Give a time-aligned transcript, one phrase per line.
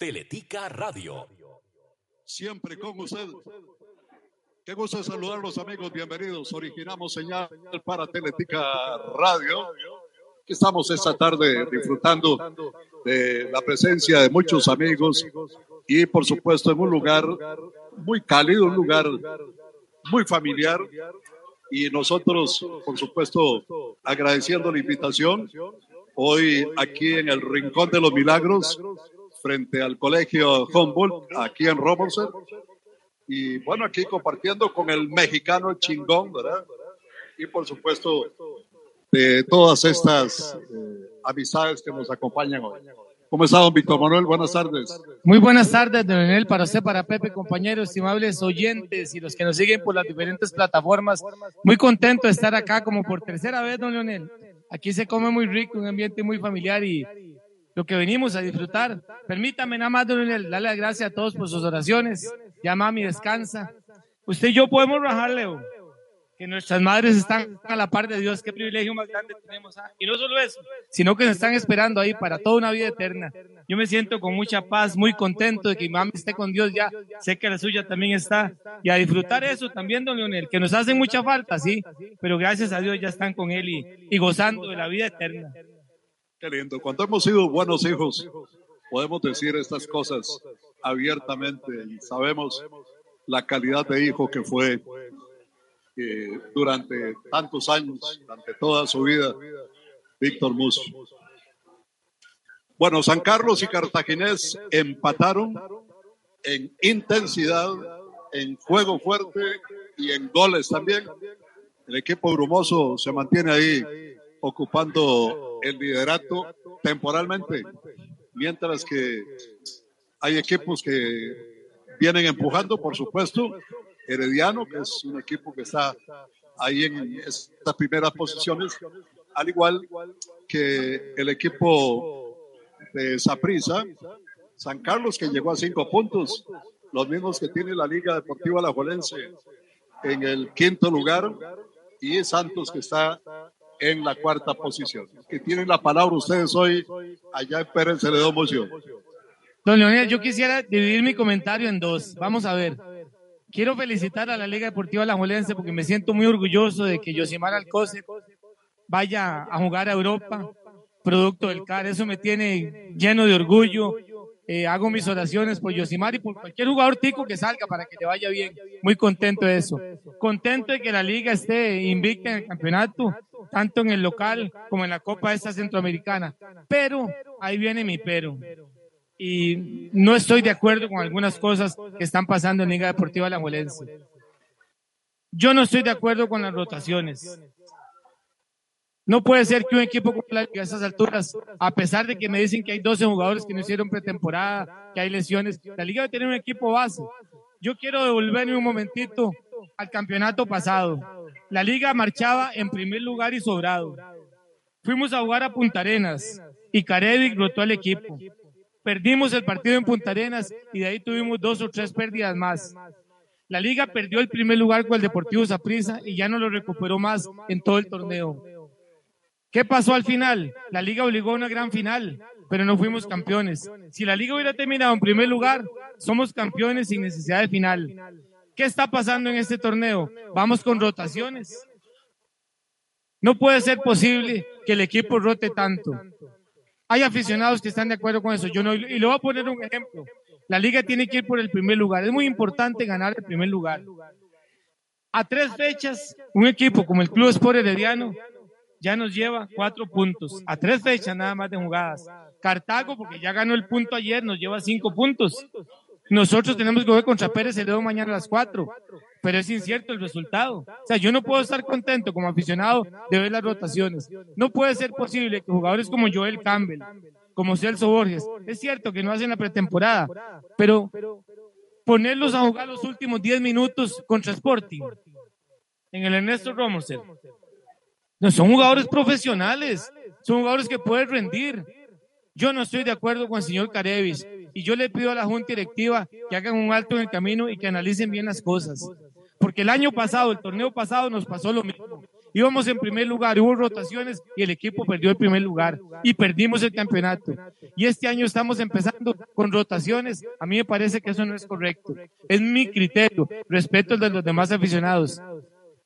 [0.00, 1.28] Teletica Radio.
[2.24, 3.28] Siempre con usted.
[4.64, 6.54] Qué gusto saludarlos amigos, bienvenidos.
[6.54, 7.50] Originamos señal
[7.84, 8.62] para Teletica
[9.18, 9.66] Radio.
[10.46, 12.54] Estamos esta tarde disfrutando
[13.04, 15.26] de la presencia de muchos amigos
[15.86, 17.26] y por supuesto en un lugar
[17.98, 19.06] muy cálido, un lugar
[20.10, 20.80] muy familiar
[21.70, 25.50] y nosotros por supuesto agradeciendo la invitación
[26.14, 28.80] hoy aquí en el Rincón de los Milagros
[29.42, 32.30] frente al Colegio Humboldt aquí en Robertson
[33.26, 36.64] y bueno aquí compartiendo con el mexicano chingón, ¿verdad?
[37.38, 38.26] Y por supuesto
[39.12, 42.80] de todas estas eh, amistades que nos acompañan hoy.
[43.28, 44.26] ¿Cómo está, don Víctor Manuel?
[44.26, 45.00] Buenas tardes.
[45.22, 49.44] Muy buenas tardes, don Leonel, para usted, para Pepe, compañeros, estimables oyentes y los que
[49.44, 51.22] nos siguen por las diferentes plataformas.
[51.62, 54.28] Muy contento de estar acá como por tercera vez, don Leonel.
[54.68, 57.06] Aquí se come muy rico, un ambiente muy familiar y
[57.80, 59.00] lo que venimos a disfrutar.
[59.26, 62.30] Permítame nada más, Leonel, darle las gracias a todos por sus oraciones.
[62.62, 63.72] Ya mami descansa.
[64.26, 65.62] Usted y yo podemos rajar, Leo
[66.40, 69.76] que nuestras madres están a la par de Dios, qué privilegio más grande tenemos.
[69.76, 69.92] ¿ah?
[69.98, 73.30] Y no solo eso, sino que nos están esperando ahí para toda una vida eterna.
[73.68, 76.72] Yo me siento con mucha paz, muy contento de que mi mamá esté con Dios
[76.72, 76.90] ya,
[77.20, 78.54] sé que la suya también está.
[78.82, 81.82] Y a disfrutar eso también, don Leonel, que nos hacen mucha falta, sí,
[82.22, 85.52] pero gracias a Dios ya están con Él y, y gozando de la vida eterna.
[86.40, 86.80] Qué lindo.
[86.80, 88.26] Cuando hemos sido buenos hijos,
[88.90, 90.40] podemos decir estas cosas
[90.82, 92.64] abiertamente y sabemos
[93.26, 94.82] la calidad de hijo que fue
[96.54, 99.34] durante tantos años, durante toda su vida,
[100.18, 100.80] Víctor Musso.
[102.78, 105.54] Bueno, San Carlos y Cartaginés empataron
[106.42, 107.68] en intensidad,
[108.32, 109.60] en juego fuerte
[109.98, 111.04] y en goles también.
[111.86, 116.46] El equipo brumoso se mantiene ahí ocupando el liderato
[116.82, 117.62] temporalmente,
[118.34, 119.24] mientras que
[120.20, 121.66] hay equipos que
[121.98, 123.56] vienen empujando, por supuesto,
[124.06, 125.94] Herediano, que es un equipo que está
[126.58, 128.76] ahí en estas primeras posiciones,
[129.34, 129.88] al igual
[130.48, 132.36] que el equipo
[132.92, 133.84] de Saprissa,
[134.56, 136.44] San Carlos, que llegó a cinco puntos,
[136.92, 139.16] los mismos que tiene la Liga Deportiva La Jolense
[140.02, 141.32] en el quinto lugar,
[142.00, 143.20] y Santos, que está
[143.80, 145.06] en la cuarta posición.
[145.28, 146.86] Que tienen la palabra ustedes hoy,
[147.32, 148.68] allá en Pérez Celedón Moción.
[149.64, 152.14] Don Leonel, yo quisiera dividir mi comentario en dos.
[152.14, 152.76] Vamos a ver.
[153.50, 157.52] Quiero felicitar a la Liga Deportiva Alajuelense porque me siento muy orgulloso de que Yosimar
[157.52, 158.02] Alcoce
[158.86, 160.48] vaya a jugar a Europa,
[161.02, 161.86] producto del CAR.
[161.86, 163.96] Eso me tiene lleno de orgullo.
[164.52, 167.96] Eh, hago mis oraciones por Yosimar y por cualquier jugador tico que salga para que
[168.00, 168.52] le vaya bien.
[168.82, 169.80] Muy contento de eso.
[170.18, 173.16] Contento de que la liga esté invicta en el campeonato,
[173.52, 176.34] tanto en el local como en la Copa esta centroamericana.
[176.66, 177.08] Pero,
[177.40, 178.40] ahí viene mi pero
[179.16, 183.40] y no estoy de acuerdo con algunas cosas que están pasando en Liga Deportiva La
[185.30, 187.40] Yo no estoy de acuerdo con las rotaciones.
[189.10, 192.16] No puede ser que un equipo con la Liga a esas alturas, a pesar de
[192.16, 195.84] que me dicen que hay 12 jugadores que no hicieron pretemporada, que hay lesiones, la
[195.84, 197.02] Liga debe tener un equipo base.
[197.60, 199.32] Yo quiero devolverme un momentito
[199.76, 201.00] al campeonato pasado.
[201.48, 203.96] La Liga marchaba en primer lugar y sobrado.
[204.84, 206.40] Fuimos a jugar a Punta Arenas
[206.70, 208.16] y Carevic rotó al equipo.
[208.84, 212.76] Perdimos el partido en Punta Arenas y de ahí tuvimos dos o tres pérdidas más.
[213.48, 217.00] La liga perdió el primer lugar con el Deportivo Saprissa y ya no lo recuperó
[217.00, 218.59] más en todo el torneo.
[219.50, 220.54] ¿Qué pasó al final?
[220.70, 223.68] La liga obligó a una gran final, pero no fuimos campeones.
[223.90, 225.64] Si la liga hubiera terminado en primer lugar,
[225.98, 228.22] somos campeones sin necesidad de final.
[228.54, 230.10] ¿Qué está pasando en este torneo?
[230.34, 231.66] Vamos con rotaciones.
[233.20, 235.92] No puede ser posible que el equipo rote tanto.
[236.88, 238.46] Hay aficionados que están de acuerdo con eso.
[238.46, 240.04] Yo no, y le voy a poner un ejemplo.
[240.48, 242.04] La liga tiene que ir por el primer lugar.
[242.04, 243.82] Es muy importante ganar el primer lugar.
[245.12, 248.14] A tres fechas, un equipo como el Club Sport Herediano
[248.80, 250.42] ya nos lleva cuatro puntos.
[250.46, 252.06] A tres fechas nada más de jugadas.
[252.40, 255.46] Cartago, porque ya ganó el punto ayer, nos lleva cinco puntos.
[256.08, 258.68] Nosotros tenemos que jugar contra Pérez el dedo mañana a las cuatro
[259.20, 260.58] pero es incierto el resultado.
[260.58, 264.08] O sea, yo no puedo estar contento como aficionado de ver las rotaciones.
[264.36, 266.80] No puede ser posible que jugadores como Joel Campbell,
[267.34, 270.08] como Celso Borges, es cierto que no hacen la pretemporada,
[270.56, 270.90] pero
[271.84, 274.82] ponerlos a jugar los últimos 10 minutos contra Sporting
[275.92, 277.00] en el Ernesto Romoser.
[278.20, 279.90] No, son jugadores profesionales,
[280.22, 281.64] son jugadores que pueden rendir.
[282.34, 285.24] Yo no estoy de acuerdo con el señor Carevis y yo le pido a la
[285.24, 288.86] Junta Directiva que hagan un alto en el camino y que analicen bien las cosas.
[289.38, 292.04] Porque el año pasado, el torneo pasado, nos pasó lo mismo.
[292.34, 296.62] Íbamos en primer lugar, hubo rotaciones y el equipo perdió el primer lugar y perdimos
[296.62, 297.32] el campeonato.
[297.74, 300.22] Y este año estamos empezando con rotaciones.
[300.38, 301.94] A mí me parece que eso no es correcto.
[302.28, 305.20] Es mi criterio, respeto el de los demás aficionados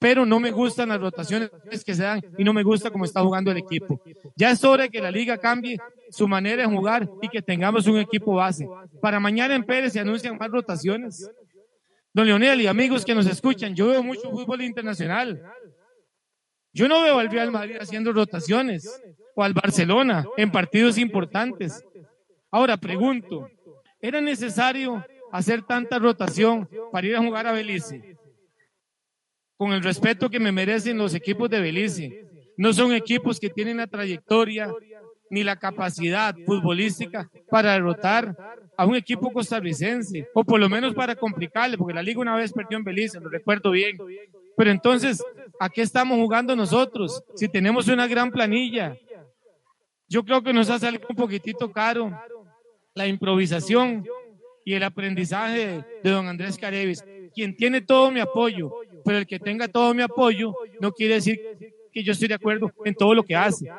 [0.05, 1.49] pero no me gustan las rotaciones
[1.83, 4.03] que se dan y no me gusta cómo está jugando el equipo.
[4.37, 5.79] Ya es hora de que la liga cambie
[6.11, 8.69] su manera de jugar y que tengamos un equipo base.
[9.01, 11.27] Para mañana en Pérez se anuncian más rotaciones.
[12.13, 15.43] Don Leonel y amigos que nos escuchan, yo veo mucho fútbol internacional.
[16.75, 18.87] Yo no veo al Real Madrid haciendo rotaciones
[19.35, 21.83] o al Barcelona en partidos importantes.
[22.51, 23.49] Ahora pregunto,
[24.03, 25.03] ¿era necesario
[25.33, 28.19] hacer tanta rotación para ir a jugar a Belice?
[29.65, 32.27] Con el respeto que me merecen los equipos de Belice.
[32.59, 34.71] No son equipos que tienen la trayectoria
[35.31, 38.37] ni la capacidad futbolística para derrotar
[38.77, 42.53] a un equipo costarricense, o por lo menos para complicarle, porque la liga una vez
[42.53, 43.97] perdió en Belice, lo recuerdo bien.
[44.55, 45.25] Pero entonces,
[45.59, 47.25] ¿a qué estamos jugando nosotros?
[47.35, 48.95] Si tenemos una gran planilla.
[50.09, 52.13] Yo creo que nos ha salido un poquitito caro
[52.93, 54.05] la improvisación
[54.63, 57.03] y el aprendizaje de don Andrés Carevis,
[57.35, 61.41] quien tiene todo mi apoyo, pero el que tenga todo mi apoyo no quiere decir
[61.93, 63.71] que yo estoy de acuerdo en todo lo que hace.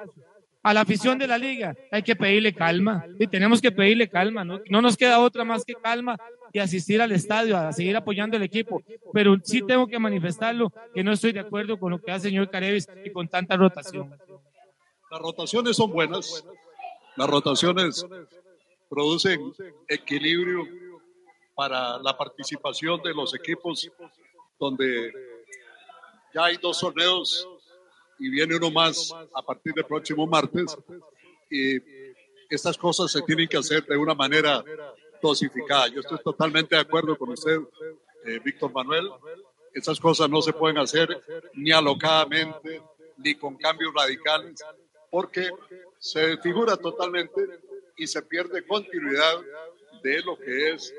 [0.64, 4.44] A la afición de la liga hay que pedirle calma y tenemos que pedirle calma,
[4.44, 4.62] ¿no?
[4.68, 6.18] no nos queda otra más que calma
[6.52, 8.82] y asistir al estadio, a seguir apoyando al equipo,
[9.14, 12.32] pero sí tengo que manifestarlo que no estoy de acuerdo con lo que hace el
[12.32, 14.10] señor Carevis y con tanta rotación.
[15.12, 16.44] Las rotaciones son buenas,
[17.16, 18.06] las rotaciones
[18.90, 19.54] producen
[19.88, 20.68] equilibrio
[21.54, 23.90] para la participación de los equipos
[24.60, 25.14] donde
[26.34, 27.48] ya hay dos torneos
[28.20, 30.78] y viene uno más a partir del próximo martes.
[31.50, 31.78] Y
[32.50, 34.64] estas cosas se tienen que hacer de una manera
[35.22, 35.88] dosificada.
[35.88, 37.60] Yo estoy totalmente de acuerdo con usted,
[38.26, 39.10] eh, Víctor Manuel.
[39.74, 41.22] Estas cosas no se pueden hacer
[41.54, 42.82] ni alocadamente,
[43.18, 44.64] ni con cambios radicales,
[45.10, 45.50] porque
[45.98, 47.42] se figura totalmente
[47.98, 49.42] y se pierde continuidad
[50.04, 50.94] de lo que es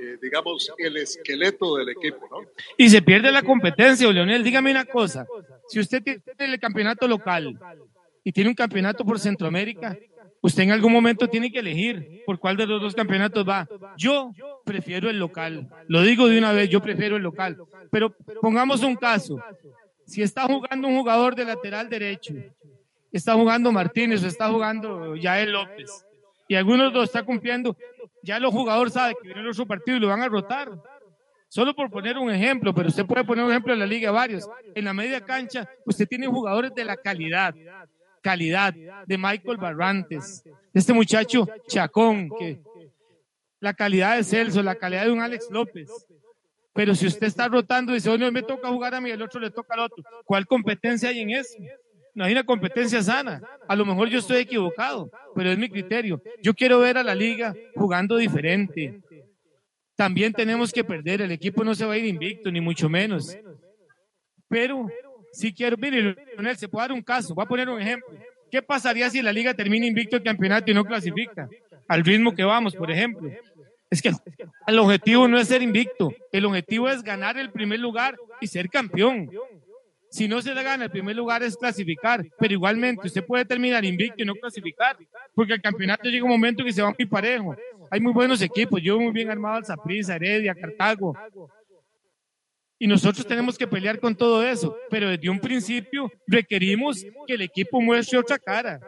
[0.00, 2.48] eh, digamos, el esqueleto del equipo, ¿no?
[2.76, 4.44] Y se pierde la competencia, Leonel.
[4.44, 5.26] Dígame una cosa.
[5.68, 7.58] Si usted tiene el campeonato local
[8.22, 9.96] y tiene un campeonato por Centroamérica,
[10.40, 13.68] usted en algún momento tiene que elegir por cuál de los dos campeonatos va.
[13.96, 14.32] Yo
[14.64, 15.68] prefiero el local.
[15.88, 17.56] Lo digo de una vez, yo prefiero el local.
[17.90, 19.42] Pero pongamos un caso.
[20.06, 22.34] Si está jugando un jugador de lateral derecho,
[23.12, 26.04] está jugando Martínez o está jugando Yael López,
[26.48, 27.76] y algunos dos está cumpliendo,
[28.22, 30.70] ya los jugadores saben que viene otro partido y lo van a rotar.
[31.48, 34.48] Solo por poner un ejemplo, pero usted puede poner un ejemplo en la liga varios.
[34.74, 37.54] En la media cancha, usted tiene jugadores de la calidad,
[38.20, 38.74] calidad
[39.06, 40.44] de Michael Barrantes,
[40.74, 42.60] este muchacho Chacón, que
[43.60, 45.88] la calidad de Celso, la calidad de un Alex López.
[46.74, 49.40] Pero si usted está rotando y dice, no me toca jugar a mí, el otro
[49.40, 51.56] le toca al otro, ¿cuál competencia hay en eso?
[52.14, 53.42] No hay una competencia sana.
[53.66, 56.22] A lo mejor yo estoy equivocado, pero es mi criterio.
[56.42, 59.00] Yo quiero ver a la liga jugando diferente.
[59.94, 61.22] También tenemos que perder.
[61.22, 63.36] El equipo no se va a ir invicto, ni mucho menos.
[64.48, 64.88] Pero
[65.32, 67.34] si quiero, mire, Leonel, se puede dar un caso.
[67.34, 68.08] Voy a poner un ejemplo.
[68.50, 71.48] ¿Qué pasaría si la liga termina invicto el campeonato y no clasifica?
[71.86, 73.30] Al ritmo que vamos, por ejemplo.
[73.90, 74.12] Es que
[74.66, 76.12] el objetivo no es ser invicto.
[76.32, 79.30] El objetivo es ganar el primer lugar y ser campeón.
[80.10, 83.84] Si no se le gana, el primer lugar es clasificar, pero igualmente usted puede terminar
[83.84, 84.96] invicto y no clasificar,
[85.34, 87.54] porque el campeonato llega un momento que se va muy parejo.
[87.90, 91.16] Hay muy buenos equipos, yo muy bien armado al Zaprisa, Heredia, Cartago.
[92.78, 97.42] Y nosotros tenemos que pelear con todo eso, pero desde un principio requerimos que el
[97.42, 98.80] equipo muestre otra cara.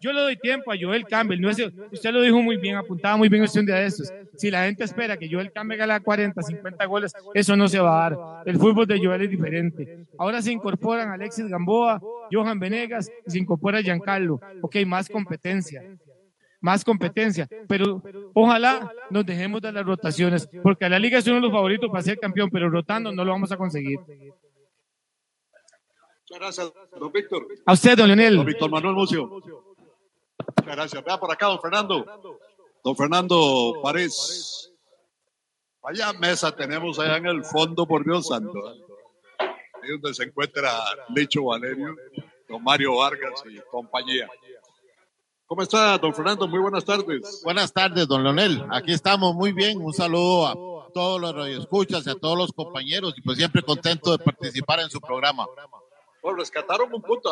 [0.00, 1.40] Yo le doy tiempo a Joel Campbell.
[1.40, 1.58] No es,
[1.92, 4.12] usted lo dijo muy bien, apuntaba muy bien usted un día de estos.
[4.36, 8.06] Si la gente espera que Joel Campbell gane 40, 50 goles, eso no se va
[8.06, 8.18] a dar.
[8.46, 10.06] El fútbol de Joel es diferente.
[10.18, 12.00] Ahora se incorporan Alexis Gamboa,
[12.30, 14.40] Johan Venegas y se incorpora Giancarlo.
[14.62, 15.82] Ok, más competencia.
[16.60, 17.48] Más competencia.
[17.68, 18.02] Pero
[18.34, 22.02] ojalá nos dejemos de las rotaciones, porque la liga es uno de los favoritos para
[22.02, 23.98] ser campeón, pero rotando no lo vamos a conseguir.
[26.30, 27.46] Muchas gracias, don Víctor.
[27.64, 28.36] A usted, don Leonel.
[28.36, 29.67] Don Víctor Manuel Mucio.
[30.58, 31.04] Muchas gracias.
[31.04, 32.04] Vea por acá, don Fernando.
[32.82, 34.72] Don Fernando París.
[35.80, 38.58] Vaya mesa tenemos allá en el fondo, por Dios santo.
[39.38, 40.70] Ahí donde se encuentra
[41.14, 41.94] Licho Valerio,
[42.48, 44.28] don Mario Vargas y compañía.
[45.46, 46.46] ¿Cómo está, don Fernando?
[46.48, 47.40] Muy buenas tardes.
[47.44, 48.66] Buenas tardes, don Leonel.
[48.70, 49.80] Aquí estamos muy bien.
[49.80, 54.10] Un saludo a todos los radioescuchas y a todos los compañeros y pues siempre contento
[54.10, 55.46] de participar en su programa.
[56.20, 57.30] Pues rescataron un punto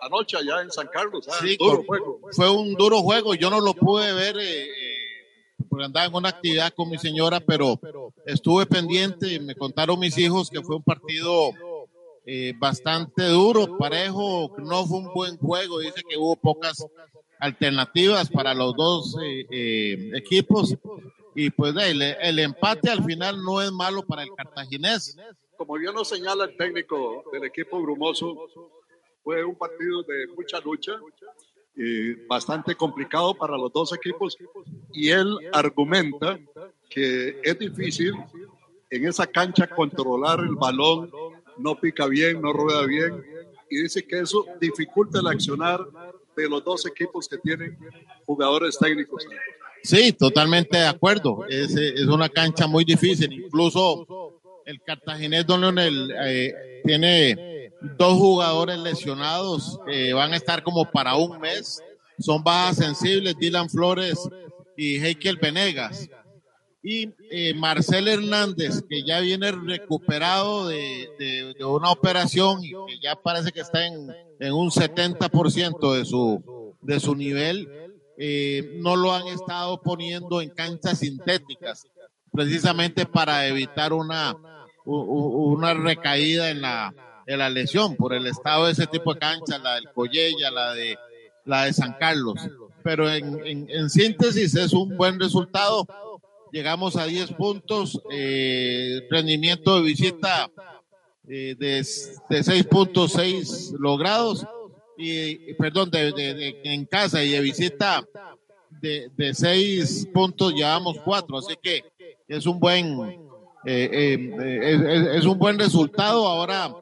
[0.00, 1.28] anoche allá en San Carlos.
[1.28, 2.20] Ah, sí, duro juego.
[2.32, 3.34] Fue un duro juego.
[3.34, 4.68] Yo no lo pude ver eh,
[5.68, 7.80] porque andaba en una actividad con mi señora, pero
[8.26, 11.52] estuve pendiente me contaron mis hijos que fue un partido
[12.26, 16.86] eh, bastante duro, parejo, no fue un buen juego, dice que hubo pocas
[17.38, 20.74] alternativas para los dos eh, eh, equipos
[21.34, 25.16] y pues el, el, empate al final no es malo para el cartaginés.
[25.56, 28.48] Como bien nos señala el técnico del equipo Brumoso,
[29.22, 30.92] fue un partido de mucha lucha,
[31.76, 34.36] y bastante complicado para los dos equipos
[34.92, 36.38] y él argumenta
[36.88, 38.14] que es difícil
[38.90, 41.10] en esa cancha controlar el balón,
[41.58, 43.24] no pica bien, no rueda bien
[43.68, 45.80] y dice que eso dificulta el accionar
[46.36, 47.76] de los dos equipos que tienen
[48.24, 49.26] jugadores técnicos.
[49.82, 51.44] Sí, totalmente de acuerdo.
[51.48, 53.32] Es, es una cancha muy difícil.
[53.32, 59.78] Incluso el cartaginés Don Leonel eh, tiene dos jugadores lesionados,
[60.14, 61.82] van a estar como para un mes.
[62.18, 64.18] Son bajas sensibles, Dylan Flores
[64.76, 66.08] y Heikel Venegas.
[66.82, 73.52] Y eh, Marcel Hernández, que ya viene recuperado de, una operación y que ya parece
[73.52, 77.68] que está en, en un 70% de su, de su nivel,
[78.18, 81.86] eh, no lo han estado poniendo en canchas sintéticas,
[82.34, 84.36] precisamente para evitar una,
[84.84, 86.92] una recaída en la,
[87.26, 90.74] en la lesión por el estado de ese tipo de canchas, la del Collella, la
[90.74, 90.98] de,
[91.44, 92.34] la de San Carlos.
[92.82, 95.86] Pero en, en, síntesis es un buen resultado
[96.54, 100.48] llegamos a 10 puntos, eh, rendimiento de visita
[101.26, 104.46] eh, de, de 6.6 logrados,
[104.96, 108.06] y perdón, de, de, en casa y de visita
[108.80, 111.82] de, de 6 puntos llevamos 4, así que
[112.28, 113.00] es un buen
[113.66, 116.26] eh, eh, es, es, un buen resultado.
[116.26, 116.74] Ahora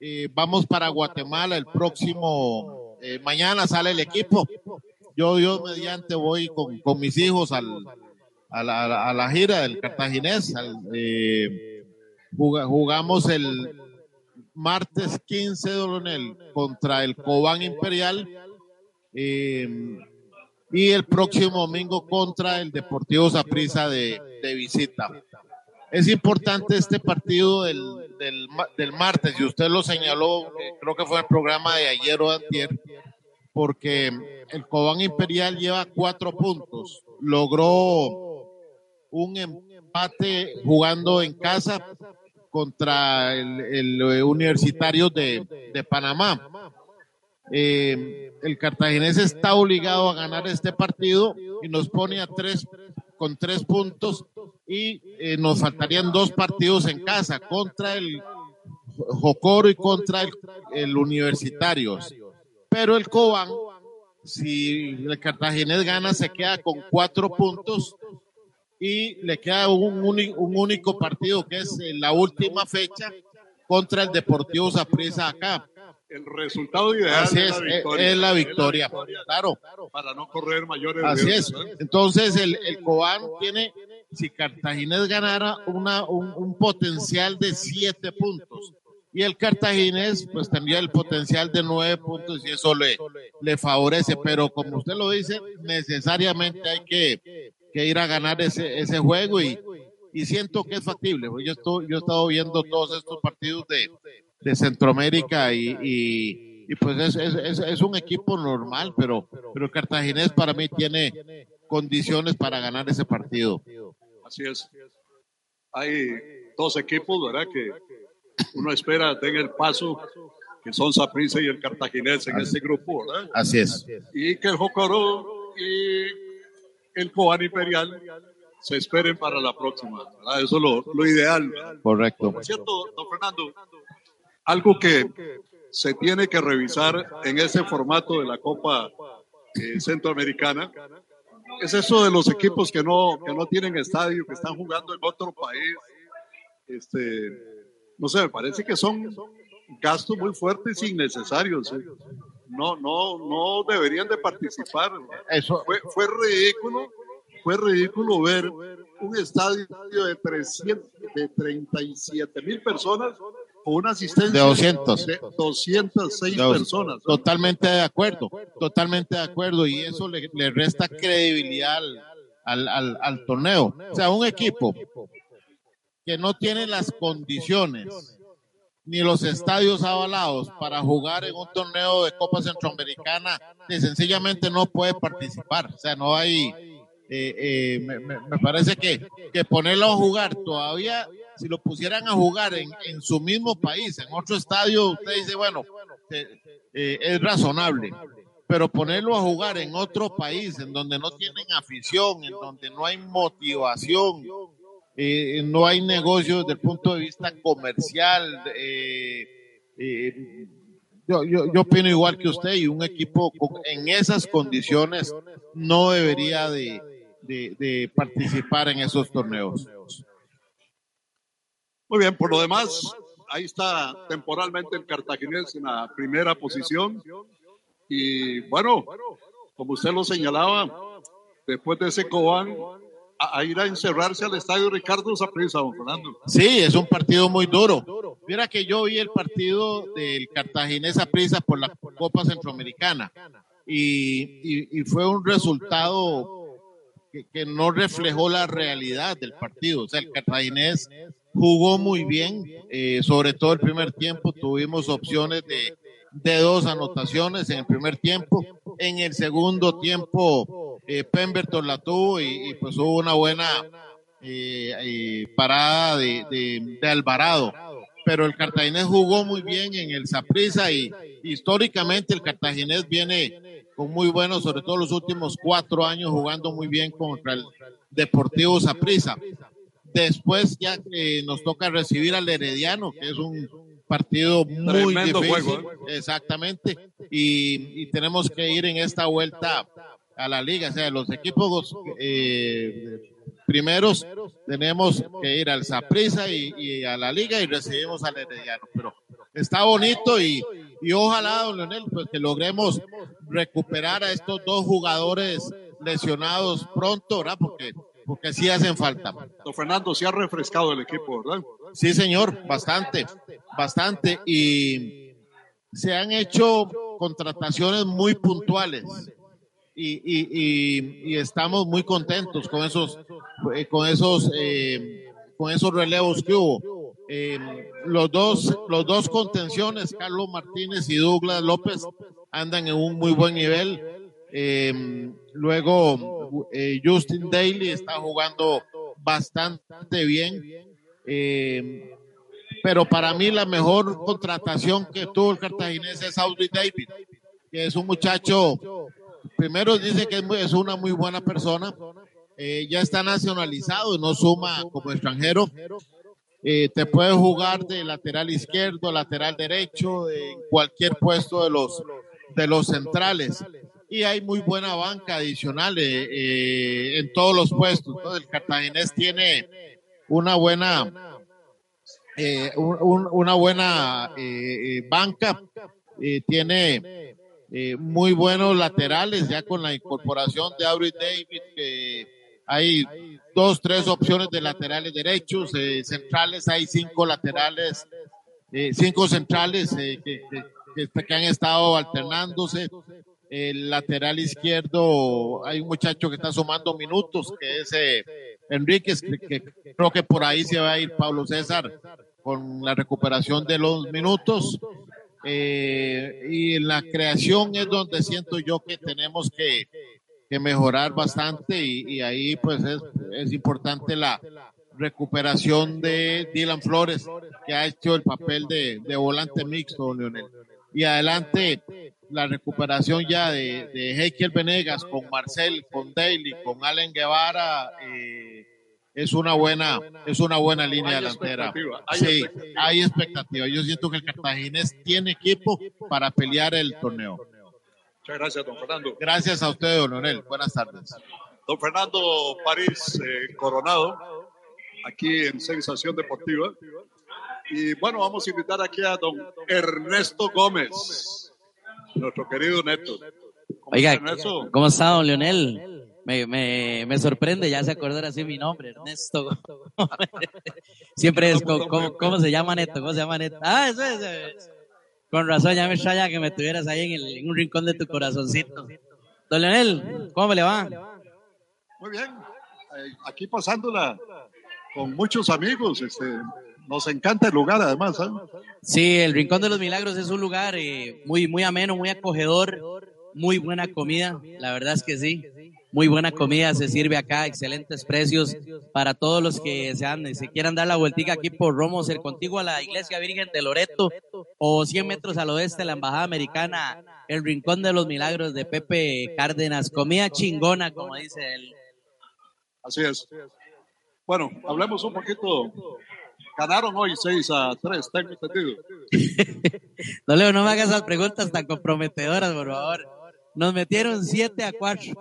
[0.00, 4.46] eh, vamos para Guatemala el próximo eh, mañana sale el equipo.
[5.16, 7.84] Yo, yo mediante voy con, con mis hijos al,
[8.50, 10.54] a la, a la gira del cartaginés.
[10.54, 11.84] Al, eh,
[12.36, 13.72] jugamos el
[14.54, 18.28] martes 15 de Dolonel contra el Cobán Imperial
[19.14, 19.98] eh,
[20.72, 25.10] y el próximo domingo contra el Deportivo Zaprisa de, de, visita.
[25.90, 28.46] Es importante este partido del, del,
[28.76, 32.30] del, martes, y usted lo señaló, eh, creo que fue el programa de ayer o
[32.30, 32.80] antier,
[33.52, 34.12] porque
[34.50, 38.46] el Cobán Imperial lleva cuatro puntos, logró
[39.10, 41.84] un empate jugando en casa
[42.50, 46.69] contra el, el Universitario de, de Panamá.
[47.52, 52.66] Eh, el cartaginés está obligado a ganar este partido y nos pone a tres
[53.16, 54.24] con tres puntos
[54.66, 58.22] y eh, nos faltarían dos partidos en casa contra el
[58.96, 60.22] Jocoro y contra
[60.72, 62.14] el, Universitarios.
[62.70, 63.50] Pero el Cobán,
[64.24, 67.94] si el cartaginés gana, se queda con cuatro puntos
[68.78, 73.12] y le queda un, único partido que es la última fecha
[73.68, 75.68] contra el Deportivo Zaprisa acá.
[76.10, 79.58] El resultado ideal Así es, es, la victoria, es la victoria, es la victoria claro.
[79.92, 81.80] Para no correr mayores Así riesgos, es.
[81.80, 83.72] Entonces, el, el Cobán tiene,
[84.12, 88.74] si Cartaginés ganara, una, un, un potencial de siete puntos
[89.12, 92.96] y el cartaginés pues tendría el potencial de nueve puntos y eso le,
[93.40, 98.78] le favorece, pero como usted lo dice, necesariamente hay que, que ir a ganar ese,
[98.78, 99.58] ese juego y,
[100.12, 103.90] y siento que es factible, yo, estoy, yo he estado viendo todos estos partidos de,
[104.40, 109.70] de Centroamérica y, y, y pues es, es, es, un equipo normal, pero, pero el
[109.70, 113.62] cartaginés para mí tiene condiciones para ganar ese partido.
[114.24, 114.68] Así es.
[115.72, 116.10] Hay
[116.56, 117.48] dos equipos, ¿verdad?
[117.52, 117.70] Que
[118.54, 120.00] uno espera tenga el paso
[120.62, 123.30] que son Saprissa y el Cartaginés en este grupo, ¿verdad?
[123.34, 123.86] Así es.
[124.12, 126.06] Y que el Jocoro y
[126.94, 128.00] el Cobán Imperial
[128.60, 130.42] se esperen para la próxima, ¿verdad?
[130.42, 131.48] Eso es lo, lo ideal.
[131.48, 131.76] ¿verdad?
[131.82, 132.32] Correcto.
[132.32, 133.54] Por cierto, don Fernando,
[134.44, 135.10] algo que
[135.70, 138.90] se tiene que revisar en ese formato de la Copa
[139.54, 140.70] eh, Centroamericana
[141.60, 145.00] es eso de los equipos que no, que no tienen estadio, que están jugando en
[145.02, 145.76] otro país.
[146.66, 147.30] Este,
[147.98, 149.14] no sé, me parece que son
[149.80, 151.72] gastos muy fuertes y innecesarios.
[151.72, 151.84] ¿eh?
[152.48, 154.92] No, no, no deberían de participar.
[155.28, 156.88] Eso fue, fue ridículo,
[157.42, 158.50] fue ridículo ver
[159.00, 159.66] un estadio
[160.04, 163.14] de 300, de 37 mil personas
[163.64, 165.06] con una asistencia de 200.
[165.06, 167.02] de 206 de, personas.
[167.02, 172.00] Totalmente de acuerdo, totalmente de acuerdo y eso le, le resta credibilidad al,
[172.44, 173.74] al, al, al torneo.
[173.90, 174.74] O sea, un equipo
[176.04, 178.18] que no tiene las condiciones
[178.84, 183.38] ni los estadios avalados para jugar en un torneo de Copa Centroamericana,
[183.68, 185.72] que sencillamente no puede participar.
[185.72, 186.52] O sea, no hay,
[187.10, 192.54] eh, eh, me, parece que, que ponerlo a jugar todavía, si lo pusieran a jugar
[192.54, 195.64] en, en su mismo país, en otro estadio, usted dice, bueno,
[196.72, 197.90] es razonable
[198.50, 202.84] pero ponerlo a jugar en otro país, en donde no tienen afición, en donde no
[202.84, 204.26] hay motivación,
[204.96, 208.42] eh, no hay negocio desde el punto de vista comercial.
[208.56, 209.24] Eh,
[209.78, 210.46] eh,
[211.06, 213.32] yo, yo, yo, opino igual que usted y un equipo
[213.66, 215.14] en esas condiciones
[215.54, 216.82] no debería de,
[217.22, 219.68] de, participar en esos torneos.
[221.88, 222.92] Muy bien, por lo demás,
[223.28, 227.02] ahí está temporalmente el cartaginés en la primera posición
[227.88, 228.84] y bueno,
[229.56, 231.00] como usted lo señalaba,
[231.46, 232.56] después de ese Cobán,
[233.20, 236.16] a, ir a encerrarse al estadio Ricardo Zaprisa, don Fernando.
[236.26, 237.84] Sí, es un partido muy duro.
[238.26, 243.12] Mira que yo vi el partido del Cartaginés Prisa por la Copa Centroamericana
[243.66, 246.39] y, y, fue un resultado
[247.12, 249.84] que, que, no reflejó la realidad del partido.
[249.84, 250.88] O sea, el Cartaginés
[251.32, 255.76] jugó muy bien, eh, sobre todo el primer tiempo tuvimos opciones de
[256.12, 258.44] de dos anotaciones en el primer tiempo.
[258.78, 263.48] En el segundo tiempo, eh, Pemberton la tuvo y, pues hubo una buena
[264.22, 266.26] eh, eh, parada de,
[266.80, 267.52] de, Alvarado.
[268.04, 270.90] Pero el Cartaginés jugó muy bien en el Saprissa y
[271.22, 273.49] históricamente el Cartaginés viene
[273.80, 277.46] con muy buenos, sobre todo los últimos cuatro años, jugando muy bien contra el
[277.88, 279.16] Deportivo Saprissa.
[279.84, 280.78] Después ya
[281.24, 283.48] nos toca recibir al Herediano, que es un
[283.86, 285.60] partido muy difícil.
[285.88, 285.96] ¿eh?
[285.96, 286.76] Exactamente.
[287.10, 289.66] Y, tenemos que ir en esta vuelta
[290.14, 290.68] a la liga.
[290.68, 293.14] O sea, los equipos eh,
[293.46, 294.06] primeros
[294.46, 298.64] tenemos que ir al Saprisa y, a la liga y recibimos al Herediano.
[298.74, 298.94] Pero
[299.32, 300.42] está bonito y,
[300.82, 302.80] y ojalá, don Leonel, pues que logremos
[303.28, 305.50] recuperar a estos dos jugadores
[305.84, 307.36] lesionados pronto, ¿verdad?
[307.38, 307.72] Porque
[308.10, 309.14] porque sí hacen falta.
[309.44, 311.44] Don Fernando, se ha refrescado el equipo, ¿verdad?
[311.72, 313.06] Sí, señor, bastante,
[313.56, 314.18] bastante.
[314.26, 315.12] Y
[315.72, 316.68] se han hecho
[316.98, 318.84] contrataciones muy puntuales.
[319.76, 322.98] Y, y, y, estamos muy contentos con esos,
[323.54, 326.60] eh, con esos, eh, con esos relevos que hubo.
[327.12, 327.38] Eh,
[327.86, 331.84] los dos, los dos contenciones, Carlos Martínez y Douglas López,
[332.30, 333.82] andan en un muy buen nivel.
[335.32, 336.48] luego,
[336.84, 338.62] Justin Daly está jugando
[339.02, 340.42] bastante bien.
[341.06, 341.96] Eh,
[342.62, 346.88] pero para mí la mejor contratación que tuvo el cartaginés es Audrey David,
[347.50, 348.58] que es un muchacho,
[349.36, 351.74] primero dice que es, una muy buena persona,
[352.36, 355.48] eh, ya está nacionalizado no suma como extranjero.
[356.42, 361.82] Eh, te puede jugar de lateral izquierdo, lateral derecho, en cualquier puesto de los,
[362.34, 363.44] de los centrales.
[363.88, 367.96] Y hay muy buena banca adicional eh, en todos los puestos.
[368.16, 369.48] El cartaginés tiene
[370.08, 371.10] una buena
[372.22, 375.42] eh, una buena eh, eh, banca,
[376.26, 377.16] tiene
[377.78, 382.06] muy buenos laterales, ya con la incorporación de Aubrey David, que
[382.52, 382.84] hay
[383.32, 385.52] dos, tres opciones de laterales derechos,
[385.84, 387.86] centrales, hay cinco laterales,
[388.72, 390.20] cinco centrales que,
[391.06, 392.68] que, han estado alternándose.
[393.30, 397.70] El lateral izquierdo, hay un muchacho que está sumando minutos, que es
[398.48, 399.44] Enríquez, que,
[399.76, 401.80] creo que por ahí se va a ir Pablo César
[402.20, 404.58] con la recuperación de los minutos.
[405.22, 409.68] Eh, y la creación es donde siento yo que tenemos que,
[410.30, 412.80] que mejorar bastante y, ahí pues es,
[413.12, 414.20] es, importante la
[414.78, 417.04] recuperación de Dylan Flores,
[417.44, 420.26] que ha hecho el papel de, de volante mixto, Leonel.
[420.72, 421.62] Y adelante
[422.10, 427.72] la recuperación ya de, de Heikel Venegas con Marcel, con Daly, con Allen Guevara.
[427.82, 428.46] Eh,
[428.94, 431.52] es una buena, es una buena línea delantera.
[431.92, 432.24] sí,
[432.56, 433.48] hay expectativa.
[433.48, 437.18] Yo siento que el Cartaginés tiene equipo para pelear el torneo.
[438.10, 438.96] Muchas gracias, don Fernando.
[438.98, 440.22] Gracias a usted, don Leonel.
[440.22, 440.96] Buenas tardes.
[441.46, 444.28] Don Fernando París eh, Coronado,
[444.84, 446.52] aquí en Sensación Deportiva.
[447.50, 449.14] Y bueno, vamos a invitar aquí a don
[449.46, 451.30] Ernesto Gómez,
[451.94, 452.98] nuestro querido Neto.
[453.66, 454.00] Oiga,
[454.50, 455.86] ¿cómo está, don Leonel?
[456.04, 459.38] Me, me, me, sorprende, ya se acordó así mi nombre, Ernesto.
[460.96, 462.80] Siempre es, ¿cómo, ¿cómo, se llama Neto?
[462.80, 463.38] ¿Cómo se llama Neto?
[463.40, 464.50] Ah, eso es.
[465.10, 467.74] Con razón, ya me extraña que me tuvieras ahí en, el, en un rincón de
[467.74, 468.68] tu corazoncito.
[469.28, 470.68] Don Leonel, ¿cómo le va?
[471.80, 472.10] Muy bien,
[472.76, 473.98] eh, aquí pasándola
[474.74, 476.04] con muchos amigos, este,
[476.68, 477.98] nos encanta el lugar además.
[477.98, 478.38] ¿eh?
[478.62, 482.60] Sí, el Rincón de los Milagros es un lugar eh, muy, muy ameno, muy acogedor,
[483.14, 485.24] muy buena comida, la verdad es que sí.
[485.72, 488.36] Muy buena comida se sirve acá, excelentes precios
[488.72, 492.38] para todos los que sean, se quieran dar la vueltica aquí por Romo, ser contigo
[492.38, 493.90] a la Iglesia Virgen de Loreto
[494.38, 498.44] o 100 metros al oeste de la Embajada Americana, el Rincón de los Milagros de
[498.44, 499.70] Pepe Cárdenas.
[499.70, 501.54] Comida chingona, como dice él.
[502.62, 503.06] Así es.
[504.06, 505.52] Bueno, hablemos un poquito.
[506.36, 508.62] Ganaron hoy 6 a 3, tengo entendido.
[510.06, 512.99] no, Leo, no me hagas esas preguntas tan comprometedoras, por favor.
[513.34, 514.92] Nos metieron 7 a 4.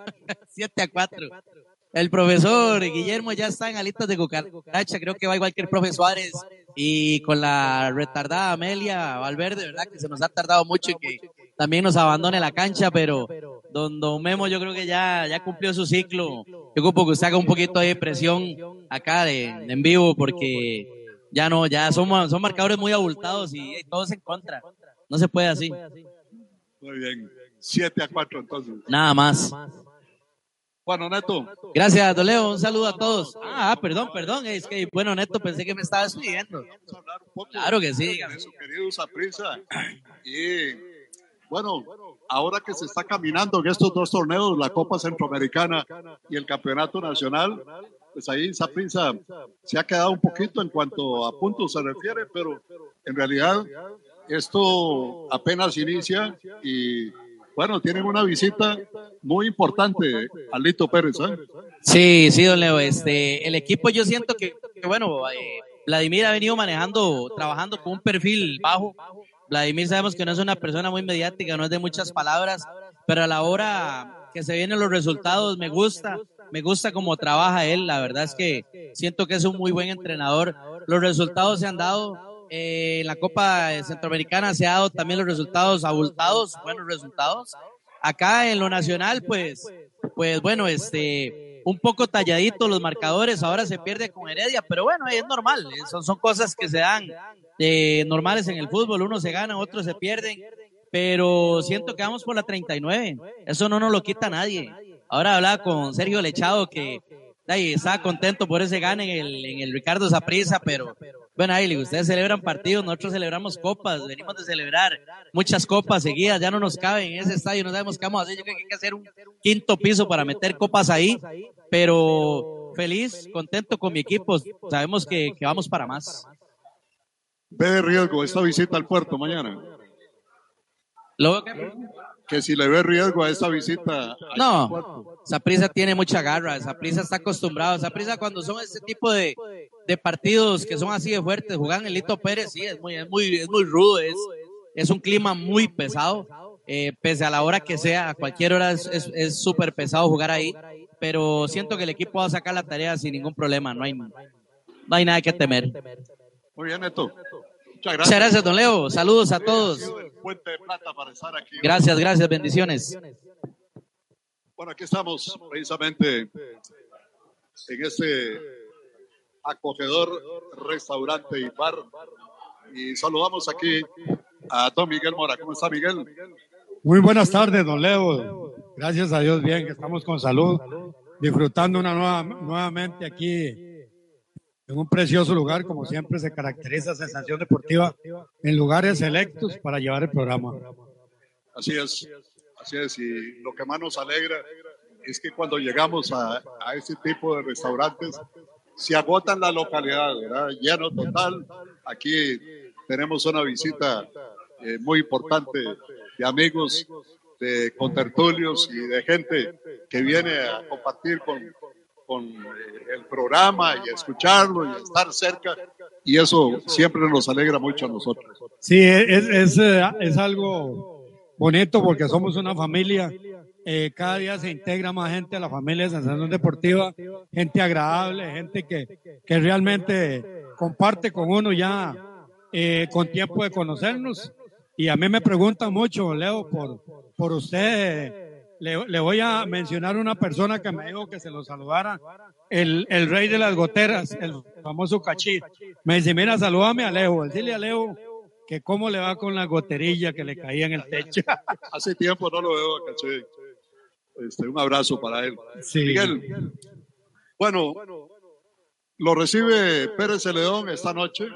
[0.48, 1.30] 7 a 4.
[1.92, 5.70] El profesor Guillermo ya está en alitas de cucaracha, creo que va igual que el
[5.70, 6.34] profesor Suárez
[6.76, 9.86] y con la retardada Amelia Valverde, ¿verdad?
[9.92, 13.28] Que se nos ha tardado mucho y que también nos abandone la cancha, pero
[13.72, 16.46] don, don Memo yo creo que ya, ya cumplió su ciclo.
[16.46, 18.56] Yo ocupo que usted haga un poquito de presión
[18.88, 20.88] acá de, en vivo porque
[21.32, 24.62] ya no, ya son, son marcadores muy abultados y todos en contra.
[25.10, 25.72] No se puede así.
[26.82, 27.38] Muy bien.
[27.60, 28.76] 7 a 4 entonces.
[28.88, 29.52] Nada más.
[30.86, 31.48] Bueno, Neto.
[31.76, 32.50] Gracias, Doleo.
[32.52, 33.38] Un saludo a todos.
[33.43, 34.48] Ah, perdón, perdón.
[34.48, 36.65] Es que, bueno, Neto, pensé que me estaba despidiendo.
[37.52, 38.17] Claro que sí.
[38.17, 39.60] De su querido Saprisa.
[40.26, 40.74] Y
[41.48, 41.84] bueno,
[42.28, 45.86] ahora que se está caminando en estos dos torneos, la Copa Centroamericana
[46.28, 47.63] y el Campeonato Nacional,
[48.13, 49.13] pues ahí Saprisa
[49.63, 52.62] se ha quedado un poquito en cuanto a puntos se refiere, pero
[53.06, 53.63] en realidad
[54.28, 57.12] esto apenas inicia y
[57.60, 58.78] bueno, tienen una visita
[59.22, 61.17] muy importante, Alito Pérez.
[61.19, 61.38] ¿eh?
[61.82, 62.80] Sí, sí, don Leo.
[62.80, 64.54] Este, el equipo yo siento que,
[64.88, 68.95] bueno, eh, Vladimir ha venido manejando, trabajando con un perfil bajo.
[69.50, 72.63] Vladimir sabemos que no es una persona muy mediática, no es de muchas palabras,
[73.06, 76.17] pero a la hora que se vienen los resultados me gusta,
[76.54, 77.88] me gusta cómo trabaja él.
[77.88, 80.56] La verdad es que siento que es un muy buen entrenador.
[80.88, 85.28] Los resultados se han dado eh, en la Copa Centroamericana se ha dado también los
[85.28, 87.54] resultados abultados, buenos resultados.
[88.02, 89.68] Acá en lo nacional, pues,
[90.16, 95.06] pues bueno, este, un poco talladito los marcadores, ahora se pierde con Heredia, pero bueno,
[95.08, 97.08] es normal, eh, son, son cosas que se dan
[97.60, 100.42] eh, normales en el fútbol, unos se ganan, otros se pierden,
[100.92, 104.74] pero siento que vamos por la 39, eso no nos lo quita nadie.
[105.10, 107.02] Ahora hablaba con Sergio Lechado que
[107.48, 110.96] estaba contento por ese gane en el, en el Ricardo Zaprisa, pero
[111.39, 114.99] bueno, ahí ustedes celebran partidos, nosotros celebramos copas, venimos de celebrar
[115.32, 118.23] muchas copas seguidas, ya no nos cabe en ese estadio, no sabemos qué vamos a
[118.23, 119.08] hacer, yo creo que hay que hacer un
[119.41, 121.17] quinto piso para meter copas ahí,
[121.71, 124.38] pero feliz, contento con mi equipo,
[124.69, 126.28] sabemos que, que vamos para más.
[127.52, 129.58] Ve de riesgo esta visita al puerto mañana.
[131.17, 131.73] ¿Lo que?
[132.30, 134.15] Que si le ve riesgo a esa visita.
[134.38, 137.80] No, Saprisa tiene mucha garra, Saprisa está acostumbrado.
[137.80, 139.36] Saprisa cuando son ese tipo de,
[139.88, 143.10] de, partidos que son así de fuertes, jugar en Lito Pérez, sí, es muy, es
[143.10, 144.15] muy, es muy rudo, es,
[144.76, 146.28] es un clima muy pesado.
[146.72, 150.54] Eh, pese a la hora que sea, a cualquier hora es súper pesado jugar ahí,
[151.00, 153.94] pero siento que el equipo va a sacar la tarea sin ningún problema, no hay,
[153.94, 154.12] no
[154.92, 155.72] hay nada que temer.
[156.56, 157.12] Muy bien, Neto.
[157.80, 158.08] Muchas gracias.
[158.08, 158.89] Muchas gracias, don Leo.
[158.89, 159.80] Saludos a todos.
[161.63, 163.00] Gracias, gracias, bendiciones.
[164.54, 168.38] Bueno, aquí estamos precisamente en este
[169.44, 170.10] acogedor
[170.68, 171.76] restaurante y bar.
[172.74, 173.82] Y saludamos aquí
[174.50, 175.38] a don Miguel Mora.
[175.38, 176.06] ¿Cómo está Miguel?
[176.84, 178.56] Muy buenas tardes, don Leo.
[178.76, 180.60] Gracias a Dios, bien, que estamos con salud,
[181.22, 183.68] disfrutando una nueva, nuevamente aquí
[184.69, 187.95] en un precioso lugar, como siempre se caracteriza Sensación Deportiva,
[188.43, 190.53] en lugares selectos para llevar el programa.
[191.55, 192.08] Así es,
[192.62, 194.38] así es, y lo que más nos alegra
[195.03, 198.21] es que cuando llegamos a, a este tipo de restaurantes,
[198.75, 200.49] se agotan la localidad, ¿verdad?
[200.62, 201.45] Lleno total.
[201.84, 202.39] Aquí
[202.88, 204.08] tenemos una visita
[204.62, 205.60] eh, muy importante
[206.17, 206.88] de amigos,
[207.39, 211.41] de contertulios y de gente que viene a compartir con,
[212.10, 215.56] con eh, el programa y escucharlo y estar cerca.
[216.04, 218.36] Y eso siempre nos alegra mucho a nosotros.
[218.58, 221.06] Sí, es, es, eh, es algo
[221.38, 223.13] bonito porque somos una familia.
[223.63, 226.95] Eh, cada día se integra más gente a la familia de Sensación Deportiva,
[227.32, 231.95] gente agradable, gente que, que realmente comparte con uno ya
[232.91, 234.34] con tiempo de conocernos.
[234.76, 236.82] Y a mí me preguntan mucho, Leo, por,
[237.15, 238.29] por usted
[238.60, 242.00] le, voy a mencionar una persona que me dijo que se lo saludara,
[242.50, 245.39] el, el rey de las goteras, el famoso Cachí.
[245.84, 247.95] Me dice, mira, salúdame a Leo, dile a Leo
[248.48, 251.22] que cómo le va con la goterilla que le caía en el techo.
[251.72, 253.26] Hace tiempo no lo veo a Cachí.
[254.28, 255.38] Este, un abrazo para él.
[255.76, 256.52] Miguel,
[257.38, 257.74] bueno,
[258.98, 261.28] lo recibe Pérez Celedón esta noche,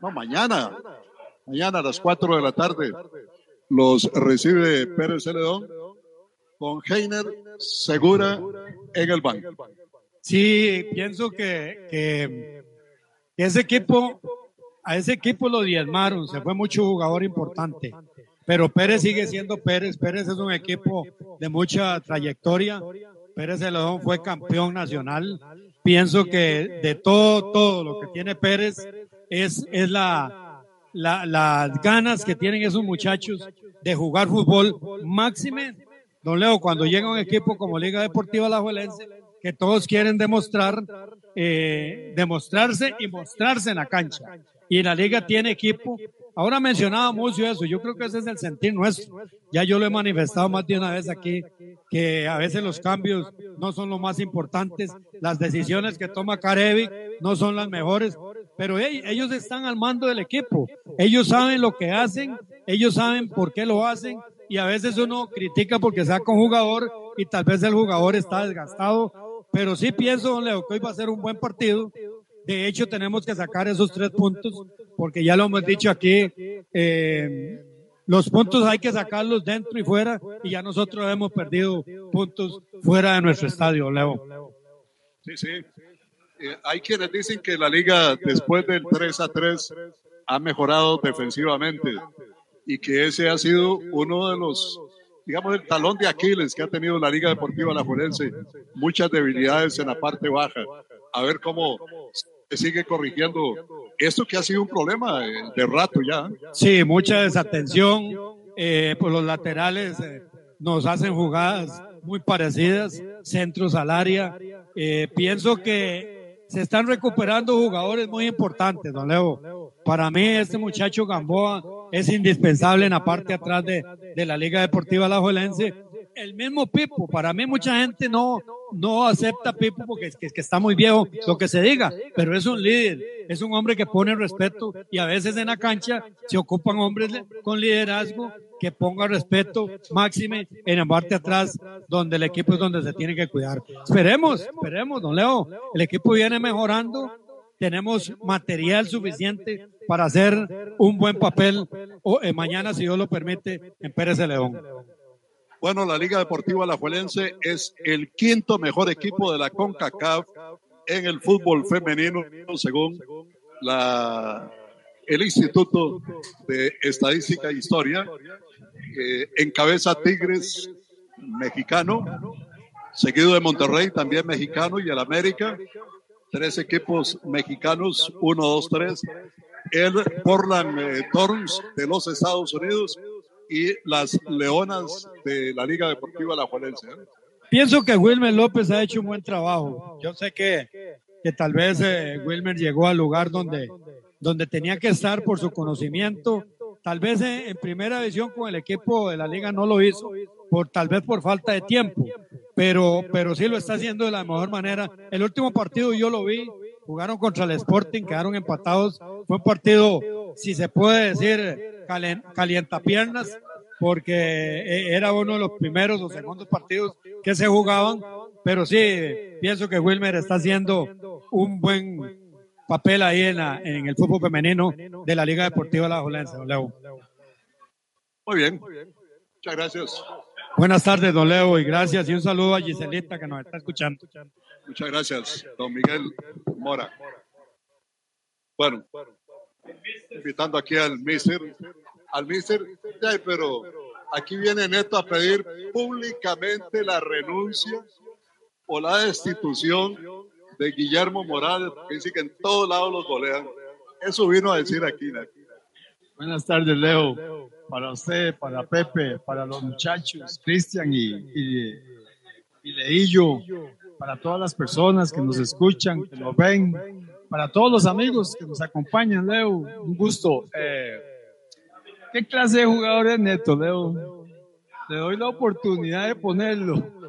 [0.00, 0.76] no, mañana,
[1.46, 2.92] mañana a las 4 de la tarde
[3.70, 5.68] los recibe Pérez Celedón
[6.60, 7.24] con Heiner
[7.58, 8.38] segura
[8.94, 9.66] en el banco.
[10.20, 12.62] Sí, pienso que,
[13.34, 14.20] ese equipo,
[14.84, 17.94] a ese equipo lo diezmaron, se fue mucho jugador importante.
[18.44, 19.96] Pero Pérez sigue siendo Pérez.
[19.96, 21.06] Pérez es un equipo
[21.38, 22.82] de mucha trayectoria.
[23.34, 25.40] Pérez Celedón fue campeón nacional.
[25.82, 28.86] Pienso que de todo, todo lo que tiene Pérez
[29.30, 33.48] es, es la, la, las ganas que tienen esos muchachos
[33.82, 35.88] de jugar fútbol máxime.
[36.22, 39.08] Don Leo, cuando llega un equipo como Liga Deportiva La Juelense,
[39.40, 40.82] que todos quieren demostrar,
[41.34, 44.24] eh, demostrarse y mostrarse en la cancha.
[44.68, 45.96] Y la liga tiene equipo.
[46.36, 49.16] Ahora mencionaba mucho eso, yo creo que ese es el sentir nuestro.
[49.50, 51.42] Ya yo lo he manifestado más de una vez aquí,
[51.90, 56.88] que a veces los cambios no son lo más importantes, las decisiones que toma Carevi
[57.20, 58.16] no son las mejores,
[58.56, 63.52] pero ellos están al mando del equipo, ellos saben lo que hacen, ellos saben por
[63.52, 64.18] qué lo hacen
[64.50, 68.44] y a veces uno critica porque saca un jugador y tal vez el jugador está
[68.44, 71.92] desgastado pero sí pienso, Leo, que hoy va a ser un buen partido.
[72.46, 76.32] De hecho, tenemos que sacar esos tres puntos, porque ya lo hemos dicho aquí,
[76.72, 77.64] eh,
[78.06, 83.14] los puntos hay que sacarlos dentro y fuera, y ya nosotros hemos perdido puntos fuera
[83.14, 84.54] de nuestro estadio, Leo.
[85.22, 85.48] Sí, sí.
[86.40, 89.74] Eh, hay quienes dicen que la liga después del 3 a 3
[90.26, 91.90] ha mejorado defensivamente
[92.74, 94.80] y que ese ha sido uno de los
[95.26, 98.32] digamos, el talón de Aquiles que ha tenido la Liga Deportiva La Forense,
[98.74, 100.60] muchas debilidades en la parte baja.
[101.12, 101.78] A ver cómo
[102.48, 103.54] se sigue corrigiendo
[103.98, 106.28] esto que ha sido un problema de, rato ya.
[106.52, 108.38] Sí, mucha desatención.
[108.56, 110.22] Eh, por los laterales eh,
[110.58, 114.36] nos hacen jugadas muy parecidas, centros al área.
[114.74, 119.72] Eh, pienso que se están recuperando jugadores muy importantes, don Leo.
[119.84, 124.60] Para mí, este muchacho Gamboa es indispensable en la parte atrás de, de la Liga
[124.60, 125.74] Deportiva Alajuelense.
[126.14, 128.40] El mismo Pipo, para mí mucha gente no,
[128.72, 132.46] no acepta Pipo porque es que, está muy viejo, lo que se diga, pero es
[132.46, 136.36] un líder, es un hombre que pone respeto y a veces en la cancha se
[136.36, 137.10] ocupan hombres
[137.42, 142.82] con liderazgo que ponga respeto máxime en la parte atrás donde el equipo es donde
[142.82, 143.62] se tiene que cuidar.
[143.84, 147.10] Esperemos, esperemos, don Leo, el equipo viene mejorando
[147.60, 151.68] tenemos material suficiente para hacer un buen papel
[152.02, 154.58] o, eh, mañana, si Dios lo permite, en Pérez de León.
[155.60, 160.26] Bueno, la Liga Deportiva Alajuelense es el quinto mejor equipo de la CONCACAF
[160.86, 162.24] en el fútbol femenino,
[162.56, 162.98] según
[163.60, 164.50] la,
[165.06, 166.00] el Instituto
[166.48, 168.06] de Estadística e Historia.
[169.36, 170.70] encabeza Tigres
[171.18, 172.06] mexicano,
[172.94, 175.58] seguido de Monterrey, también mexicano, y el América
[176.30, 179.02] tres equipos mexicanos, uno, dos, tres,
[179.72, 182.98] el Portland eh, Thorns de los Estados Unidos
[183.48, 186.86] y las Leonas de la Liga Deportiva La Juelense.
[186.86, 186.94] ¿eh?
[187.50, 189.98] Pienso que Wilmer López ha hecho un buen trabajo.
[190.00, 190.68] Yo sé que,
[191.22, 193.68] que tal vez eh, Wilmer llegó al lugar donde,
[194.20, 196.44] donde tenía que estar por su conocimiento.
[196.82, 200.10] Tal vez en, primera división con el equipo de la liga no lo hizo,
[200.48, 202.04] por, tal vez por falta de tiempo
[202.60, 204.90] pero, pero sí lo está haciendo de la mejor manera.
[205.10, 206.46] El último partido yo lo vi,
[206.82, 208.98] jugaron contra el Sporting, quedaron empatados.
[209.26, 211.86] Fue un partido, si se puede decir,
[212.34, 213.38] calientapiernas,
[213.78, 218.02] porque e, era uno de los primeros o segundos partidos que se jugaban.
[218.44, 218.78] Pero sí,
[219.40, 220.86] pienso que Wilmer está haciendo
[221.30, 222.19] un buen
[222.70, 224.72] papel ahí en, la, en el fútbol femenino
[225.04, 226.36] de la Liga Deportiva La Jolense.
[228.24, 230.04] Muy bien, muchas gracias.
[230.56, 232.08] Buenas tardes, don Leo, y gracias.
[232.08, 234.06] Y un saludo a Giselita que nos está escuchando.
[234.68, 236.14] Muchas gracias, don Miguel
[236.58, 236.92] Mora.
[238.56, 238.84] Bueno,
[240.10, 241.40] invitando aquí al Mister,
[242.12, 242.64] al Mister,
[243.24, 243.62] pero
[244.12, 247.84] aquí viene Neto a pedir públicamente la renuncia
[248.66, 249.98] o la destitución
[250.60, 253.48] de Guillermo Morales, que dice que en todos lados los golean.
[254.00, 255.10] Eso vino a decir aquí.
[256.16, 263.38] Buenas tardes, Leo para usted, para Pepe, para los muchachos, Cristian y, y, Leillo,
[263.98, 266.74] para todas las personas que nos escuchan, que nos ven,
[267.28, 270.48] para todos los amigos que nos acompañan, Leo, un gusto.
[270.52, 271.00] Eh,
[272.12, 274.26] ¿Qué clase de jugador es Neto, Leo?
[274.88, 276.99] Le doy la oportunidad de ponerlo.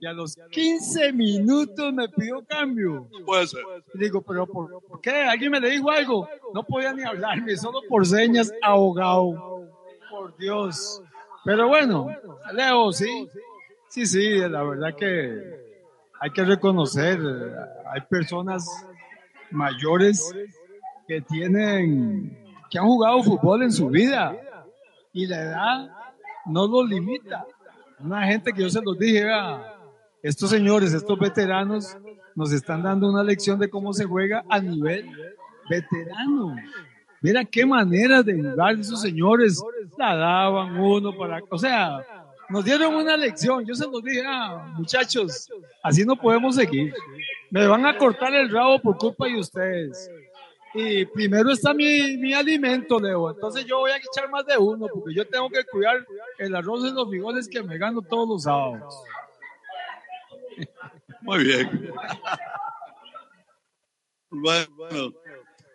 [0.00, 3.06] Y a los 15 minutos me pidió cambio.
[3.26, 3.60] Puede ser.
[3.92, 5.10] Y digo, pero ¿por, qué?
[5.10, 6.26] ¿Alguien me le dijo algo?
[6.54, 9.68] No podía ni hablarme, solo por señas, ahogado
[10.10, 11.02] por Dios.
[11.44, 12.08] Pero bueno,
[12.54, 13.28] Leo, sí,
[13.88, 15.60] sí, sí, la verdad que
[16.18, 17.18] hay que reconocer,
[17.92, 18.66] hay personas
[19.50, 20.34] mayores
[21.06, 22.38] que tienen,
[22.70, 24.34] que han jugado fútbol en su vida
[25.12, 25.90] y la edad
[26.46, 27.46] no lo limita.
[27.98, 29.79] Una gente que yo se los dije, vea,
[30.22, 31.96] estos señores, estos veteranos,
[32.34, 35.06] nos están dando una lección de cómo se juega a nivel
[35.68, 36.56] veterano.
[37.20, 39.62] Mira qué manera de jugar esos señores.
[39.98, 42.04] La daban uno para, o sea,
[42.48, 43.64] nos dieron una lección.
[43.64, 45.48] Yo se los dije, ah, muchachos,
[45.82, 46.94] así no podemos seguir.
[47.50, 50.10] Me van a cortar el rabo por culpa de ustedes.
[50.72, 53.30] Y primero está mi, mi alimento, Leo.
[53.30, 56.06] Entonces yo voy a echar más de uno porque yo tengo que cuidar
[56.38, 58.94] el arroz y los frijoles que me gano todos los sábados.
[61.22, 61.92] Muy bien.
[64.30, 65.12] Bueno,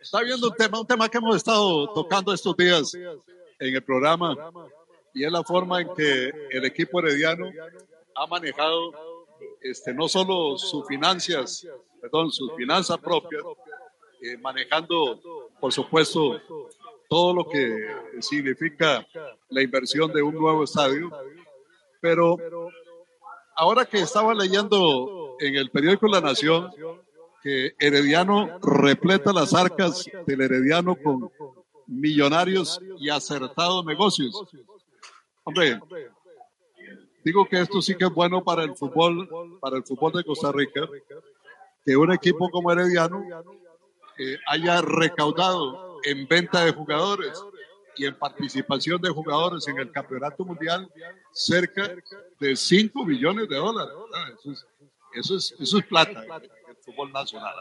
[0.02, 4.36] está viendo un tema, un tema que hemos estado tocando estos días en el programa
[5.14, 7.50] y es la forma en que el equipo herediano
[8.16, 8.92] ha manejado
[9.62, 11.68] este, no solo sus finanzas,
[12.02, 13.44] perdón, sus finanzas propias,
[14.22, 15.20] eh, manejando,
[15.60, 16.42] por supuesto,
[17.10, 17.88] todo lo que
[18.20, 19.06] significa
[19.50, 21.12] la inversión de un nuevo estadio,
[22.02, 22.38] pero
[23.56, 26.72] ahora que estaba leyendo en el periódico La Nación
[27.42, 31.30] que Herediano repleta las arcas del Herediano con
[31.88, 34.34] millonarios y acertados negocios.
[35.44, 35.80] Hombre,
[37.24, 40.52] digo que esto sí que es bueno para el fútbol, para el fútbol de Costa
[40.52, 40.88] Rica,
[41.86, 43.24] que un equipo como Herediano
[44.18, 47.44] eh, haya recaudado en venta de jugadores
[47.98, 50.90] y en participación de jugadores en el Campeonato Mundial
[51.32, 51.96] cerca
[52.40, 53.94] de 5 millones de dólares.
[54.40, 54.66] Eso es,
[55.20, 55.54] eso es,
[55.88, 57.54] plata en el fútbol nacional.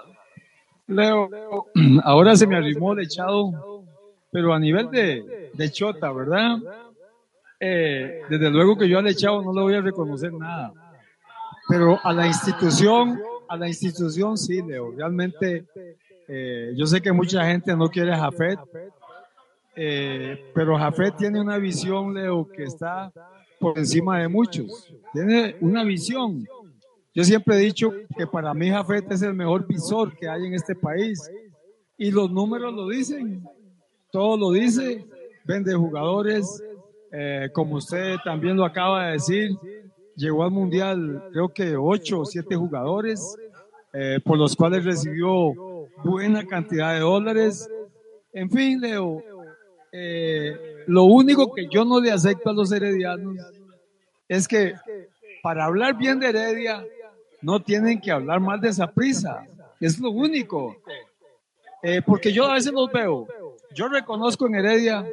[0.87, 1.29] Leo,
[2.05, 3.85] ahora se me arrimó el echado,
[4.31, 6.59] pero a nivel de, de chota, ¿verdad?
[7.61, 10.73] Eh, desde luego que yo al echado no le voy a reconocer nada,
[11.69, 15.65] pero a la institución, a la institución sí, Leo, realmente
[16.29, 18.59] eh, yo sé que mucha gente no quiere a Jafet,
[19.77, 23.13] eh, pero Jafet tiene una visión, Leo, que está
[23.59, 24.93] por encima de muchos.
[25.13, 26.47] Tiene una visión.
[27.15, 30.55] Yo siempre he dicho que para mí Jafet es el mejor visor que hay en
[30.55, 31.31] este país.
[31.97, 33.45] Y los números lo dicen.
[34.11, 35.07] Todo lo dice.
[35.45, 36.63] Vende jugadores.
[37.13, 39.51] Eh, como usted también lo acaba de decir,
[40.17, 43.37] llegó al Mundial creo que ocho o siete jugadores,
[43.93, 45.53] eh, por los cuales recibió
[46.03, 47.71] buena cantidad de dólares.
[48.33, 49.23] En fin, Leo,
[49.93, 53.37] eh, lo único que yo no le acepto a los heredianos
[54.27, 54.75] es que
[55.41, 56.85] para hablar bien de Heredia
[57.45, 59.47] no tienen que hablar mal de esa prisa.
[59.79, 60.77] Es lo único.
[61.83, 63.29] Eh, porque yo a veces los veo.
[63.75, 65.05] Yo reconozco en Heredia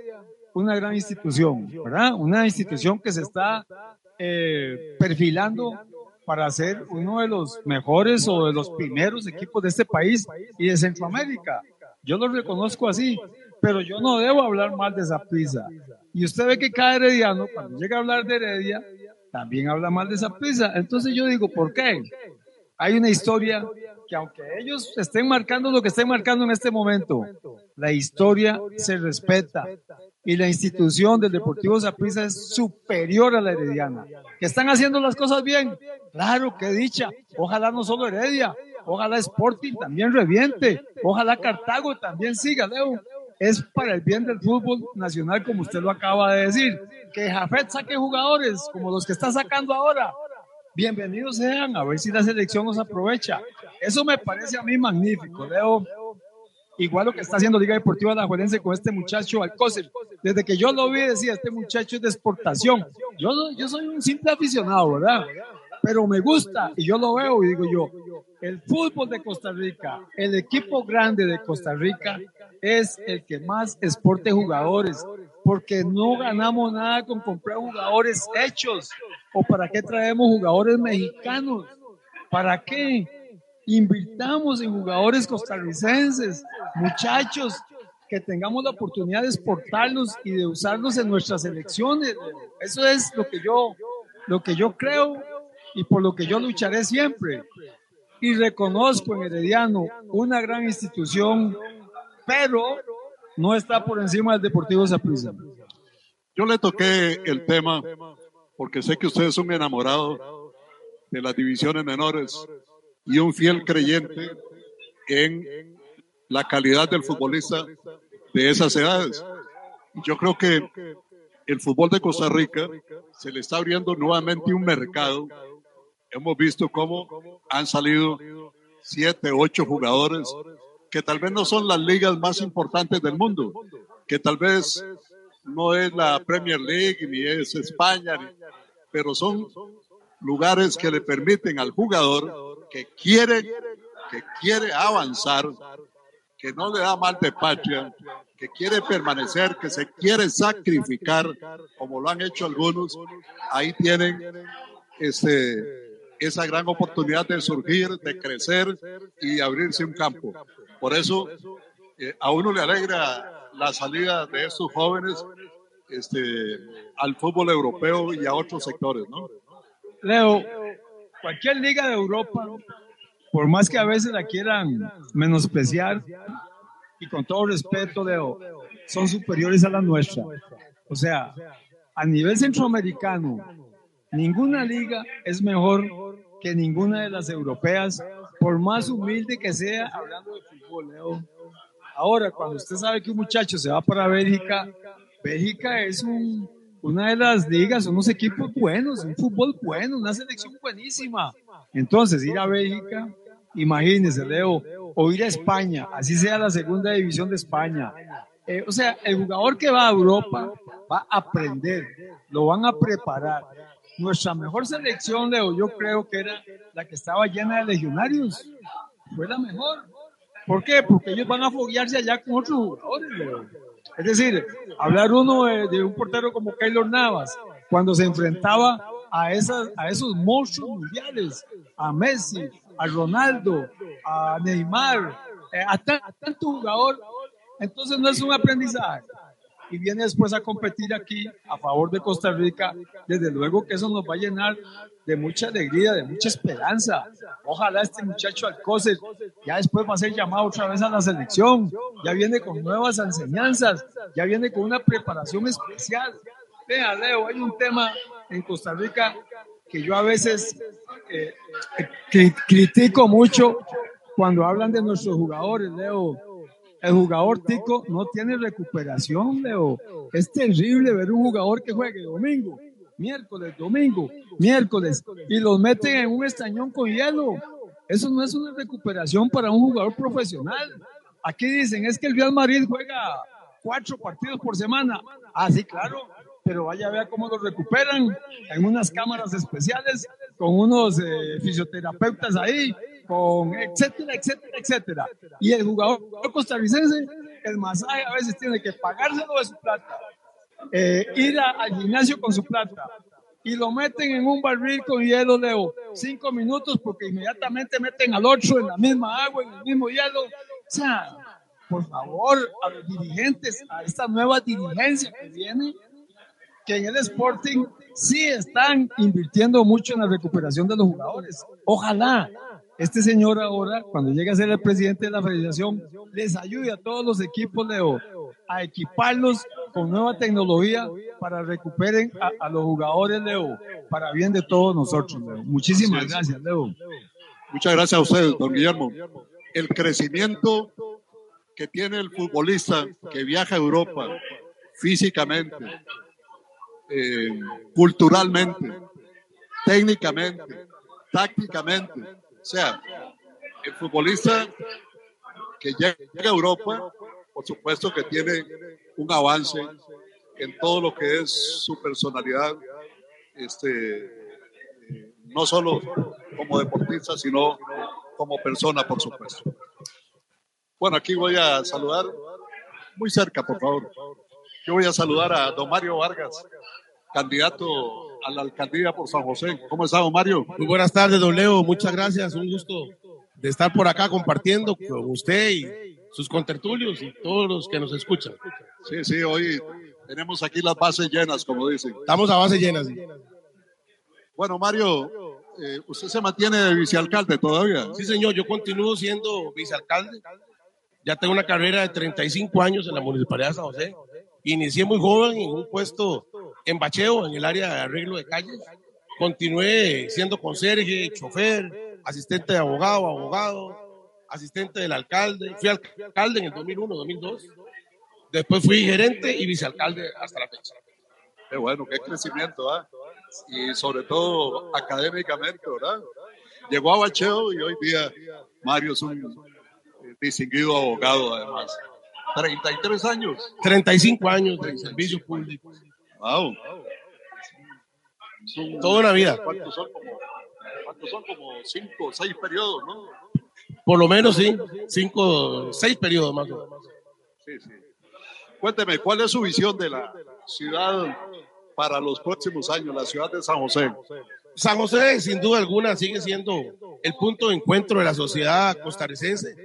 [0.53, 2.13] una gran institución, ¿verdad?
[2.13, 3.65] Una institución que se está
[4.17, 5.77] eh, perfilando
[6.25, 10.25] para ser uno de los mejores o de los primeros equipos de este país
[10.57, 11.61] y de Centroamérica.
[12.01, 13.19] Yo lo reconozco así,
[13.61, 15.67] pero yo no debo hablar mal de esa prisa.
[16.13, 18.81] Y usted ve que cada herediano, cuando llega a hablar de Heredia,
[19.31, 20.31] también habla mal de esa.
[20.75, 22.01] Entonces yo digo, ¿por qué?
[22.77, 23.63] Hay una historia
[24.07, 27.25] que aunque ellos estén marcando lo que estén marcando en este momento,
[27.75, 29.65] la historia se respeta
[30.25, 34.05] y la institución del Deportivo Zaprisa es superior a la Herediana.
[34.39, 35.77] ¿Que están haciendo las cosas bien?
[36.11, 37.09] Claro, qué dicha.
[37.37, 38.53] Ojalá no solo Heredia,
[38.85, 42.99] ojalá Sporting también reviente, ojalá Cartago también siga, Leo
[43.41, 46.79] es para el bien del fútbol nacional, como usted lo acaba de decir.
[47.11, 50.13] Que Jafet saque jugadores como los que está sacando ahora.
[50.75, 53.41] Bienvenidos sean, a ver si la selección nos aprovecha.
[53.81, 55.83] Eso me parece a mí magnífico, Leo.
[56.77, 59.91] Igual lo que está haciendo Liga Deportiva La Juelense con este muchacho Alcócer.
[60.21, 62.85] Desde que yo lo vi, decía, este muchacho es de exportación.
[63.17, 65.25] Yo, yo soy un simple aficionado, ¿verdad?
[65.81, 69.99] Pero me gusta y yo lo veo y digo yo, el fútbol de Costa Rica,
[70.15, 72.19] el equipo grande de Costa Rica
[72.61, 75.05] es el que más exporte jugadores,
[75.43, 78.89] porque no ganamos nada con comprar jugadores hechos.
[79.33, 81.65] ¿O para qué traemos jugadores mexicanos?
[82.29, 83.07] ¿Para qué?
[83.65, 86.43] Invirtamos en jugadores costarricenses,
[86.75, 87.55] muchachos,
[88.09, 92.15] que tengamos la oportunidad de exportarlos y de usarlos en nuestras elecciones.
[92.59, 93.73] Eso es lo que yo,
[94.27, 95.23] lo que yo creo
[95.73, 97.43] y por lo que yo lucharé siempre.
[98.19, 101.57] Y reconozco en Herediano una gran institución
[102.25, 102.77] pero
[103.37, 105.33] no está por encima del Deportivo Zaprisa.
[106.35, 107.81] Yo le toqué el tema
[108.55, 110.19] porque sé que ustedes son enamorados
[111.09, 112.47] de las divisiones menores
[113.05, 114.31] y un fiel creyente
[115.07, 115.77] en
[116.29, 117.65] la calidad del futbolista
[118.33, 119.23] de esas edades.
[120.05, 120.69] Yo creo que
[121.47, 122.69] el fútbol de Costa Rica
[123.19, 125.27] se le está abriendo nuevamente un mercado.
[126.09, 128.17] Hemos visto cómo han salido
[128.81, 130.33] siete, ocho jugadores
[130.91, 133.53] que tal vez no son las ligas más importantes del mundo,
[134.05, 134.83] que tal vez
[135.45, 138.19] no es la Premier League, ni es España,
[138.91, 139.47] pero son
[140.19, 143.41] lugares que le permiten al jugador que quiere,
[144.11, 145.47] que quiere avanzar,
[146.37, 147.93] que no le da mal de patria,
[148.37, 151.25] que quiere permanecer, que se quiere sacrificar,
[151.77, 152.97] como lo han hecho algunos,
[153.51, 154.19] ahí tienen
[154.99, 155.81] este,
[156.19, 158.77] esa gran oportunidad de surgir, de crecer
[159.21, 160.33] y abrirse un campo.
[160.81, 161.29] Por eso,
[161.97, 165.23] eh, a uno le alegra la salida de estos jóvenes
[165.89, 166.17] este,
[166.97, 169.29] al fútbol europeo y a otros sectores, ¿no?
[170.01, 170.43] Leo,
[171.21, 172.47] cualquier liga de Europa,
[173.31, 176.03] por más que a veces la quieran menospreciar,
[176.99, 178.39] y con todo respeto, Leo,
[178.87, 180.23] son superiores a la nuestra.
[180.89, 181.33] O sea,
[181.93, 183.37] a nivel centroamericano,
[184.11, 188.03] ninguna liga es mejor que ninguna de las europeas,
[188.41, 191.23] por más humilde que sea, hablando de fútbol, Leo.
[191.95, 194.67] Ahora, cuando usted sabe que un muchacho se va para Bélgica,
[195.23, 196.49] Bélgica es un,
[196.81, 201.31] una de las ligas, unos equipos buenos, un fútbol bueno, una selección buenísima.
[201.71, 203.07] Entonces, ir a Bélgica,
[203.53, 204.63] imagínese, Leo,
[204.95, 207.93] o ir a España, así sea la segunda división de España.
[208.47, 210.51] Eh, o sea, el jugador que va a Europa
[210.91, 211.85] va a aprender,
[212.31, 213.43] lo van a preparar.
[214.01, 216.43] Nuestra mejor selección, Leo, yo creo que era
[216.73, 218.43] la que estaba llena de legionarios.
[219.15, 219.85] Fue la mejor.
[220.47, 220.81] ¿Por qué?
[220.83, 223.47] Porque ellos van a foguearse allá con otros jugadores.
[223.97, 224.45] Es decir,
[224.79, 227.37] hablar uno de, un portero como Keylor Navas,
[227.69, 231.45] cuando se enfrentaba a, a esos monstruos mundiales,
[231.77, 233.69] a Messi, a Ronaldo,
[234.03, 235.15] a Neymar,
[235.51, 236.99] eh, a, tanto jugador,
[237.59, 239.03] entonces no es un aprendizaje.
[239.71, 242.75] Y viene después a competir aquí a favor de Costa Rica,
[243.07, 244.57] desde luego que eso nos va a llenar
[245.05, 247.05] de mucha alegría, de mucha esperanza.
[247.45, 248.97] Ojalá este muchacho Alcocer
[249.45, 251.71] ya después va a ser llamado otra vez a la selección,
[252.03, 256.13] ya viene con nuevas enseñanzas, ya viene con una preparación especial.
[256.67, 257.91] Vea, Leo, hay un tema
[258.29, 259.15] en Costa Rica
[259.67, 260.55] que yo a veces
[261.09, 261.33] eh,
[262.11, 263.59] eh, critico mucho
[264.15, 266.30] cuando hablan de nuestros jugadores, Leo.
[266.81, 269.77] El jugador tico no tiene recuperación, Leo.
[270.11, 272.59] Es terrible ver un jugador que juegue domingo,
[272.97, 274.09] miércoles, domingo,
[274.39, 277.35] miércoles, y los meten en un estañón con hielo.
[277.87, 280.81] Eso no es una recuperación para un jugador profesional.
[281.23, 282.97] Aquí dicen, es que el Real Madrid juega
[283.61, 284.99] cuatro partidos por semana.
[285.33, 286.07] Ah, sí, claro,
[286.43, 288.07] pero vaya a ver cómo lo recuperan
[288.49, 292.73] en unas cámaras especiales, con unos eh, fisioterapeutas ahí,
[293.11, 295.05] con etcétera, etcétera, etcétera.
[295.41, 295.99] Y el jugador
[296.31, 297.05] costarricense,
[297.43, 299.97] el masaje a veces tiene que pagárselo de su plata,
[300.71, 302.89] eh, ir al gimnasio con su plata,
[303.43, 308.25] y lo meten en un barril con hielo, Leo, cinco minutos porque inmediatamente meten al
[308.25, 310.21] otro en la misma agua, en el mismo hielo.
[310.21, 310.29] O
[310.69, 311.09] sea,
[311.67, 315.73] por favor, a los dirigentes, a esta nueva dirigencia que viene,
[316.65, 321.43] que en el Sporting sí están invirtiendo mucho en la recuperación de los jugadores.
[321.65, 322.29] Ojalá
[322.81, 326.77] este señor ahora, cuando llegue a ser el presidente de la federación, les ayude a
[326.77, 328.01] todos los equipos, Leo,
[328.47, 333.55] a equiparlos con nueva tecnología para recuperen a, los jugadores, Leo,
[333.87, 335.43] para bien de todos nosotros, Leo.
[335.43, 336.73] Muchísimas gracias, Leo.
[337.53, 338.91] Muchas gracias a usted, don Guillermo.
[339.53, 340.71] El crecimiento
[341.55, 344.07] que tiene el futbolista que viaja a Europa
[344.73, 345.55] físicamente,
[346.89, 347.29] eh,
[347.75, 348.73] culturalmente,
[349.67, 350.65] técnicamente,
[351.11, 352.20] tácticamente.
[352.41, 352.81] O sea,
[353.63, 354.47] el futbolista
[355.59, 356.91] que llega a Europa,
[357.33, 358.43] por supuesto que tiene
[358.97, 359.59] un avance
[360.37, 362.57] en todo lo que es su personalidad,
[363.35, 365.79] este, eh, no solo
[366.35, 367.59] como deportista, sino
[368.17, 369.53] como persona, por supuesto.
[370.79, 372.05] Bueno, aquí voy a saludar,
[372.95, 373.91] muy cerca, por favor.
[374.65, 376.43] Yo voy a saludar a don Mario Vargas,
[377.13, 379.59] candidato a la alcaldía por San José.
[379.69, 380.45] ¿Cómo está, don Mario?
[380.57, 381.63] Muy buenas tardes, don Leo.
[381.63, 382.35] Muchas gracias.
[382.35, 382.87] Un gusto
[383.35, 387.93] de estar por acá compartiendo con usted y sus contertulios y todos los que nos
[387.93, 388.33] escuchan.
[388.83, 389.59] Sí, sí, hoy
[390.07, 391.95] tenemos aquí las bases llenas, como dicen.
[391.99, 392.87] Estamos a base llenas.
[394.35, 395.09] Bueno, Mario,
[395.61, 397.87] eh, ¿usted se mantiene de vicealcalde todavía?
[397.93, 400.21] Sí, señor, yo continúo siendo vicealcalde.
[401.05, 403.95] Ya tengo una carrera de 35 años en la Municipalidad de San José.
[404.43, 406.27] Inicié muy joven en un puesto
[406.65, 408.59] en bacheo, en el área de arreglo de calles.
[409.17, 415.55] Continué siendo conserje, chofer, asistente de abogado, abogado, asistente del alcalde.
[415.59, 417.47] Fui alcalde en el 2001, 2002.
[418.31, 420.73] Después fui gerente y vicealcalde hasta la fecha.
[421.49, 422.87] Qué bueno, qué crecimiento, ¿ah?
[423.49, 426.01] Y sobre todo académicamente, ¿verdad?
[426.69, 428.11] Llegó a bacheo y hoy día
[428.63, 429.43] Mario es un
[430.21, 431.77] distinguido abogado, además.
[432.35, 433.55] 33 años.
[433.61, 435.71] 35 años de servicio público.
[436.21, 436.55] Wow.
[438.45, 439.37] Son- Toda una vida.
[439.43, 439.91] ¿Cuántos son?
[439.91, 440.11] Como,
[440.85, 441.23] ¿Cuántos son?
[441.23, 443.07] Como cinco o seis periodos, ¿no?
[443.85, 444.55] Por lo menos, sí.
[444.87, 446.79] Cinco, seis periodos más o menos.
[447.45, 447.69] Sí, sí.
[448.59, 450.13] Cuénteme, ¿cuál es su visión de la
[450.45, 451.17] ciudad
[451.75, 453.91] para los próximos años, la ciudad de San José?
[454.55, 456.53] San José, sin duda alguna, sigue siendo
[457.01, 459.55] el punto de encuentro de la sociedad costarricense.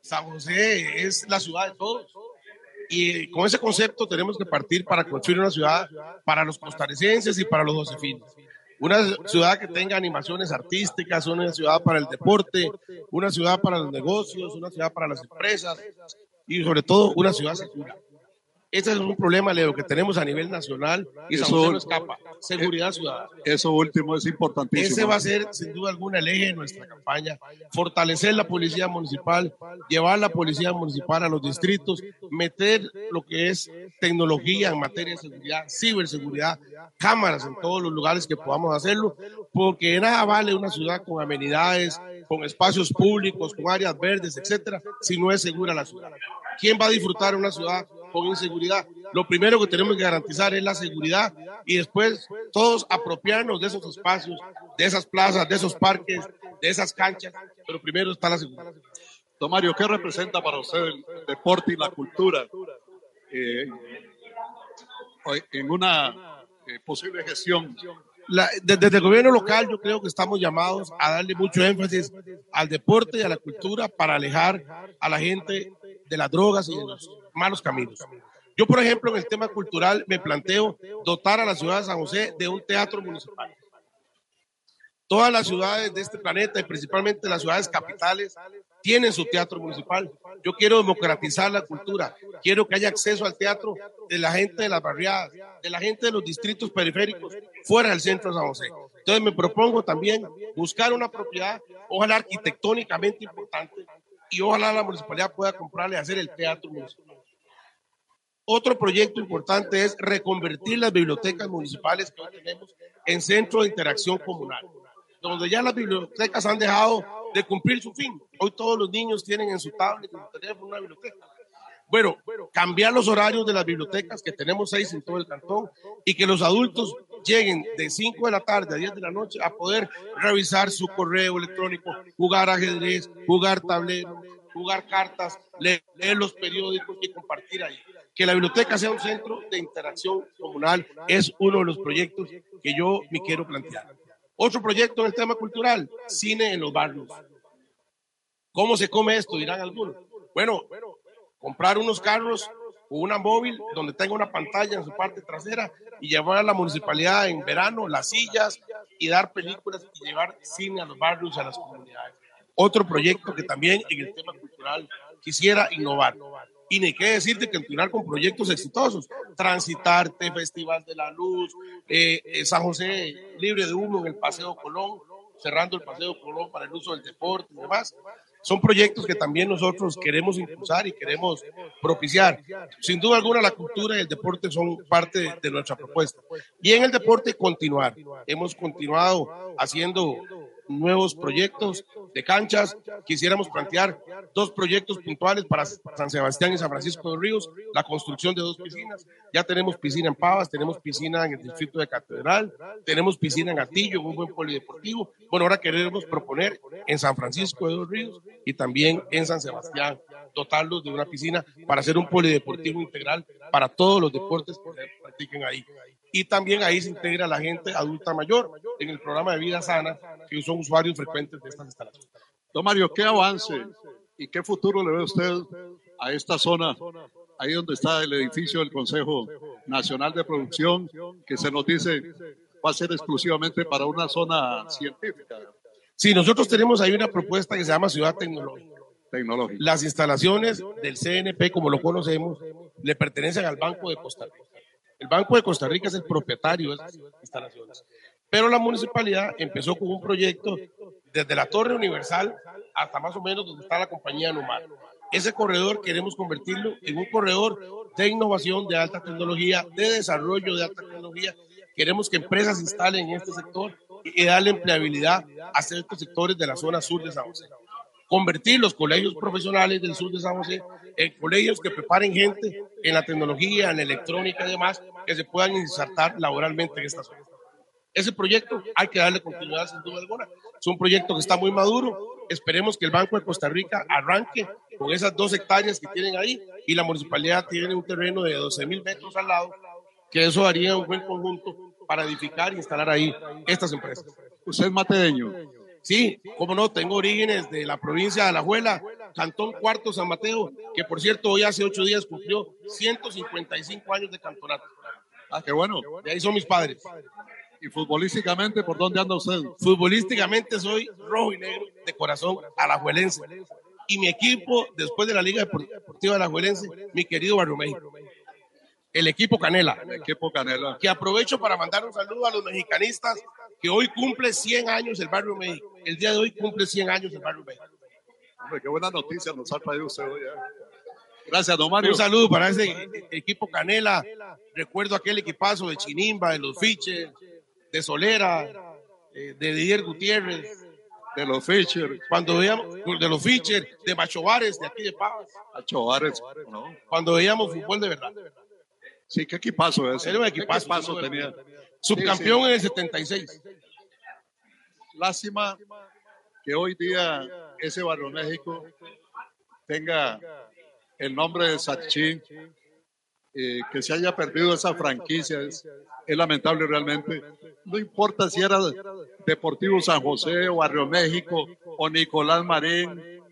[0.00, 2.06] San José es la ciudad de todos.
[2.94, 5.88] Y con ese concepto tenemos que partir para construir una ciudad
[6.24, 8.22] para los costarricenses y para los josefines.
[8.78, 12.70] Una ciudad que tenga animaciones artísticas, una ciudad para el deporte,
[13.10, 15.82] una ciudad para los negocios, una ciudad para las empresas
[16.46, 17.96] y sobre todo una ciudad segura.
[18.74, 22.18] Ese es un problema, Leo, que tenemos a nivel nacional y Eso- no escapa.
[22.40, 23.28] Seguridad ciudadana.
[23.44, 24.96] Eso último es importantísimo.
[24.96, 27.38] Ese va a ser, sin duda alguna, el eje de nuestra campaña.
[27.72, 29.54] Fortalecer la policía municipal,
[29.88, 32.02] llevar la policía municipal a los distritos,
[32.32, 33.70] meter lo que es
[34.00, 36.58] tecnología en materia de seguridad, ciberseguridad,
[36.98, 39.16] cámaras en todos los lugares que podamos hacerlo,
[39.52, 45.16] porque nada vale una ciudad con amenidades, con espacios públicos, con áreas verdes, etcétera, si
[45.16, 46.10] no es segura la ciudad.
[46.60, 48.86] ¿Quién va a disfrutar una ciudad con inseguridad?
[49.12, 51.34] Lo primero que tenemos que garantizar es la seguridad
[51.66, 54.38] y después todos apropiarnos de esos espacios,
[54.78, 56.20] de esas plazas, de esos parques,
[56.62, 57.32] de esas canchas,
[57.66, 58.72] pero primero está la seguridad.
[59.40, 62.46] Don Mario, ¿qué representa para usted el deporte y la cultura
[63.32, 63.66] eh,
[65.52, 67.76] en una eh, posible gestión?
[68.28, 72.10] La- de- desde el gobierno local yo creo que estamos llamados a darle mucho énfasis
[72.52, 74.64] al deporte y a la cultura para alejar
[74.98, 75.70] a la gente
[76.06, 77.98] de las drogas y de los malos caminos.
[78.56, 81.98] Yo, por ejemplo, en el tema cultural me planteo dotar a la ciudad de San
[81.98, 83.54] José de un teatro municipal.
[85.06, 88.36] Todas las ciudades de este planeta y principalmente las ciudades capitales
[88.82, 90.10] tienen su teatro municipal.
[90.44, 92.14] Yo quiero democratizar la cultura.
[92.42, 93.74] Quiero que haya acceso al teatro
[94.08, 95.32] de la gente de las barriadas,
[95.62, 97.34] de la gente de los distritos periféricos,
[97.64, 98.66] fuera del centro de San José.
[98.98, 100.26] Entonces me propongo también
[100.56, 103.86] buscar una propiedad, ojalá arquitectónicamente importante,
[104.34, 107.16] y ojalá la municipalidad pueda comprarle y hacer el teatro municipal.
[108.46, 112.74] Otro proyecto importante es reconvertir las bibliotecas municipales que hoy tenemos
[113.06, 114.66] en centro de interacción comunal,
[115.22, 118.20] donde ya las bibliotecas han dejado de cumplir su fin.
[118.38, 121.33] Hoy todos los niños tienen en su tablet, en su teléfono, una biblioteca.
[121.94, 122.18] Bueno,
[122.52, 125.70] cambiar los horarios de las bibliotecas, que tenemos seis en todo el cantón,
[126.04, 126.92] y que los adultos
[127.24, 130.88] lleguen de 5 de la tarde a 10 de la noche a poder revisar su
[130.88, 134.20] correo electrónico, jugar ajedrez, jugar tablero,
[134.52, 137.78] jugar cartas, leer, leer los periódicos y compartir ahí.
[138.12, 142.74] Que la biblioteca sea un centro de interacción comunal es uno de los proyectos que
[142.76, 143.94] yo me quiero plantear.
[144.34, 147.06] Otro proyecto en el tema cultural, cine en los barrios.
[148.50, 149.36] ¿Cómo se come esto?
[149.36, 149.94] Dirán algunos.
[150.34, 150.64] Bueno,
[151.44, 152.50] comprar unos carros
[152.88, 155.70] o una móvil donde tenga una pantalla en su parte trasera
[156.00, 158.58] y llevar a la municipalidad en verano las sillas
[158.98, 162.14] y dar películas y llevar cine a los barrios, a las comunidades.
[162.54, 164.88] Otro proyecto que también en el tema cultural
[165.20, 166.16] quisiera innovar.
[166.70, 169.06] Y ni qué decir de continuar con proyectos exitosos.
[169.36, 171.54] Transitarte, Festival de la Luz,
[171.86, 174.98] eh, eh, San José libre de humo en el Paseo Colón,
[175.36, 177.94] cerrando el Paseo Colón para el uso del deporte y demás.
[178.44, 181.42] Son proyectos que también nosotros queremos impulsar y queremos
[181.80, 182.42] propiciar.
[182.78, 186.20] Sin duda alguna, la cultura y el deporte son parte de, nuestra propuesta.
[186.60, 187.94] Y en el deporte, continuar.
[188.26, 190.18] Hemos continuado haciendo
[190.68, 191.84] nuevos proyectos
[192.14, 192.76] de canchas.
[193.06, 193.98] Quisiéramos plantear
[194.34, 198.56] dos proyectos puntuales para San Sebastián y San Francisco de Ríos, la construcción de dos
[198.56, 199.06] piscinas.
[199.32, 202.52] Ya tenemos piscina en Pavas, tenemos piscina en el distrito de Catedral,
[202.84, 205.10] tenemos piscina en Atillo, un buen polideportivo.
[205.30, 209.98] Bueno, ahora queremos proponer en San Francisco de los Ríos y también en San Sebastián
[210.34, 214.70] dotarlos de una piscina para hacer un polideportivo integral para todos los deportes que
[215.02, 215.64] practiquen ahí.
[216.16, 219.98] Y también ahí se integra la gente adulta mayor en el programa de vida sana,
[220.30, 222.08] que son usuarios frecuentes de estas instalaciones.
[222.52, 223.66] Don Mario, ¿qué avance
[224.16, 225.32] y qué futuro le ve usted
[225.98, 226.76] a esta zona,
[227.36, 229.26] ahí donde está el edificio del Consejo
[229.66, 230.88] Nacional de Producción,
[231.26, 232.00] que se nos dice
[232.64, 235.36] va a ser exclusivamente para una zona científica,
[235.96, 238.80] Sí, nosotros tenemos ahí una propuesta que se llama Ciudad Tecnológica.
[239.10, 239.58] tecnológica?
[239.60, 242.38] Las instalaciones del CNP, como lo conocemos,
[242.82, 244.53] le pertenecen al Banco de Costa Rica.
[244.98, 247.84] El Banco de Costa Rica es el propietario de esas instalaciones.
[248.30, 250.56] Pero la municipalidad empezó con un proyecto
[251.12, 252.34] desde la Torre Universal
[252.74, 254.66] hasta más o menos donde está la compañía Numar.
[255.12, 260.64] Ese corredor queremos convertirlo en un corredor de innovación, de alta tecnología, de desarrollo de
[260.64, 261.34] alta tecnología.
[261.76, 266.56] Queremos que empresas instalen en este sector y darle empleabilidad a ciertos sectores de la
[266.56, 267.46] zona sur de San José
[268.08, 270.62] convertir los colegios profesionales del sur de San José
[270.96, 275.24] en colegios que preparen gente en la tecnología, en la electrónica y demás, que se
[275.24, 277.20] puedan insertar laboralmente en esta zona.
[277.92, 280.28] ese proyecto hay que darle continuidad sin duda alguna.
[280.60, 282.26] Es un proyecto que está muy maduro.
[282.28, 284.48] Esperemos que el Banco de Costa Rica arranque
[284.78, 288.66] con esas dos hectáreas que tienen ahí y la municipalidad tiene un terreno de 12
[288.66, 289.54] mil metros al lado,
[290.10, 293.14] que eso haría un buen conjunto para edificar e instalar ahí
[293.46, 294.06] estas empresas.
[294.44, 295.32] Usted es matedeño.
[295.84, 298.82] Sí, cómo no, tengo orígenes de la provincia de Alajuela,
[299.14, 304.18] Cantón Cuarto San Mateo, que por cierto hoy hace ocho días cumplió 155 años de
[304.18, 304.64] campeonato.
[305.30, 305.82] Ah, qué bueno.
[306.02, 306.82] De ahí son mis padres.
[307.60, 309.40] ¿Y futbolísticamente por dónde anda usted?
[309.58, 313.20] Futbolísticamente soy rojo y negro de corazón alajuelense.
[313.86, 317.92] Y mi equipo, después de la Liga Deportiva Alajuelense, mi querido Barrio México.
[318.90, 319.78] El equipo Canela.
[319.82, 320.78] El equipo Canela.
[320.80, 323.22] Que aprovecho para mandar un saludo a los mexicanistas
[323.60, 325.73] que hoy cumple 100 años el Barrio México.
[325.84, 327.64] El día de hoy cumple 100 años el Barrio México.
[328.42, 330.20] Hombre, qué buena noticia nos ha traído usted hoy.
[330.20, 330.26] ¿eh?
[331.26, 331.90] Gracias, don Mario.
[331.90, 334.04] Un saludo para ese equipo Canela.
[334.54, 337.10] Recuerdo aquel equipazo de Chinimba, de los Fiches,
[337.72, 338.76] de Solera,
[339.14, 340.64] eh, de Didier Gutiérrez.
[341.16, 342.00] De los Fischer.
[342.08, 345.28] Cuando veíamos, de los Fischer, de Machovares, de aquí de Pavas.
[345.54, 346.20] Machovares,
[346.50, 346.76] ¿no?
[346.88, 348.12] Cuando veíamos fútbol de verdad.
[349.06, 350.04] Sí, qué equipazo es.
[350.06, 351.34] Era un equipazo, ¿Qué equipazo tenía.
[351.80, 352.48] Subcampeón sí, sí.
[352.48, 353.42] en el 76.
[354.96, 355.58] Lástima
[356.44, 357.28] que hoy día
[357.58, 358.64] ese Barrio México
[359.66, 360.20] tenga
[360.98, 362.22] el nombre de Sachín,
[363.34, 365.66] eh, que se haya perdido esa franquicia, es,
[366.06, 367.22] lamentable realmente.
[367.64, 368.58] No importa si era
[369.26, 373.22] Deportivo San José o Barrio México o Nicolás Marín,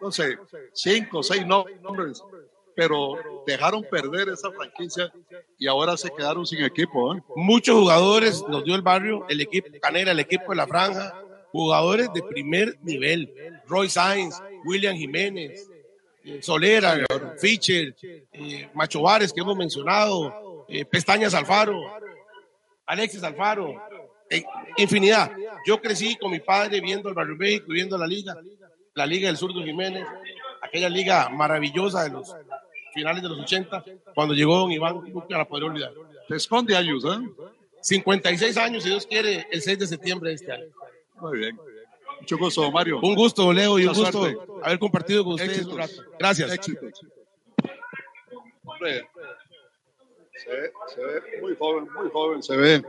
[0.00, 0.38] no sé,
[0.72, 2.22] cinco seis nombres,
[2.74, 3.16] pero
[3.46, 5.12] dejaron perder esa franquicia
[5.58, 7.14] y ahora se quedaron sin equipo.
[7.14, 7.22] ¿eh?
[7.36, 11.14] Muchos jugadores nos dio el barrio, el equipo Canera, el equipo de la Franja,
[11.52, 13.32] jugadores de primer nivel,
[13.66, 15.70] Roy Sainz, William Jiménez,
[16.40, 17.04] Solera,
[17.38, 17.94] Fischer,
[18.32, 21.78] eh, Macho Vares, que hemos mencionado, eh, Pestañas Alfaro,
[22.86, 23.80] Alexis Alfaro,
[24.30, 24.42] eh,
[24.76, 25.32] infinidad.
[25.66, 28.36] Yo crecí con mi padre viendo el Barrio México, viendo la liga,
[28.94, 30.06] la liga del Sur de Jiménez,
[30.62, 32.34] aquella liga maravillosa de los
[32.94, 33.84] finales de los 80,
[34.14, 35.92] cuando llegó don Iván, nunca la podré olvidar.
[36.28, 37.18] Te esconde años, ¿eh?
[37.80, 40.66] 56 años, si Dios quiere, el 6 de septiembre de este año.
[41.20, 41.58] Muy bien.
[42.20, 43.00] Mucho gusto, Mario.
[43.02, 44.38] Un gusto, Leo, y un gusto suerte.
[44.62, 45.66] haber compartido con ustedes.
[46.18, 46.52] Gracias.
[46.52, 46.86] Éxito.
[48.64, 49.06] Hombre,
[50.32, 52.84] se ve, se ve muy joven, muy joven, se ve.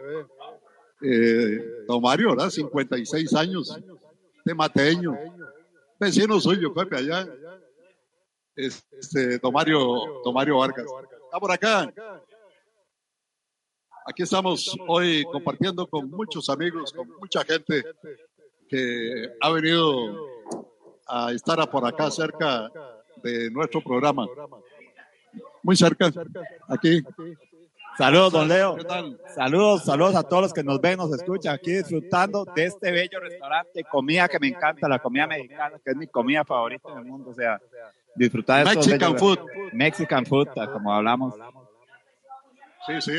[1.01, 2.49] Eh, don Mario, ¿verdad?
[2.49, 3.77] 56 años,
[4.45, 5.17] de Mateño,
[5.99, 7.27] vecino suyo, Pepe, allá.
[8.55, 10.85] Este, don Mario, don Mario Vargas.
[11.25, 11.91] Está por acá.
[14.07, 17.83] Aquí estamos hoy compartiendo con muchos amigos, con mucha gente
[18.69, 20.15] que ha venido
[21.07, 22.71] a estar por acá cerca
[23.23, 24.27] de nuestro programa.
[25.63, 26.11] Muy cerca,
[26.67, 27.03] aquí.
[27.97, 28.77] Saludos, don Leo.
[29.33, 33.19] Saludos, saludos a todos los que nos ven, nos escuchan aquí disfrutando de este bello
[33.19, 37.05] restaurante, comida que me encanta, la comida mexicana, que es mi comida favorita en el
[37.05, 37.31] mundo.
[37.31, 37.59] O sea,
[38.15, 39.39] disfrutar de Mexican food.
[39.71, 41.35] Mexican food, como hablamos.
[42.87, 43.17] Sí, sí.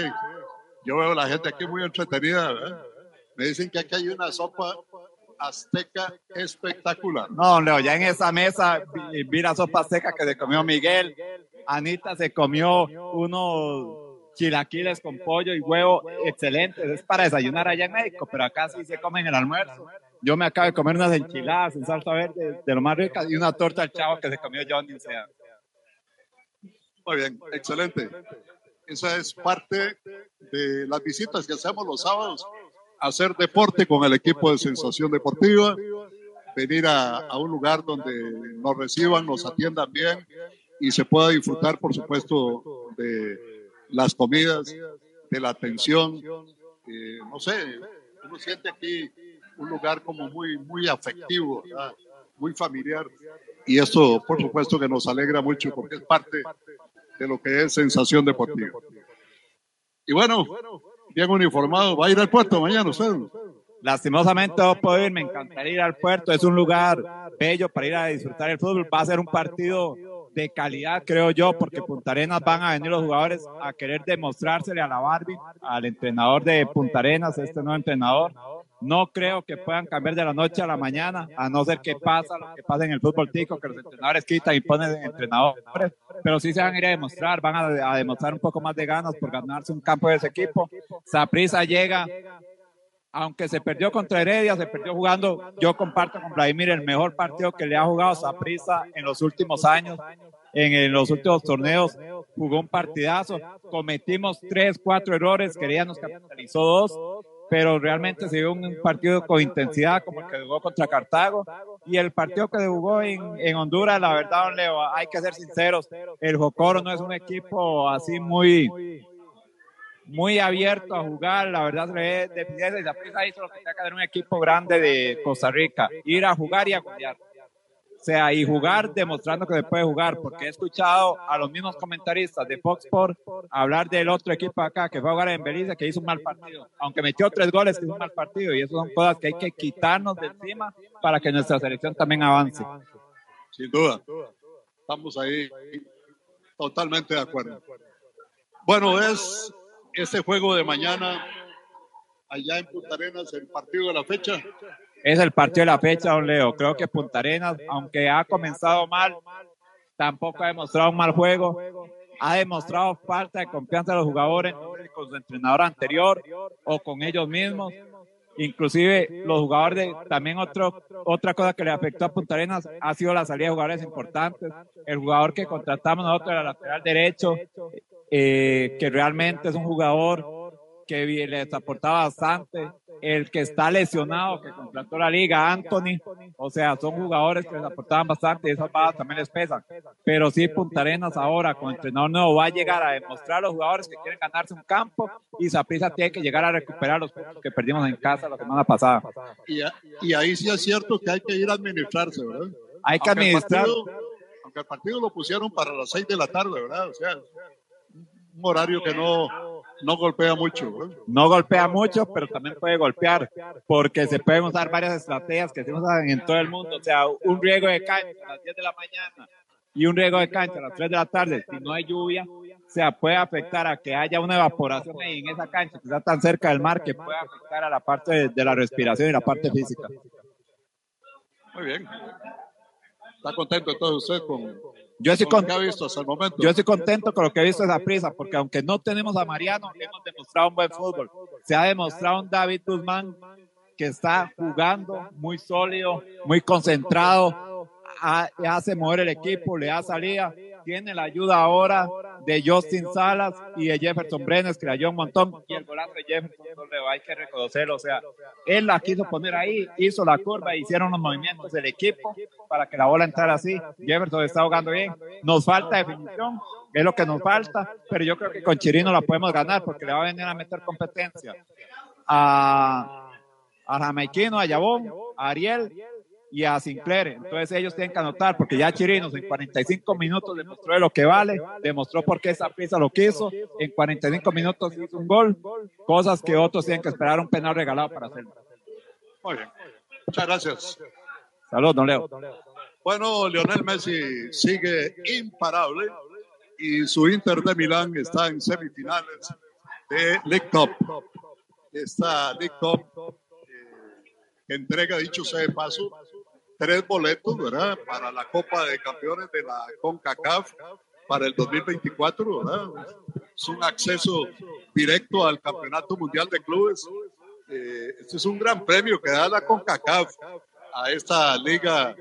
[0.84, 2.52] Yo veo a la gente aquí muy entretenida.
[2.52, 2.82] ¿verdad?
[3.36, 4.74] Me dicen que aquí hay una sopa
[5.38, 7.30] azteca espectacular.
[7.30, 11.14] No, Leo, ya en esa mesa vi, vi la sopa seca que se comió Miguel.
[11.66, 16.84] Anita se comió unos chilaquiles con pollo y huevo excelentes.
[16.88, 19.86] Es para desayunar allá en México, pero acá sí se comen el almuerzo.
[20.22, 23.36] Yo me acabo de comer unas enchiladas en salsa verde de lo más ricas y
[23.36, 24.94] una torta al chavo que se comió Johnny.
[24.94, 25.26] O sea,
[27.06, 28.08] Muy bien, excelente.
[28.86, 29.98] Esa es parte
[30.52, 32.46] de las visitas que hacemos los sábados,
[33.00, 35.74] hacer deporte con el equipo de Sensación Deportiva,
[36.54, 38.12] venir a, a un lugar donde
[38.54, 40.26] nos reciban, nos atiendan bien
[40.80, 43.38] y se pueda disfrutar, por supuesto, de
[43.88, 44.74] las comidas,
[45.30, 46.22] de la atención.
[46.86, 47.80] Eh, no sé,
[48.24, 49.10] uno siente aquí
[49.58, 51.62] un lugar como muy, muy afectivo,
[52.38, 53.06] muy familiar.
[53.66, 56.42] Y esto, por supuesto, que nos alegra mucho porque es parte
[57.18, 58.78] de lo que es sensación deportiva.
[60.06, 60.44] Y bueno,
[61.14, 63.12] bien uniformado, va a ir al puerto mañana usted.
[63.82, 66.32] lastimosamente no puedo ir, me encantaría ir al puerto.
[66.32, 67.02] Es un lugar
[67.38, 68.88] bello para ir a disfrutar el fútbol.
[68.92, 69.96] Va a ser un partido
[70.36, 74.82] de calidad, creo yo, porque Punta Arenas van a venir los jugadores a querer demostrársele
[74.82, 78.32] a la Barbie, al entrenador de Punta Arenas, este nuevo entrenador.
[78.80, 81.94] No creo que puedan cambiar de la noche a la mañana, a no ser que
[81.96, 85.64] pasa lo que pasa en el fútbol tico, que los entrenadores quitan y ponen entrenadores,
[86.22, 88.76] pero sí se van a ir a demostrar, van a, a demostrar un poco más
[88.76, 90.68] de ganas por ganarse un campo de ese equipo.
[91.04, 92.06] Saprisa llega,
[93.12, 97.52] aunque se perdió contra Heredia, se perdió jugando, yo comparto con Vladimir el mejor partido
[97.52, 99.98] que le ha jugado Saprisa en los últimos años,
[100.52, 101.98] en, en los últimos torneos,
[102.34, 103.38] jugó un partidazo,
[103.70, 109.26] cometimos tres, cuatro errores, que ella nos capitalizó dos, pero realmente se vio un partido
[109.26, 111.44] con intensidad como el que jugó contra Cartago
[111.84, 115.34] y el partido que jugó en, en Honduras, la verdad, don Leo, hay que ser
[115.34, 115.88] sinceros,
[116.20, 118.68] el Jocoro no es un equipo así muy
[120.06, 123.68] muy abierto a jugar, la verdad se ve deficiencia y la hizo lo que que
[123.68, 127.16] hacer un equipo grande de Costa Rica, ir a jugar y a jugar.
[128.06, 132.46] Sea, y jugar demostrando que se puede jugar, porque he escuchado a los mismos comentaristas
[132.46, 135.88] de Fox Sports hablar del otro equipo acá que fue a jugar en Belice que
[135.88, 138.76] hizo un mal partido, aunque metió tres goles, que hizo un mal partido, y eso
[138.76, 142.64] son cosas que hay que quitarnos de encima para que nuestra selección también avance.
[143.50, 144.00] Sin duda,
[144.78, 145.50] estamos ahí
[146.56, 147.60] totalmente de acuerdo.
[148.68, 149.52] Bueno, es
[149.94, 151.26] ese juego de mañana
[152.28, 154.40] allá en Punta Arenas, el partido de la fecha.
[155.06, 156.56] Es el partido de la fecha, don Leo.
[156.56, 159.14] Creo que Punta Arenas, aunque ha comenzado mal,
[159.96, 161.60] tampoco ha demostrado un mal juego.
[162.18, 164.52] Ha demostrado falta de confianza de los jugadores
[164.92, 166.20] con su entrenador anterior
[166.64, 167.72] o con ellos mismos.
[168.36, 173.14] Inclusive los jugadores, también otro, otra cosa que le afectó a Punta Arenas ha sido
[173.14, 174.52] la salida de jugadores importantes.
[174.86, 177.36] El jugador que contratamos nosotros, el lateral derecho,
[178.10, 180.36] eh, que realmente es un jugador
[180.84, 182.72] que les aportaba bastante.
[183.00, 185.98] El que está lesionado, que contrató la liga, Anthony.
[186.36, 189.64] O sea, son jugadores que les aportaban bastante y esas bajas también les pesan.
[190.04, 193.52] Pero sí, Punta Arenas ahora, con entrenador nuevo, va a llegar a demostrar a los
[193.52, 197.38] jugadores que quieren ganarse un campo y Zaprisa tiene que llegar a recuperar los puntos
[197.42, 199.02] que perdimos en casa la semana pasada.
[199.46, 199.60] Y,
[200.02, 202.48] y ahí sí es cierto que hay que ir a administrarse, ¿verdad?
[202.82, 203.66] Hay que administrar.
[204.44, 206.88] aunque el partido lo pusieron para las seis de la tarde, ¿verdad?
[206.88, 207.16] O sea,
[208.36, 209.28] un horario que no,
[209.82, 210.90] no golpea mucho.
[211.06, 213.30] No golpea mucho, pero también puede golpear,
[213.66, 216.76] porque se pueden usar varias estrategias que se usan en todo el mundo.
[216.76, 219.28] O sea, un riego de cancha a las 10 de la mañana
[219.74, 222.24] y un riego de cancha a las 3 de la tarde, si no hay lluvia,
[222.28, 226.00] o sea, puede afectar a que haya una evaporación ahí en esa cancha que está
[226.00, 229.12] tan cerca del mar que puede afectar a la parte de, de la respiración y
[229.12, 229.88] la parte física.
[231.54, 231.88] Muy bien.
[233.16, 234.60] ¿Está contento entonces usted con,
[234.98, 235.46] yo estoy, con
[236.38, 239.24] yo estoy contento con lo que he visto esa prisa, porque aunque no tenemos a
[239.24, 241.10] Mariano, hemos demostrado un buen fútbol.
[241.44, 243.16] Se ha demostrado un David Guzmán
[243.76, 247.68] que está jugando muy sólido, muy concentrado,
[248.00, 250.34] hace mover el equipo, le da salida,
[250.66, 251.88] tiene la ayuda ahora
[252.26, 256.00] de Justin Salas y de Jefferson Brenes, que le ayudó un montón, y el volante
[256.00, 256.44] de Jefferson,
[256.90, 258.02] hay que reconocerlo, o sea,
[258.44, 262.16] él la quiso poner ahí, hizo la curva, hicieron los movimientos del equipo
[262.48, 264.92] para que la bola entrara así, Jefferson está jugando bien,
[265.22, 266.40] nos falta definición,
[266.74, 269.86] es lo que nos falta, pero yo creo que con Chirino la podemos ganar, porque
[269.86, 271.32] le va a venir a meter competencia.
[272.08, 273.12] a,
[273.66, 275.72] a Jamaiquino, a Yabón, a Ariel,
[276.30, 277.08] y a Sinclair.
[277.08, 281.40] Entonces ellos tienen que anotar porque ya Chirinos en 45 minutos demostró lo que vale,
[281.62, 285.36] demostró por qué esa prisa lo quiso, en 45 minutos hizo un gol,
[285.86, 288.34] cosas que otros tienen que esperar un penal regalado para hacerlo.
[289.22, 289.48] Muy bien.
[290.06, 290.78] Muchas gracias.
[291.50, 292.08] Saludos, don Leo.
[292.84, 295.88] Bueno, Lionel Messi sigue imparable
[296.58, 299.28] y su Inter de Milán está en semifinales
[299.90, 300.70] de League Cup.
[301.72, 302.84] Esta League Cup
[303.48, 305.90] eh, entrega, dicho sea de paso,
[306.58, 307.78] tres boletos, ¿verdad?
[307.86, 310.52] Para la Copa de Campeones de la CONCACAF
[311.08, 312.86] para el 2024, ¿verdad?
[313.36, 314.26] Es un acceso
[314.74, 316.86] directo al Campeonato Mundial de Clubes.
[317.48, 320.14] Eh, este es un gran premio que da la CONCACAF
[320.74, 321.94] a esta liga,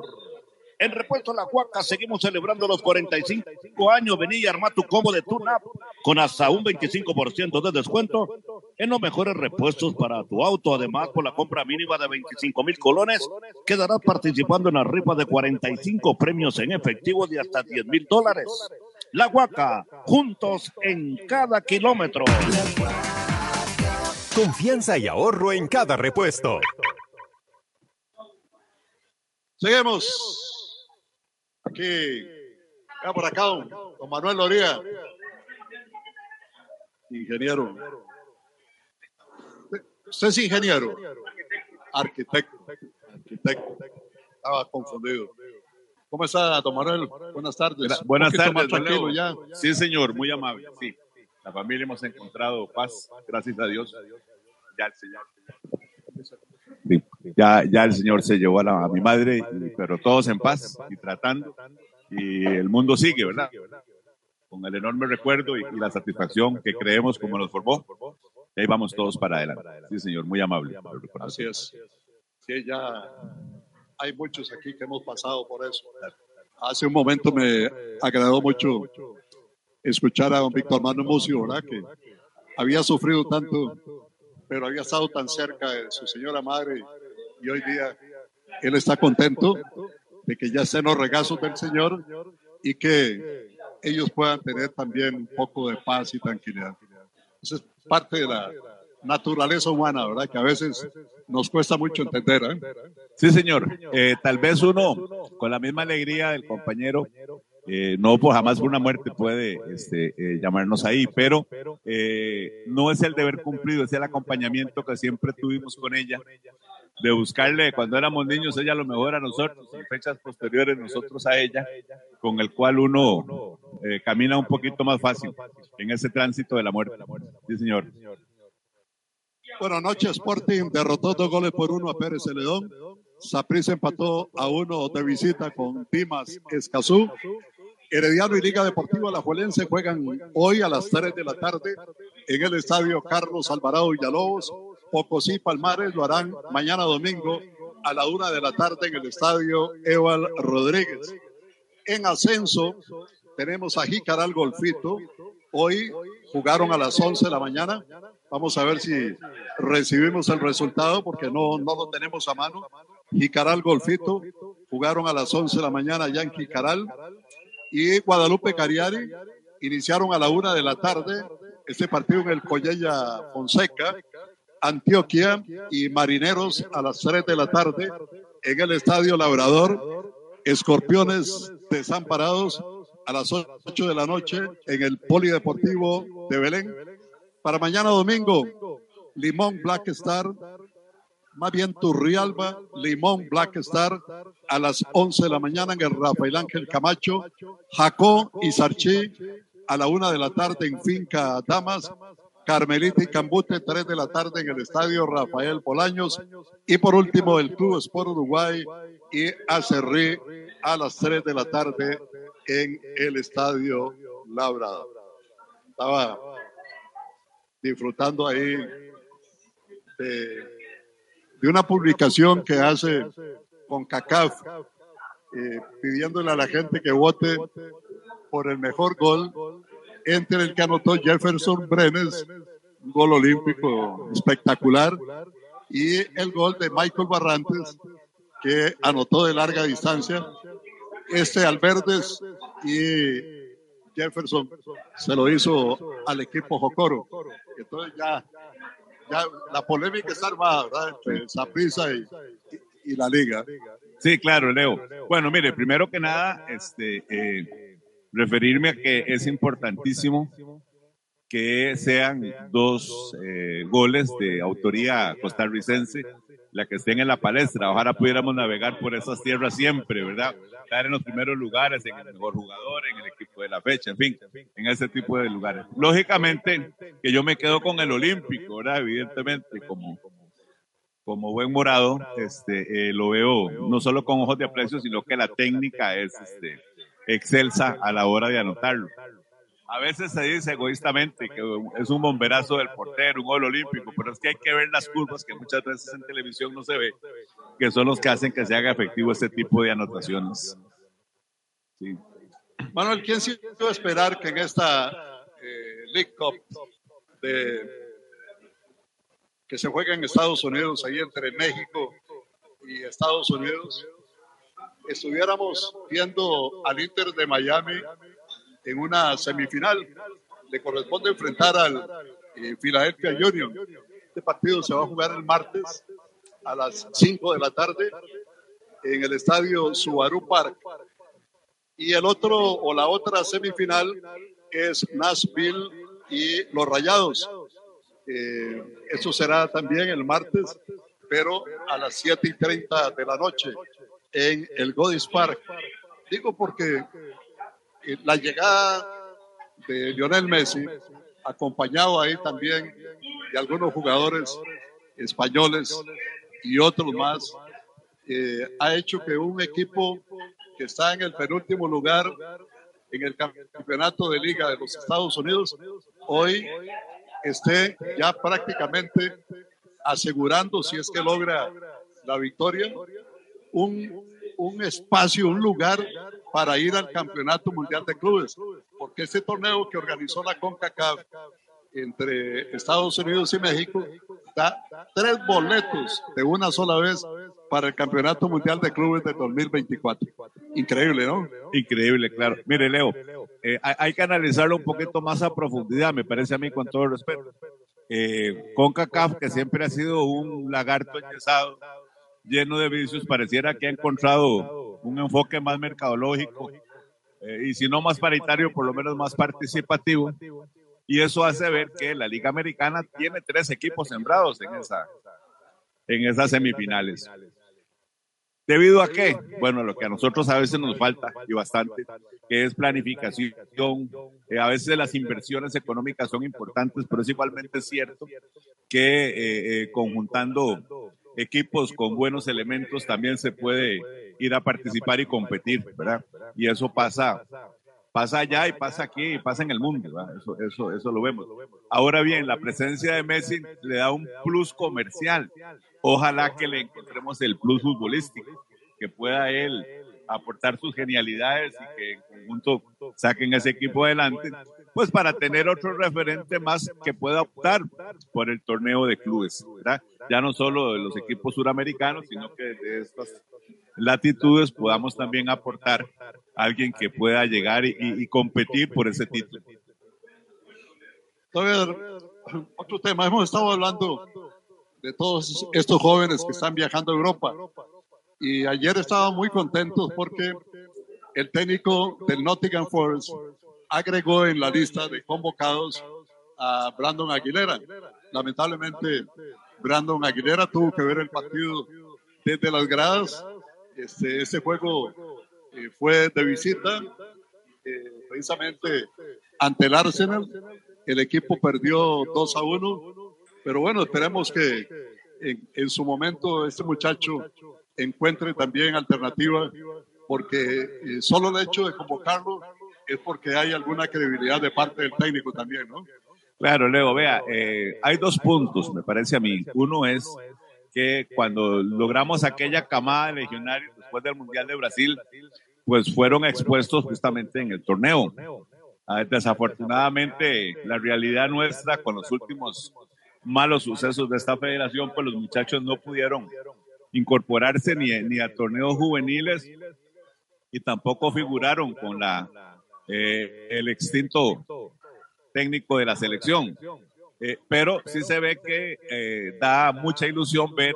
[0.81, 4.17] En Repuesto La Huaca seguimos celebrando los 45 años.
[4.17, 5.73] Vení y arma tu combo de tune-up
[6.05, 8.29] con hasta un 25% de descuento
[8.77, 10.77] en los mejores repuestos para tu auto.
[10.77, 13.29] Además, por la compra mínima de 25 mil colones,
[13.67, 18.47] quedarás participando en la rifa de 45 premios en efectivo de hasta 10 mil dólares.
[19.13, 22.25] La Huaca, juntos en cada kilómetro.
[24.33, 26.61] Confianza y ahorro en cada repuesto.
[29.57, 30.58] Seguimos.
[31.69, 32.27] Aquí,
[33.01, 33.69] acá por acá, don,
[34.09, 34.81] Manuel Loría.
[37.11, 37.77] Ingeniero.
[40.07, 40.97] ¿Usted es ingeniero?
[41.93, 42.59] Arquitecto.
[43.13, 43.77] Arquitecto.
[44.37, 45.31] Estaba confundido.
[46.09, 47.07] ¿Cómo está, don Manuel?
[47.35, 48.01] Buenas tardes.
[48.05, 49.35] Buenas tardes, tranquilo ya.
[49.53, 50.67] Sí, señor, muy amable.
[50.81, 50.97] Sí,
[51.45, 53.95] la familia hemos encontrado paz, gracias a Dios.
[54.79, 55.27] Ya el Señor.
[57.37, 59.41] Ya, ya el Señor se llevó a, la- a mi madre,
[59.77, 61.55] pero todos en paz y tratando.
[62.11, 63.51] Y el mundo sigue, ¿verdad?
[64.49, 67.85] Con el enorme recuerdo y, y la satisfacción que creemos como nos formó.
[68.57, 69.63] Y ahí vamos todos para adelante.
[69.91, 70.77] Sí, señor, muy amable.
[71.21, 71.75] Así es.
[72.41, 72.81] Sí, ya
[73.99, 75.85] hay muchos aquí que hemos pasado por eso.
[76.61, 77.71] Hace un momento me
[78.01, 78.83] agradó mucho
[79.83, 81.63] escuchar a don Víctor Manuel Mucio, ¿verdad?
[81.69, 81.83] Que
[82.57, 83.77] había sufrido tanto
[84.49, 86.83] pero había estado tan cerca de su señora madre
[87.41, 87.97] y hoy día
[88.63, 89.55] él está contento
[90.25, 92.05] de que ya estén los regazos del Señor
[92.63, 96.77] y que ellos puedan tener también un poco de paz y tranquilidad.
[97.43, 98.51] Eso es parte de la
[99.03, 100.29] naturaleza humana, ¿verdad?
[100.29, 100.87] Que a veces
[101.29, 102.43] nos cuesta mucho entender.
[102.43, 102.61] ¿eh?
[103.17, 103.79] Sí, señor.
[103.93, 104.97] Eh, tal vez uno,
[105.39, 107.07] con la misma alegría del compañero,
[107.71, 111.47] eh, no por jamás por una muerte puede este, eh, llamarnos ahí, pero
[111.85, 116.19] eh, no es el deber cumplido, es el acompañamiento que siempre tuvimos con ella,
[117.01, 121.39] de buscarle cuando éramos niños, ella lo mejor a nosotros, en fechas posteriores nosotros a
[121.39, 121.67] ella,
[122.21, 125.35] con el cual uno eh, camina un poquito más fácil
[125.79, 126.97] en ese tránsito de la muerte.
[127.47, 127.87] Sí, señor.
[129.61, 132.71] Bueno, Noche Sporting derrotó dos goles por uno a Pérez Celedón.
[133.19, 137.11] Saprissa empató a uno de visita con Dimas Escazú.
[137.91, 141.75] Herediano y Liga Deportiva La Juelense juegan hoy a las 3 de la tarde
[142.27, 144.53] en el estadio Carlos Alvarado Villalobos.
[144.91, 147.41] Pocosí Palmares lo harán mañana domingo
[147.85, 151.15] a la una de la tarde en el estadio Eval Rodríguez.
[151.87, 152.77] En ascenso
[153.37, 154.99] tenemos a Jicaral Golfito.
[155.53, 155.91] Hoy
[156.33, 157.85] jugaron a las 11 de la mañana.
[158.31, 159.17] Vamos a ver si
[159.59, 162.67] recibimos el resultado porque no, no lo tenemos a mano.
[163.11, 164.23] Jicaral Golfito
[164.71, 166.87] jugaron a las 11 de la mañana allá en Jicaral
[167.71, 169.11] y Guadalupe Cariari
[169.61, 171.25] iniciaron a la una de la tarde
[171.67, 173.95] este partido en el Collella Fonseca,
[174.61, 177.89] Antioquia y Marineros a las 3 de la tarde
[178.43, 180.13] en el Estadio Labrador,
[180.45, 182.63] Escorpiones Desamparados
[183.07, 186.75] a las 8 de la noche en el Polideportivo de Belén.
[187.43, 188.45] Para mañana domingo,
[189.15, 190.27] Limón Black Star,
[191.35, 194.01] más bien Turrialba, Limón Black Star
[194.49, 197.25] a las 11 de la mañana en el Rafael Ángel Camacho,
[197.73, 199.13] Jacó y Sarchi
[199.69, 201.91] a la una de la tarde en Finca Damas,
[202.49, 206.19] Carmelita y Cambute, 3 de la tarde en el Estadio Rafael Bolaños
[206.67, 208.65] y por último el Club Sport Uruguay
[209.13, 210.19] y Acerrí
[210.63, 211.99] a las 3 de la tarde
[212.47, 213.95] en el Estadio
[214.35, 214.89] Labrador.
[215.69, 216.19] Estaba
[217.61, 218.57] disfrutando ahí
[219.99, 220.45] de,
[221.43, 223.05] de una publicación que hace
[223.69, 224.41] con CACAF,
[225.37, 227.37] eh, pidiéndole a la gente que vote
[228.31, 229.67] por el mejor gol
[230.15, 232.27] entre el que anotó Jefferson Brenes,
[232.83, 234.97] un gol olímpico espectacular,
[235.69, 237.77] y el gol de Michael Barrantes,
[238.43, 240.27] que anotó de larga distancia.
[241.11, 242.21] Este Alverdes
[242.65, 243.21] y
[243.95, 244.49] Jefferson
[244.97, 247.07] se lo hizo al equipo Jocoro.
[247.59, 248.25] Entonces ya,
[249.11, 250.89] ya la polémica está armada, ¿verdad?
[251.05, 252.07] Entre Saprissa y,
[252.87, 253.45] y, y la liga.
[253.99, 254.81] Sí, claro, Leo.
[255.09, 257.68] Bueno, mire, primero que nada, este, eh,
[258.13, 260.31] referirme a que es importantísimo
[261.29, 266.03] que sean dos eh, goles de autoría costarricense
[266.53, 267.71] la que estén en la palestra.
[267.71, 270.35] Ojalá pudiéramos navegar por esas tierras siempre, ¿verdad?
[270.65, 273.91] Estar en los primeros lugares, en el mejor jugador, en el equipo de la fecha,
[273.91, 274.19] en fin,
[274.57, 275.67] en ese tipo de lugares.
[275.77, 278.79] Lógicamente que yo me quedo con el olímpico, ¿verdad?
[278.79, 279.99] Evidentemente, como,
[281.05, 285.17] como buen morado, este, eh, lo veo no solo con ojos de aprecio, sino que
[285.17, 286.61] la técnica es este,
[287.09, 288.89] excelsa a la hora de anotarlo.
[289.67, 291.43] A veces se dice egoístamente que
[291.79, 294.89] es un bomberazo del portero, un gol olímpico, pero es que hay que ver las
[294.89, 296.91] curvas que muchas veces en televisión no se ve,
[297.59, 300.57] que son los que hacen que se haga efectivo este tipo de anotaciones.
[301.79, 301.99] Sí.
[302.73, 303.19] Manuel, ¿quién
[303.59, 304.91] puede esperar que en esta
[305.43, 306.35] eh, League Cup
[309.49, 311.95] que se juega en Estados Unidos, ahí entre México
[312.67, 313.87] y Estados Unidos,
[314.89, 317.81] estuviéramos viendo al Inter de Miami
[318.65, 319.87] en una semifinal.
[320.51, 321.89] Le corresponde enfrentar al
[322.37, 323.55] eh, Philadelphia Union.
[324.09, 325.85] Este partido se va a jugar el martes
[326.45, 327.91] a las 5 de la tarde
[328.83, 330.57] en el estadio Subaru Park.
[331.77, 333.93] Y el otro o la otra semifinal
[334.51, 335.69] es Nashville
[336.11, 337.31] y los Rayados.
[338.07, 340.59] Eh, eso será también el martes,
[341.09, 343.53] pero a las 7 y 30 de la noche
[344.13, 345.41] en el Godis Park.
[346.11, 346.85] Digo porque
[348.05, 348.87] la llegada
[349.67, 350.65] de Lionel Messi,
[351.25, 352.75] acompañado ahí también
[353.33, 354.39] de algunos jugadores
[354.97, 355.79] españoles
[356.43, 357.35] y otros más,
[358.07, 359.99] eh, ha hecho que un equipo
[360.57, 362.07] que está en el penúltimo lugar
[362.91, 365.55] en el campeonato de liga de los Estados Unidos,
[366.07, 366.49] hoy
[367.23, 369.25] esté ya prácticamente
[369.85, 371.53] asegurando, si es que logra
[372.05, 372.73] la victoria,
[373.53, 374.05] un,
[374.37, 375.85] un espacio, un lugar
[376.33, 378.37] para ir al Campeonato Mundial de Clubes,
[378.79, 381.01] porque este torneo que organizó la CONCACAF
[381.73, 383.87] entre Estados Unidos y México
[384.35, 387.05] da tres boletos de una sola vez
[387.51, 390.09] para el Campeonato Mundial de Clubes de 2024.
[390.55, 391.29] Increíble, ¿no?
[391.53, 392.37] Increíble, claro.
[392.47, 392.93] Mire, Leo,
[393.43, 396.85] eh, hay, que analizarlo un poquito más a profundidad, me parece a mí, con todo
[396.85, 397.33] el respeto.
[397.89, 401.59] Eh, CONCACAF, que siempre ha sido un lagarto enyesado,
[402.29, 406.51] lleno de vicios, pareciera que ha encontrado un enfoque más mercadológico
[407.21, 410.13] eh, y si no más paritario, por lo menos más participativo.
[410.87, 414.87] Y eso hace ver que la Liga Americana tiene tres equipos sembrados en, esa,
[415.87, 417.11] en esas semifinales.
[418.49, 419.15] ¿Debido a qué?
[419.41, 421.85] Bueno, lo que a nosotros a veces nos falta y bastante,
[422.31, 423.91] que es planificación.
[424.31, 428.07] Eh, a veces las inversiones económicas son importantes, pero es igualmente cierto
[428.67, 433.81] que eh, eh, conjuntando equipos con buenos elementos también se puede
[434.21, 436.05] ir a participar y competir, ¿verdad?
[436.37, 437.25] Y eso pasa,
[437.93, 440.17] pasa allá y pasa aquí y pasa en el mundo, ¿verdad?
[440.17, 441.27] Eso, eso, eso lo vemos.
[441.71, 445.31] Ahora bien, la presencia de Messi le da un plus comercial.
[445.83, 448.45] Ojalá que le encontremos el plus futbolístico,
[448.79, 449.67] que pueda él
[450.07, 452.63] aportar sus genialidades y que en conjunto
[452.97, 454.31] saquen ese equipo adelante,
[454.79, 457.63] pues para tener otro referente más que pueda optar
[458.13, 459.83] por el torneo de clubes, ¿verdad?
[460.09, 463.21] Ya no solo de los equipos suramericanos, sino que de estas
[463.77, 465.85] latitudes podamos también aportar
[466.37, 469.43] a alguien que pueda llegar y, y competir por ese título.
[472.55, 474.07] Otro tema, hemos estado hablando
[474.81, 477.35] de todos estos jóvenes que están viajando a Europa.
[478.21, 480.35] Y ayer estaban muy contentos porque
[481.17, 483.11] el técnico del Nottingham Forest
[483.69, 485.83] agregó en la lista de convocados
[486.39, 487.59] a Brandon Aguilera.
[488.13, 489.05] Lamentablemente,
[489.61, 491.67] Brandon Aguilera tuvo que ver el partido
[492.25, 493.25] desde las gradas.
[493.77, 494.93] Este, este juego
[495.53, 496.83] eh, fue de visita,
[497.65, 498.87] eh, precisamente
[499.39, 500.29] ante el Arsenal.
[500.87, 503.09] El equipo perdió 2 a 1
[503.49, 504.69] pero bueno, esperemos que
[505.55, 507.25] en, su momento este muchacho
[507.77, 509.51] encuentre también alternativa,
[510.07, 512.41] porque eh, solo el hecho de convocarlo
[512.89, 515.87] es porque hay alguna credibilidad de parte del técnico también, ¿no?
[516.39, 519.45] Claro, Leo, vea, eh, hay dos puntos, me parece a mí.
[519.55, 520.07] Uno es
[520.73, 524.97] que cuando logramos aquella camada de legionarios después del Mundial de Brasil,
[525.65, 528.15] pues fueron expuestos justamente en el torneo.
[528.87, 532.73] Ah, Desafortunadamente, la realidad nuestra con los últimos
[533.25, 536.29] malos sucesos de esta federación, pues los muchachos no pudieron
[536.93, 539.51] incorporarse ni, ni a torneos juveniles
[540.51, 542.31] y tampoco figuraron con la
[542.89, 544.45] eh, el extinto
[545.33, 546.57] técnico de la selección.
[547.21, 550.75] Eh, pero sí se ve que eh, da mucha ilusión ver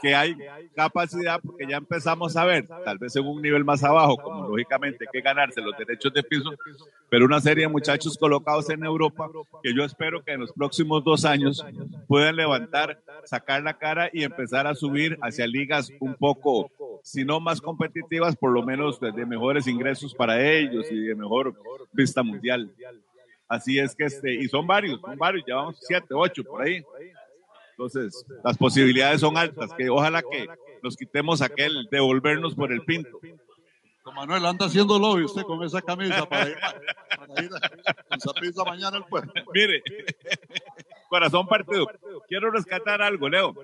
[0.00, 0.36] que hay
[0.74, 5.04] capacidad, porque ya empezamos a ver, tal vez en un nivel más abajo, como lógicamente
[5.04, 6.50] hay que ganarse los derechos de piso,
[7.08, 9.28] pero una serie de muchachos colocados en Europa
[9.62, 11.64] que yo espero que en los próximos dos años
[12.06, 16.70] puedan levantar, sacar la cara y empezar a subir hacia ligas un poco,
[17.02, 21.54] si no más competitivas, por lo menos de mejores ingresos para ellos y de mejor
[21.92, 22.70] vista mundial.
[23.48, 26.84] Así es que este, y son varios, son varios, llevamos siete, ocho por ahí.
[27.70, 30.48] Entonces, las posibilidades son altas, que ojalá que
[30.82, 33.20] nos quitemos aquel devolvernos por el pinto.
[34.04, 36.56] Don Manuel anda haciendo lobby usted con esa camisa para ir,
[37.16, 37.50] para ir
[38.10, 39.32] a Saprissa mañana al pueblo.
[39.52, 39.82] Mire,
[41.08, 41.86] corazón partido.
[42.26, 43.54] Quiero rescatar algo, Leo.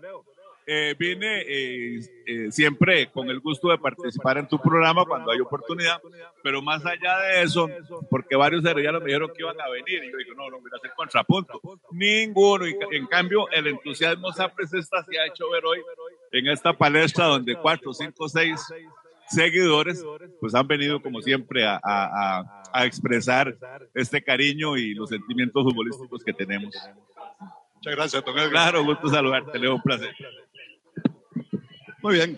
[0.67, 5.39] Eh, vine eh, eh, siempre con el gusto de participar en tu programa cuando hay
[5.41, 6.01] oportunidad,
[6.43, 7.69] pero más allá de eso,
[8.09, 10.71] porque varios heredianos me dijeron que iban a venir, y yo digo, no, no voy
[10.73, 11.61] a hacer contrapunto.
[11.91, 15.81] Ninguno, y en cambio, el entusiasmo sapricista se ha hecho ver hoy
[16.33, 18.59] en esta palestra donde cuatro, cinco, seis
[19.29, 20.03] seguidores,
[20.41, 23.55] pues han venido como siempre a, a, a, a expresar
[23.93, 26.75] este cariño y los sentimientos futbolísticos que tenemos.
[27.77, 28.49] Muchas gracias, Edgar.
[28.49, 30.15] Claro, gusto saludarte, Leo, un placer.
[32.05, 32.37] Muy bien.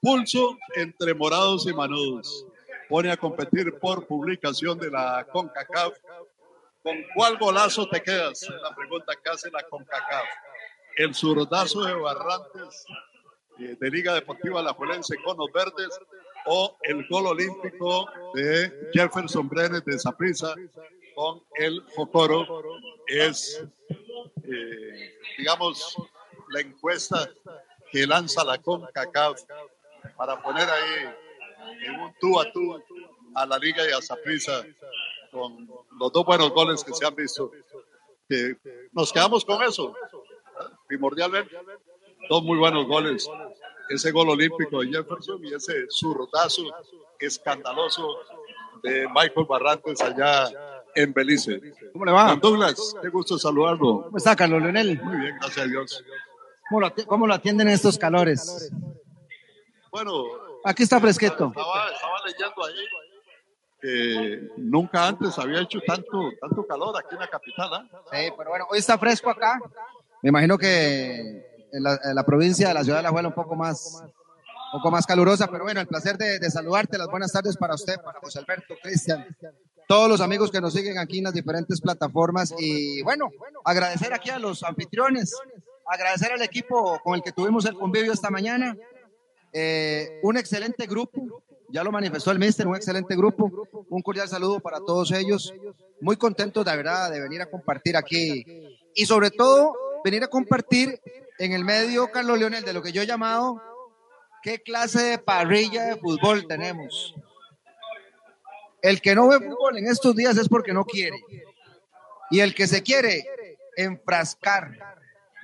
[0.00, 2.46] Pulso entre morados y manudos.
[2.88, 5.98] Pone a competir por publicación de la CONCACAF.
[6.80, 8.40] ¿Con cuál golazo te quedas?
[8.62, 10.24] La pregunta que hace la CONCACAF.
[10.96, 12.84] El zurdazo de Barrantes
[13.58, 15.88] eh, de Liga Deportiva La Juelense con los verdes
[16.46, 20.54] o el gol olímpico de Jefferson Brenes de Saprissa
[21.16, 22.62] con el Jocoro
[23.08, 23.60] es,
[24.44, 25.96] eh, digamos,
[26.54, 27.28] la encuesta
[27.90, 29.42] que lanza la CONCACAF
[30.16, 31.14] para poner ahí
[31.82, 32.80] en un tú a tú
[33.34, 34.64] a la Liga de Azaprisa
[35.32, 35.68] con
[35.98, 37.50] los dos buenos goles que se han visto.
[38.28, 38.56] Que
[38.92, 39.94] nos quedamos con eso,
[40.86, 41.56] primordialmente.
[42.28, 43.28] Dos muy buenos goles.
[43.88, 46.62] Ese gol olímpico de Jefferson y ese zurdazo
[47.18, 48.16] escandaloso
[48.82, 50.48] de Michael Barrantes allá
[50.94, 51.60] en Belice.
[51.92, 52.28] ¿Cómo le va?
[52.28, 54.04] Don Douglas, qué gusto saludarlo.
[54.04, 55.02] ¿Cómo está, Carlos Leonel?
[55.02, 56.04] Muy bien, gracias a Dios.
[56.68, 58.70] ¿Cómo lo, ati- cómo lo atienden en estos calores?
[59.90, 60.24] Bueno,
[60.64, 61.48] Aquí está fresquito.
[61.48, 62.74] estaba, estaba leyendo ahí
[63.80, 67.68] que nunca antes había hecho tanto, tanto calor aquí en la capital.
[67.74, 67.86] ¿ah?
[68.10, 69.60] Sí, pero bueno, hoy está fresco acá.
[70.22, 73.34] Me imagino que en la, en la provincia de la ciudad de la Juela un
[73.34, 74.02] poco más,
[74.72, 76.96] un poco más calurosa, pero bueno, el placer de, de saludarte.
[76.96, 79.26] Las buenas tardes para usted, para José Alberto, Cristian,
[79.86, 83.28] todos los amigos que nos siguen aquí en las diferentes plataformas y bueno,
[83.66, 85.36] agradecer aquí a los anfitriones,
[85.86, 88.76] agradecer al equipo con el que tuvimos el convivio esta mañana.
[89.52, 93.68] Eh, un excelente grupo, ya lo manifestó el mister, un excelente grupo.
[93.88, 95.54] Un cordial saludo para todos ellos.
[96.00, 98.44] Muy contentos de verdad de venir a compartir aquí
[98.94, 99.74] y sobre todo
[100.04, 101.00] venir a compartir
[101.38, 103.60] en el medio, Carlos Leonel, de lo que yo he llamado
[104.44, 107.14] qué clase de parrilla de fútbol tenemos.
[108.82, 111.18] El que no ve fútbol en estos días es porque no quiere.
[112.30, 113.24] Y el que se quiere
[113.74, 114.76] enfrascar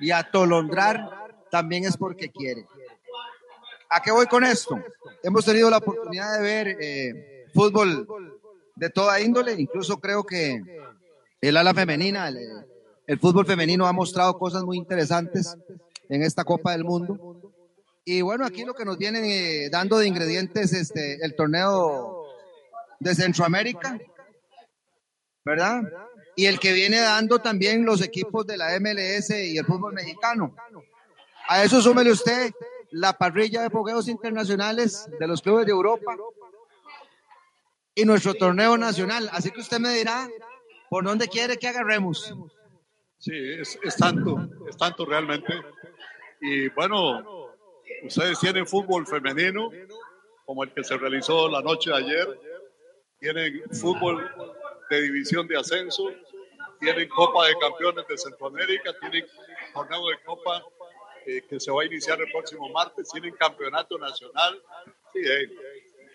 [0.01, 1.09] y atolondrar
[1.49, 2.65] también es porque quiere.
[3.89, 4.81] ¿A qué voy con esto?
[5.23, 8.07] Hemos tenido la oportunidad de ver eh, fútbol
[8.75, 10.61] de toda índole, incluso creo que
[11.39, 15.55] el ala femenina, el, fútbol femenino ha mostrado cosas muy interesantes
[16.09, 17.39] en esta Copa del Mundo.
[18.03, 22.25] Y bueno, aquí lo que nos vienen eh, dando de ingredientes este, el torneo
[22.99, 23.99] de Centroamérica,
[25.43, 25.83] ¿verdad?
[26.35, 30.55] Y el que viene dando también los equipos de la MLS y el fútbol mexicano.
[31.47, 32.51] A eso súmele usted
[32.91, 36.15] la parrilla de fogueos internacionales de los clubes de Europa
[37.95, 39.29] y nuestro torneo nacional.
[39.31, 40.29] Así que usted me dirá
[40.89, 42.33] por dónde quiere que agarremos.
[43.17, 45.53] Sí, es, es tanto, es tanto realmente.
[46.41, 47.51] Y bueno,
[48.03, 49.69] ustedes tienen fútbol femenino,
[50.45, 52.39] como el que se realizó la noche de ayer,
[53.19, 54.27] tienen fútbol
[54.91, 56.03] de división de ascenso,
[56.79, 59.25] tienen Copa de Campeones de Centroamérica, tienen
[59.73, 60.63] torneo de Copa
[61.25, 64.61] eh, que se va a iniciar el próximo martes, tienen campeonato nacional.
[65.13, 65.49] Sí, eh,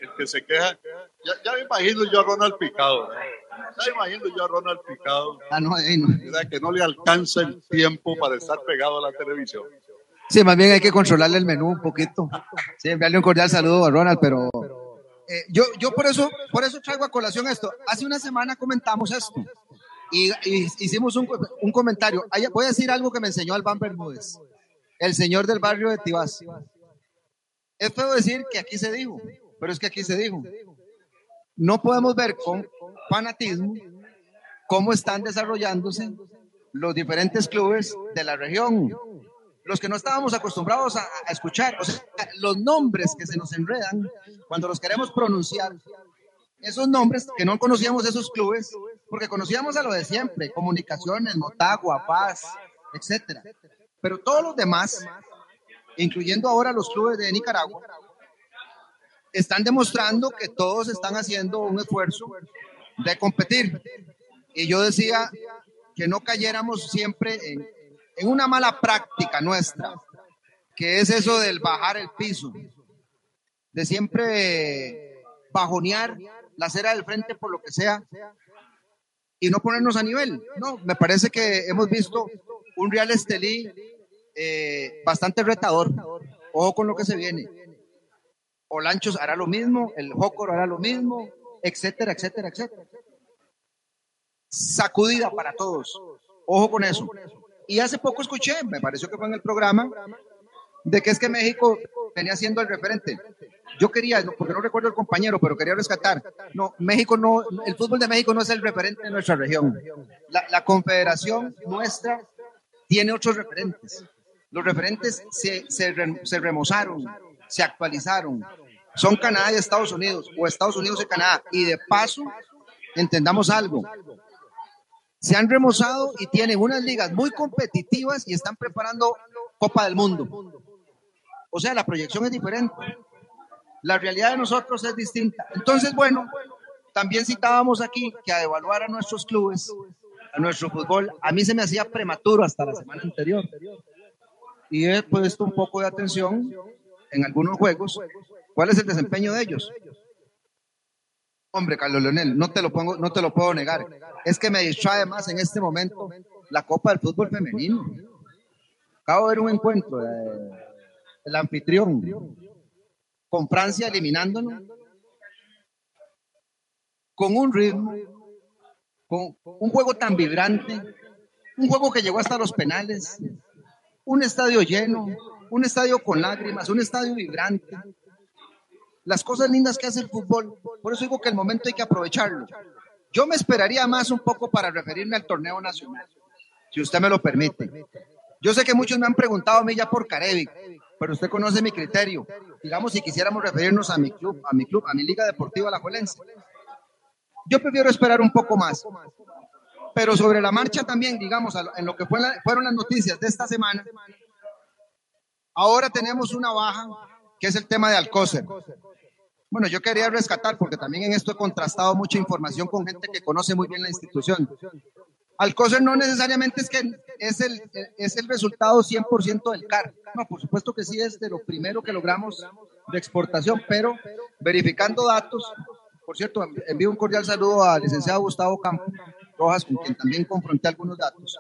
[0.01, 0.79] el que se queja,
[1.25, 3.23] ya, ya me imagino yo a Ronald Picado, ¿verdad?
[3.51, 6.51] ya me imagino yo a Ronald Picado, Ah, no, no.
[6.51, 9.65] que no le alcanza el tiempo para estar pegado a la televisión.
[10.29, 12.29] Sí, más bien hay que controlarle el menú un poquito.
[12.77, 14.51] Sí, enviarle un cordial saludo a Ronald, pero
[15.29, 17.73] eh, yo, yo por eso, por eso traigo a colación esto.
[17.87, 19.45] Hace una semana comentamos esto
[20.13, 20.31] y,
[20.79, 21.29] hicimos un,
[21.63, 22.25] un comentario.
[22.53, 24.39] Voy a decir algo que me enseñó Albán Bermúdez,
[24.99, 26.45] el señor del barrio de Tibás.
[27.79, 29.21] Es feo decir que aquí se dijo,
[29.61, 30.43] pero es que aquí se dijo.
[31.57, 32.69] No podemos ver con
[33.09, 33.75] fanatismo
[34.69, 36.13] cómo están desarrollándose
[36.73, 38.97] los diferentes clubes de la región.
[39.67, 42.03] Los que no estábamos acostumbrados a, a escuchar, o sea,
[42.37, 44.09] los nombres que se nos enredan
[44.49, 45.75] cuando los queremos pronunciar,
[46.61, 48.71] esos nombres que no conocíamos esos clubes,
[49.09, 52.45] porque conocíamos a lo de siempre, comunicaciones, Motagua, Paz,
[52.95, 53.43] etcétera.
[54.01, 55.07] Pero todos los demás,
[55.97, 57.83] incluyendo ahora los clubes de Nicaragua,
[59.33, 62.27] están demostrando que todos están haciendo un esfuerzo
[62.99, 63.83] de competir.
[64.55, 65.31] Y yo decía
[65.95, 67.69] que no cayéramos siempre en,
[68.17, 69.95] en una mala práctica nuestra,
[70.75, 72.53] que es eso del bajar el piso,
[73.73, 75.23] de siempre
[75.53, 76.17] bajonear
[76.57, 78.03] la acera del frente por lo que sea
[79.39, 80.43] y no ponernos a nivel.
[80.57, 82.31] No, me parece que hemos visto
[82.77, 83.71] un Real Estelí
[84.35, 85.91] eh, bastante retador.
[86.53, 87.49] Ojo con lo que se viene.
[88.69, 91.29] Olanchos hará lo mismo, el Jócoro hará lo mismo,
[91.63, 92.83] etcétera, etcétera, etcétera.
[94.49, 96.01] Sacudida para todos.
[96.47, 97.09] Ojo con eso.
[97.69, 99.91] Y hace poco escuché, me pareció que fue en el programa,
[100.85, 101.79] de que es que México
[102.15, 103.19] venía siendo el referente.
[103.79, 106.23] Yo quería, porque no recuerdo el compañero, pero quería rescatar.
[106.55, 109.79] No, México no, el fútbol de México no es el referente de nuestra región.
[110.29, 112.21] La, confederación nuestra
[112.89, 114.05] tiene otros referentes.
[114.51, 117.05] Los referentes se, se remozaron,
[117.49, 118.45] se actualizaron.
[118.95, 121.43] Son Canadá y Estados Unidos, o Estados Unidos y Canadá.
[121.53, 122.25] Y de paso,
[122.95, 123.83] entendamos algo.
[125.27, 129.17] Se han remozado y tienen unas ligas muy competitivas y están preparando
[129.59, 130.53] Copa del Mundo.
[131.51, 132.77] O sea, la proyección es diferente.
[133.83, 135.45] La realidad de nosotros es distinta.
[135.53, 136.31] Entonces, bueno,
[136.93, 139.75] también citábamos aquí que a evaluar a nuestros clubes,
[140.33, 143.43] a nuestro fútbol, a mí se me hacía prematuro hasta la semana anterior.
[144.71, 146.55] Y he puesto un poco de atención
[147.11, 147.99] en algunos juegos.
[148.55, 149.73] ¿Cuál es el desempeño de ellos?
[151.57, 153.87] Hombre, Carlos Leonel, no te lo pongo, no te lo puedo negar.
[154.27, 156.11] Es que me distrae más en este momento
[156.51, 157.83] la Copa del Fútbol Femenino.
[159.03, 160.51] Acabo de ver un encuentro de-
[161.25, 162.37] del anfitrión
[163.31, 164.63] con Francia eliminándonos
[167.15, 167.95] con un ritmo,
[169.07, 170.83] con un juego tan vibrante,
[171.57, 173.19] un juego que llegó hasta los penales,
[174.05, 175.07] un estadio lleno,
[175.49, 177.75] un estadio con lágrimas, un estadio vibrante.
[179.07, 181.83] Las cosas lindas que hace el fútbol, por eso digo que el momento hay que
[181.83, 182.47] aprovecharlo.
[183.13, 186.07] Yo me esperaría más un poco para referirme al torneo nacional,
[186.71, 187.87] si usted me lo permite.
[188.43, 190.51] Yo sé que muchos me han preguntado a mí ya por Carevic,
[191.01, 192.27] pero usted conoce mi criterio.
[192.63, 195.79] Digamos, si quisiéramos referirnos a mi club, a mi club, a mi Liga Deportiva La
[195.79, 196.19] Juelense.
[197.49, 198.85] Yo prefiero esperar un poco más.
[199.95, 203.29] Pero sobre la marcha también, digamos, en lo que fue la- fueron las noticias de
[203.29, 203.85] esta semana,
[205.55, 206.87] ahora tenemos una baja,
[207.41, 208.45] que es el tema de Alcócer.
[209.51, 213.21] Bueno, yo quería rescatar, porque también en esto he contrastado mucha información con gente que
[213.21, 214.49] conoce muy bien la institución.
[215.39, 216.81] Alcócer no necesariamente es que
[217.19, 217.63] es el,
[217.99, 219.95] es el resultado 100% del CAR.
[220.15, 222.45] No, por supuesto que sí es de lo primero que logramos
[222.91, 223.95] de exportación, pero
[224.41, 225.45] verificando datos,
[226.05, 228.89] por cierto, env- envío un cordial saludo al licenciado Gustavo Campos
[229.39, 231.39] Rojas, con quien también confronté algunos datos.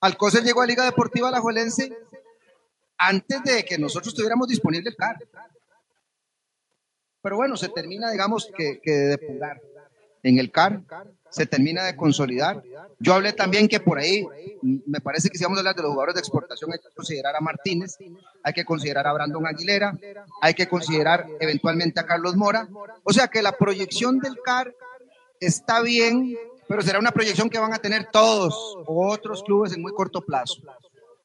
[0.00, 1.96] Alcócer llegó a Liga Deportiva Alajuelense
[2.98, 5.16] antes de que nosotros tuviéramos disponible el CAR.
[7.22, 9.60] Pero bueno, se termina, digamos, que, que de depurar
[10.22, 10.82] en el CAR,
[11.30, 12.62] se termina de consolidar.
[13.00, 14.26] Yo hablé también que por ahí,
[14.62, 17.34] me parece que si vamos a hablar de los jugadores de exportación, hay que considerar
[17.34, 17.96] a Martínez,
[18.42, 19.98] hay que considerar a Brandon Aguilera,
[20.40, 22.68] hay que considerar eventualmente a Carlos Mora.
[23.02, 24.74] O sea que la proyección del CAR
[25.40, 26.36] está bien,
[26.68, 30.62] pero será una proyección que van a tener todos otros clubes en muy corto plazo.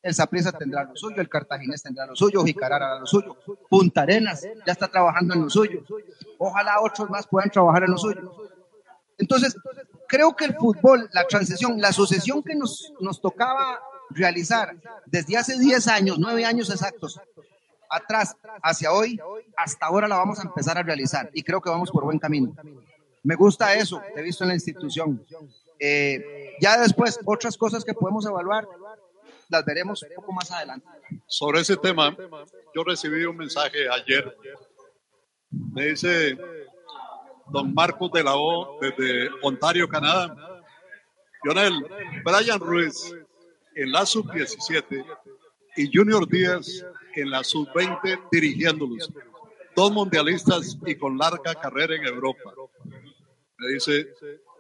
[0.08, 3.36] El Saprissa tendrá lo suyo, el Cartaginés tendrá lo suyo, Jicarar hará lo suyo,
[3.70, 5.84] Punta Arenas ya está trabajando en lo suyo.
[6.38, 8.34] Ojalá otros más puedan trabajar en lo suyo.
[9.18, 9.58] Entonces,
[10.08, 15.60] creo que el fútbol, la transición, la sucesión que nos, nos tocaba realizar desde hace
[15.60, 17.20] 10 años, 9 años exactos,
[17.90, 19.20] atrás hacia hoy,
[19.58, 22.56] hasta ahora la vamos a empezar a realizar y creo que vamos por buen camino.
[23.24, 25.22] Me gusta eso, he visto en la institución.
[25.80, 28.66] Eh, ya después, otras cosas que podemos evaluar,
[29.50, 30.88] las veremos un poco más adelante.
[31.28, 32.16] Sobre ese tema,
[32.76, 34.36] yo recibí un mensaje ayer.
[35.50, 36.38] Me dice
[37.50, 40.36] don Marcos de la O desde Ontario, Canadá.
[41.44, 41.74] Lionel,
[42.24, 43.14] Brian Ruiz
[43.76, 45.06] en la sub-17
[45.78, 46.84] y Junior Díaz
[47.16, 49.10] en la sub-20 dirigiéndolos.
[49.76, 52.52] Dos mundialistas y con larga carrera en Europa.
[53.60, 54.08] Me dice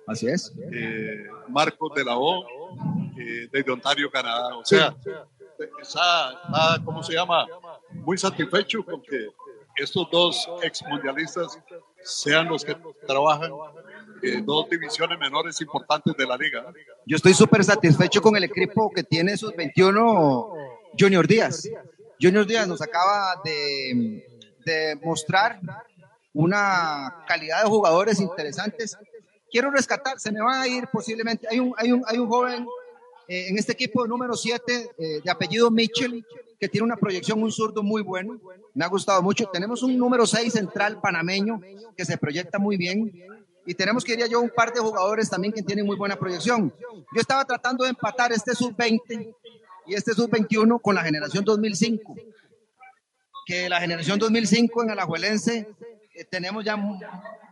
[0.05, 0.53] Así es.
[0.71, 2.45] eh, Marcos de la O
[3.17, 4.55] eh, desde Ontario, Canadá.
[4.57, 4.95] O sea,
[5.81, 7.45] está, está, ¿cómo se llama?
[7.91, 9.29] Muy satisfecho con que
[9.77, 11.59] estos dos ex mundialistas
[12.01, 12.75] sean los que
[13.05, 13.51] trabajan
[14.23, 16.65] en dos divisiones menores importantes de la liga.
[17.05, 20.53] Yo estoy súper satisfecho con el equipo que tiene esos 21
[20.97, 21.69] Junior Díaz.
[22.19, 24.25] Junior Díaz nos acaba de,
[24.65, 25.59] de mostrar
[26.33, 28.97] una calidad de jugadores interesantes.
[29.51, 31.47] Quiero rescatar, se me va a ir posiblemente.
[31.49, 32.65] Hay un, hay un, hay un joven
[33.27, 36.25] eh, en este equipo número 7 eh, de apellido Mitchell
[36.59, 38.39] que tiene una proyección, un zurdo muy bueno.
[38.73, 39.45] Me ha gustado mucho.
[39.47, 41.61] Tenemos un número 6 central panameño
[41.95, 43.11] que se proyecta muy bien.
[43.65, 46.73] Y tenemos, quería yo, un par de jugadores también que tienen muy buena proyección.
[47.13, 49.35] Yo estaba tratando de empatar este sub-20
[49.85, 52.15] y este sub-21 con la generación 2005.
[53.45, 55.67] Que la generación 2005 en Alajuelense
[56.13, 56.75] eh, tenemos ya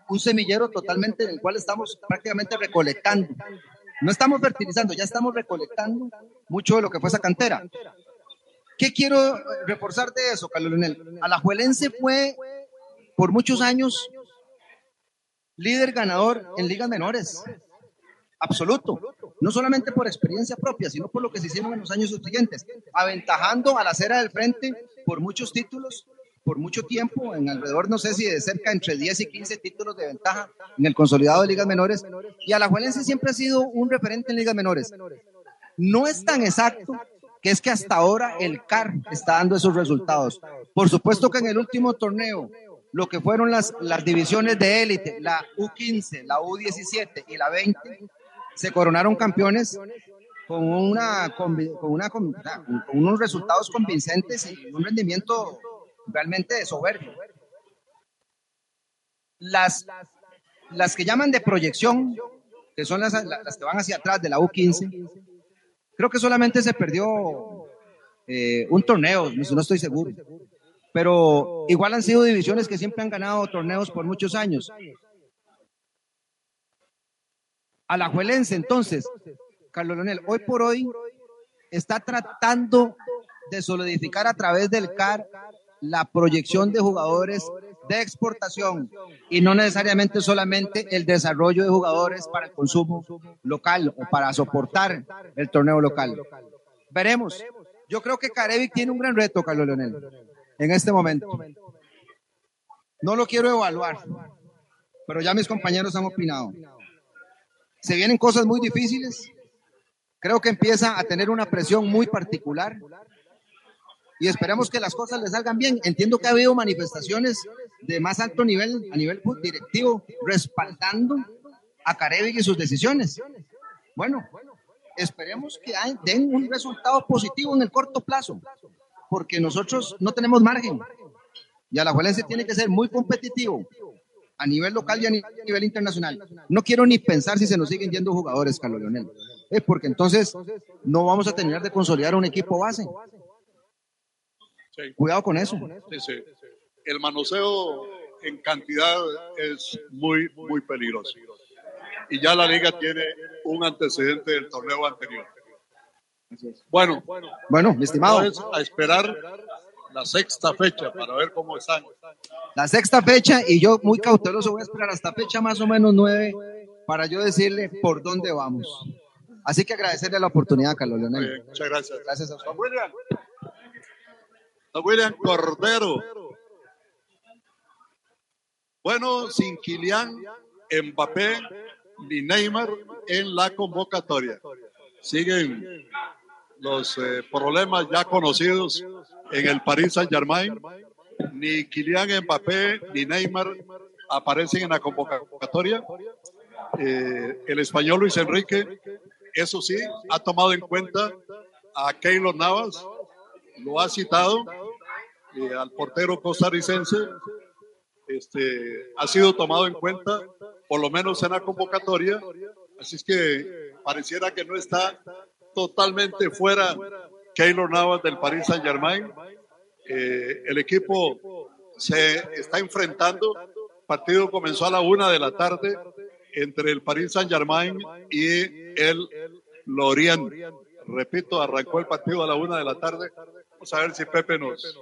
[0.10, 3.30] un, semillero totalmente en el cual estamos prácticamente recolectando.
[4.02, 6.10] No estamos fertilizando, ya estamos recolectando
[6.50, 7.64] mucho de lo que fue esa cantera.
[8.78, 11.20] ¿Qué quiero reforzar de eso, Carlos Leonel?
[11.22, 12.36] Alajuelense fue
[13.16, 14.10] por muchos años
[15.58, 17.44] líder ganador en ligas menores.
[18.40, 19.00] Absoluto.
[19.40, 22.66] No solamente por experiencia propia, sino por lo que se hicieron en los años subsiguientes,
[22.94, 24.74] aventajando a la acera del frente
[25.06, 26.06] por muchos títulos,
[26.46, 29.98] por mucho tiempo, en alrededor, no sé si de cerca entre 10 y 15 títulos
[29.98, 30.48] de ventaja
[30.78, 32.06] en el consolidado de ligas menores.
[32.46, 34.94] Y Alajuelense siempre ha sido un referente en ligas menores.
[35.76, 37.02] No es tan exacto
[37.42, 40.40] que es que hasta ahora el CAR está dando esos resultados.
[40.76, 42.52] Por supuesto que en el último torneo,
[42.92, 48.08] lo que fueron las, las divisiones de élite, la U15, la U17 y la 20,
[48.54, 49.80] se coronaron campeones
[50.48, 55.60] con, una, con, una, con, con unos resultados convincentes y un rendimiento
[56.08, 57.14] realmente soberbio.
[59.40, 59.86] Las,
[60.72, 62.16] las que llaman de proyección,
[62.76, 65.10] que son las, las que van hacia atrás de la U15,
[65.98, 67.68] creo que solamente se perdió
[68.28, 70.12] eh, un torneo, no estoy seguro.
[70.94, 74.72] Pero igual han sido divisiones que siempre han ganado torneos por muchos años.
[77.88, 79.08] Alajuelense, entonces,
[79.72, 80.88] Carlos Leonel, hoy por hoy
[81.70, 82.96] está tratando
[83.52, 85.28] de solidificar a través del CAR
[85.82, 87.46] la proyección de jugadores
[87.88, 88.92] de exportación
[89.30, 93.06] y no necesariamente solamente el desarrollo de jugadores para el consumo
[93.44, 96.20] local o para soportar el torneo local.
[96.90, 97.44] Veremos.
[97.88, 99.96] Yo creo que Carevic tiene un gran reto, Carlos Leonel,
[100.58, 101.40] en este momento.
[103.02, 104.00] No lo quiero evaluar,
[105.06, 106.52] pero ya mis compañeros han opinado.
[107.82, 109.32] Se vienen cosas muy difíciles.
[110.20, 112.76] Creo que empieza a tener una presión muy particular
[114.20, 115.80] y esperemos que las cosas le salgan bien.
[115.84, 117.40] Entiendo que ha habido manifestaciones
[117.82, 121.18] de más alto nivel, a nivel directivo, respaldando
[121.84, 123.22] a Carevic y sus decisiones.
[123.96, 124.26] Bueno,
[124.98, 125.74] esperemos que
[126.04, 128.40] den un resultado positivo en el corto plazo,
[129.10, 130.80] porque nosotros no tenemos margen.
[131.72, 133.66] Y Alajuelense tiene que ser muy competitivo
[134.38, 136.20] a nivel local y a ni- nivel internacional.
[136.50, 139.10] No quiero ni pensar si se nos siguen yendo jugadores, Carlos Leonel,
[139.50, 140.34] eh, porque entonces
[140.84, 142.86] no vamos a terminar de consolidar un equipo base.
[144.96, 145.58] Cuidado con eso.
[145.90, 146.24] Sí, sí.
[146.86, 147.88] El manoseo
[148.24, 148.98] en cantidad
[149.38, 151.14] es muy, muy peligroso.
[152.10, 153.04] Y ya la liga tiene
[153.46, 155.26] un antecedente del torneo anterior.
[156.70, 157.04] Bueno,
[157.50, 158.22] Bueno, mi estimado.
[158.24, 159.16] es a esperar
[159.94, 161.84] la sexta fecha para ver cómo están.
[162.56, 165.94] La sexta fecha, y yo muy cauteloso voy a esperar hasta fecha más o menos
[165.94, 166.34] nueve
[166.86, 168.68] para yo decirle por dónde vamos.
[169.44, 171.28] Así que agradecerle la oportunidad, Carlos Leonel.
[171.30, 172.00] bien, muchas gracias.
[172.04, 172.52] Gracias a usted.
[174.84, 175.14] William.
[175.14, 176.02] Cordero.
[178.84, 180.16] Bueno, sin Kylian,
[180.72, 181.42] Mbappé
[182.10, 182.70] ni Neymar
[183.08, 184.40] en la convocatoria.
[185.02, 185.88] Siguen
[186.60, 188.84] los eh, problemas ya conocidos
[189.32, 190.60] en el Paris Saint Germain.
[191.34, 193.48] Ni Kylian Mbappé ni Neymar
[194.10, 195.84] aparecen en la convocatoria.
[196.78, 198.80] Eh, el español Luis Enrique,
[199.34, 199.78] eso sí,
[200.10, 201.12] ha tomado en cuenta
[201.74, 202.86] a Keylor Navas,
[203.58, 204.46] lo ha citado,
[205.58, 206.98] al portero costarricense,
[208.08, 210.22] este, ha sido tomado en cuenta,
[210.68, 212.22] por lo menos en la convocatoria,
[212.80, 215.02] así es que pareciera que no está
[215.54, 216.76] totalmente fuera
[217.34, 219.12] Keylor Navas del Paris Saint Germain.
[219.88, 225.78] Eh, el equipo se está enfrentando, el partido comenzó a la una de la tarde
[226.34, 227.78] entre el Paris Saint Germain
[228.10, 228.42] y
[228.80, 229.08] el
[229.66, 230.32] Lorient.
[230.88, 233.12] Repito, arrancó el partido a la una de la tarde.
[233.52, 234.78] Vamos a ver si Pepe nos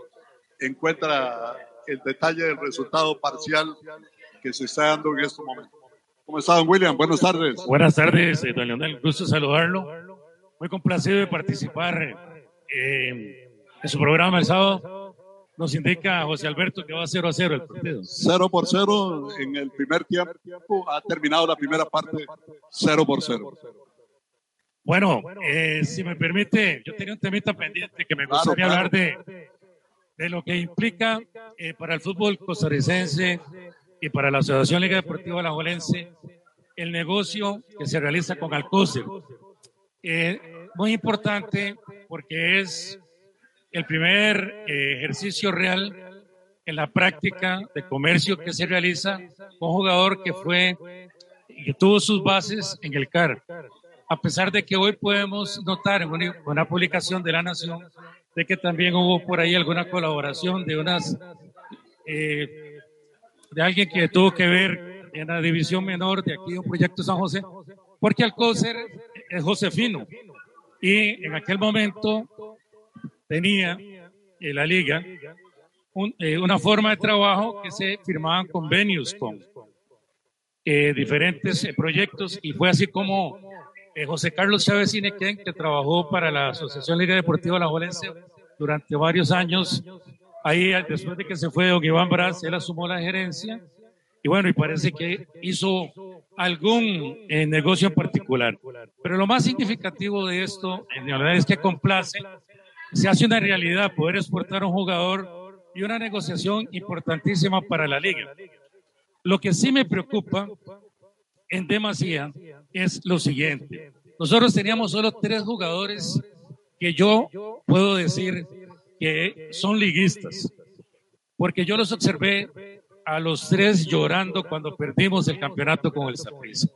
[0.66, 1.56] encuentra
[1.88, 3.76] el detalle del resultado parcial
[4.42, 5.78] que se está dando en este momento.
[6.26, 6.96] ¿Cómo está, don William?
[6.96, 7.66] Buenas tardes.
[7.66, 9.00] Buenas tardes, eh, don Leonel.
[9.02, 9.88] Gusto saludarlo.
[10.60, 12.02] Muy complacido de participar
[12.74, 13.50] eh,
[13.82, 15.16] en su programa el sábado.
[15.58, 18.02] Nos indica José Alberto que va 0 a 0 el partido.
[18.04, 20.90] 0 por 0 en el primer tiempo.
[20.90, 22.26] Ha terminado la primera parte
[22.72, 23.52] 0 por 0.
[24.86, 28.86] Bueno, eh, si me permite, yo tenía un temita pendiente que me Claro, gustaría claro.
[28.86, 29.50] hablar de,
[30.18, 31.20] de lo que implica
[31.58, 33.40] eh, para el fútbol costarricense
[34.00, 36.12] y para la Asociación Liga Deportiva Alajuelense
[36.76, 39.04] el negocio que se realiza con Alcócer.
[40.02, 40.40] Eh,
[40.76, 41.76] muy importante
[42.08, 43.00] porque es
[43.72, 45.96] el primer eh, ejercicio real
[46.66, 49.20] en la práctica de comercio que se realiza
[49.60, 50.78] con un jugador que fue
[51.48, 53.44] que tuvo sus bases en el CAR.
[54.10, 57.80] A pesar de que hoy podemos notar en una, una publicación de La Nación
[58.36, 61.18] de que también hubo por ahí alguna colaboración de unas
[62.06, 62.78] eh,
[63.52, 67.18] de alguien que tuvo que ver en la división menor de aquí un proyecto San
[67.18, 67.42] José,
[68.00, 68.76] porque Alcócer
[69.30, 70.08] es Josefino.
[70.82, 72.28] Y en aquel momento
[73.28, 73.78] tenía
[74.40, 75.04] eh, la liga
[75.94, 79.40] un- eh, una forma de trabajo que se firmaban convenios con
[80.66, 83.38] eh, diferentes proyectos y fue así como
[83.96, 87.70] eh, José Carlos Chávez Inequén, que trabajó para la Asociación Liga Deportiva La
[88.58, 89.84] durante varios años,
[90.44, 93.62] ahí después de que se fue Don Iván Brás, él asumió la gerencia
[94.24, 95.92] y bueno, y parece que hizo
[96.38, 98.58] algún eh, negocio en particular.
[99.04, 102.20] Pero lo más significativo de esto, en realidad, es que complace,
[102.94, 108.00] se hace una realidad poder exportar a un jugador y una negociación importantísima para la
[108.00, 108.34] liga.
[109.24, 110.48] Lo que sí me preocupa
[111.54, 112.34] en demasía
[112.74, 113.94] es lo siguiente.
[114.20, 116.20] Nosotros teníamos solo tres jugadores
[116.80, 117.30] que yo
[117.68, 118.48] puedo decir
[119.00, 120.52] que son liguistas,
[121.38, 126.70] porque yo los observé a los tres llorando cuando perdimos el campeonato con el Saprissa,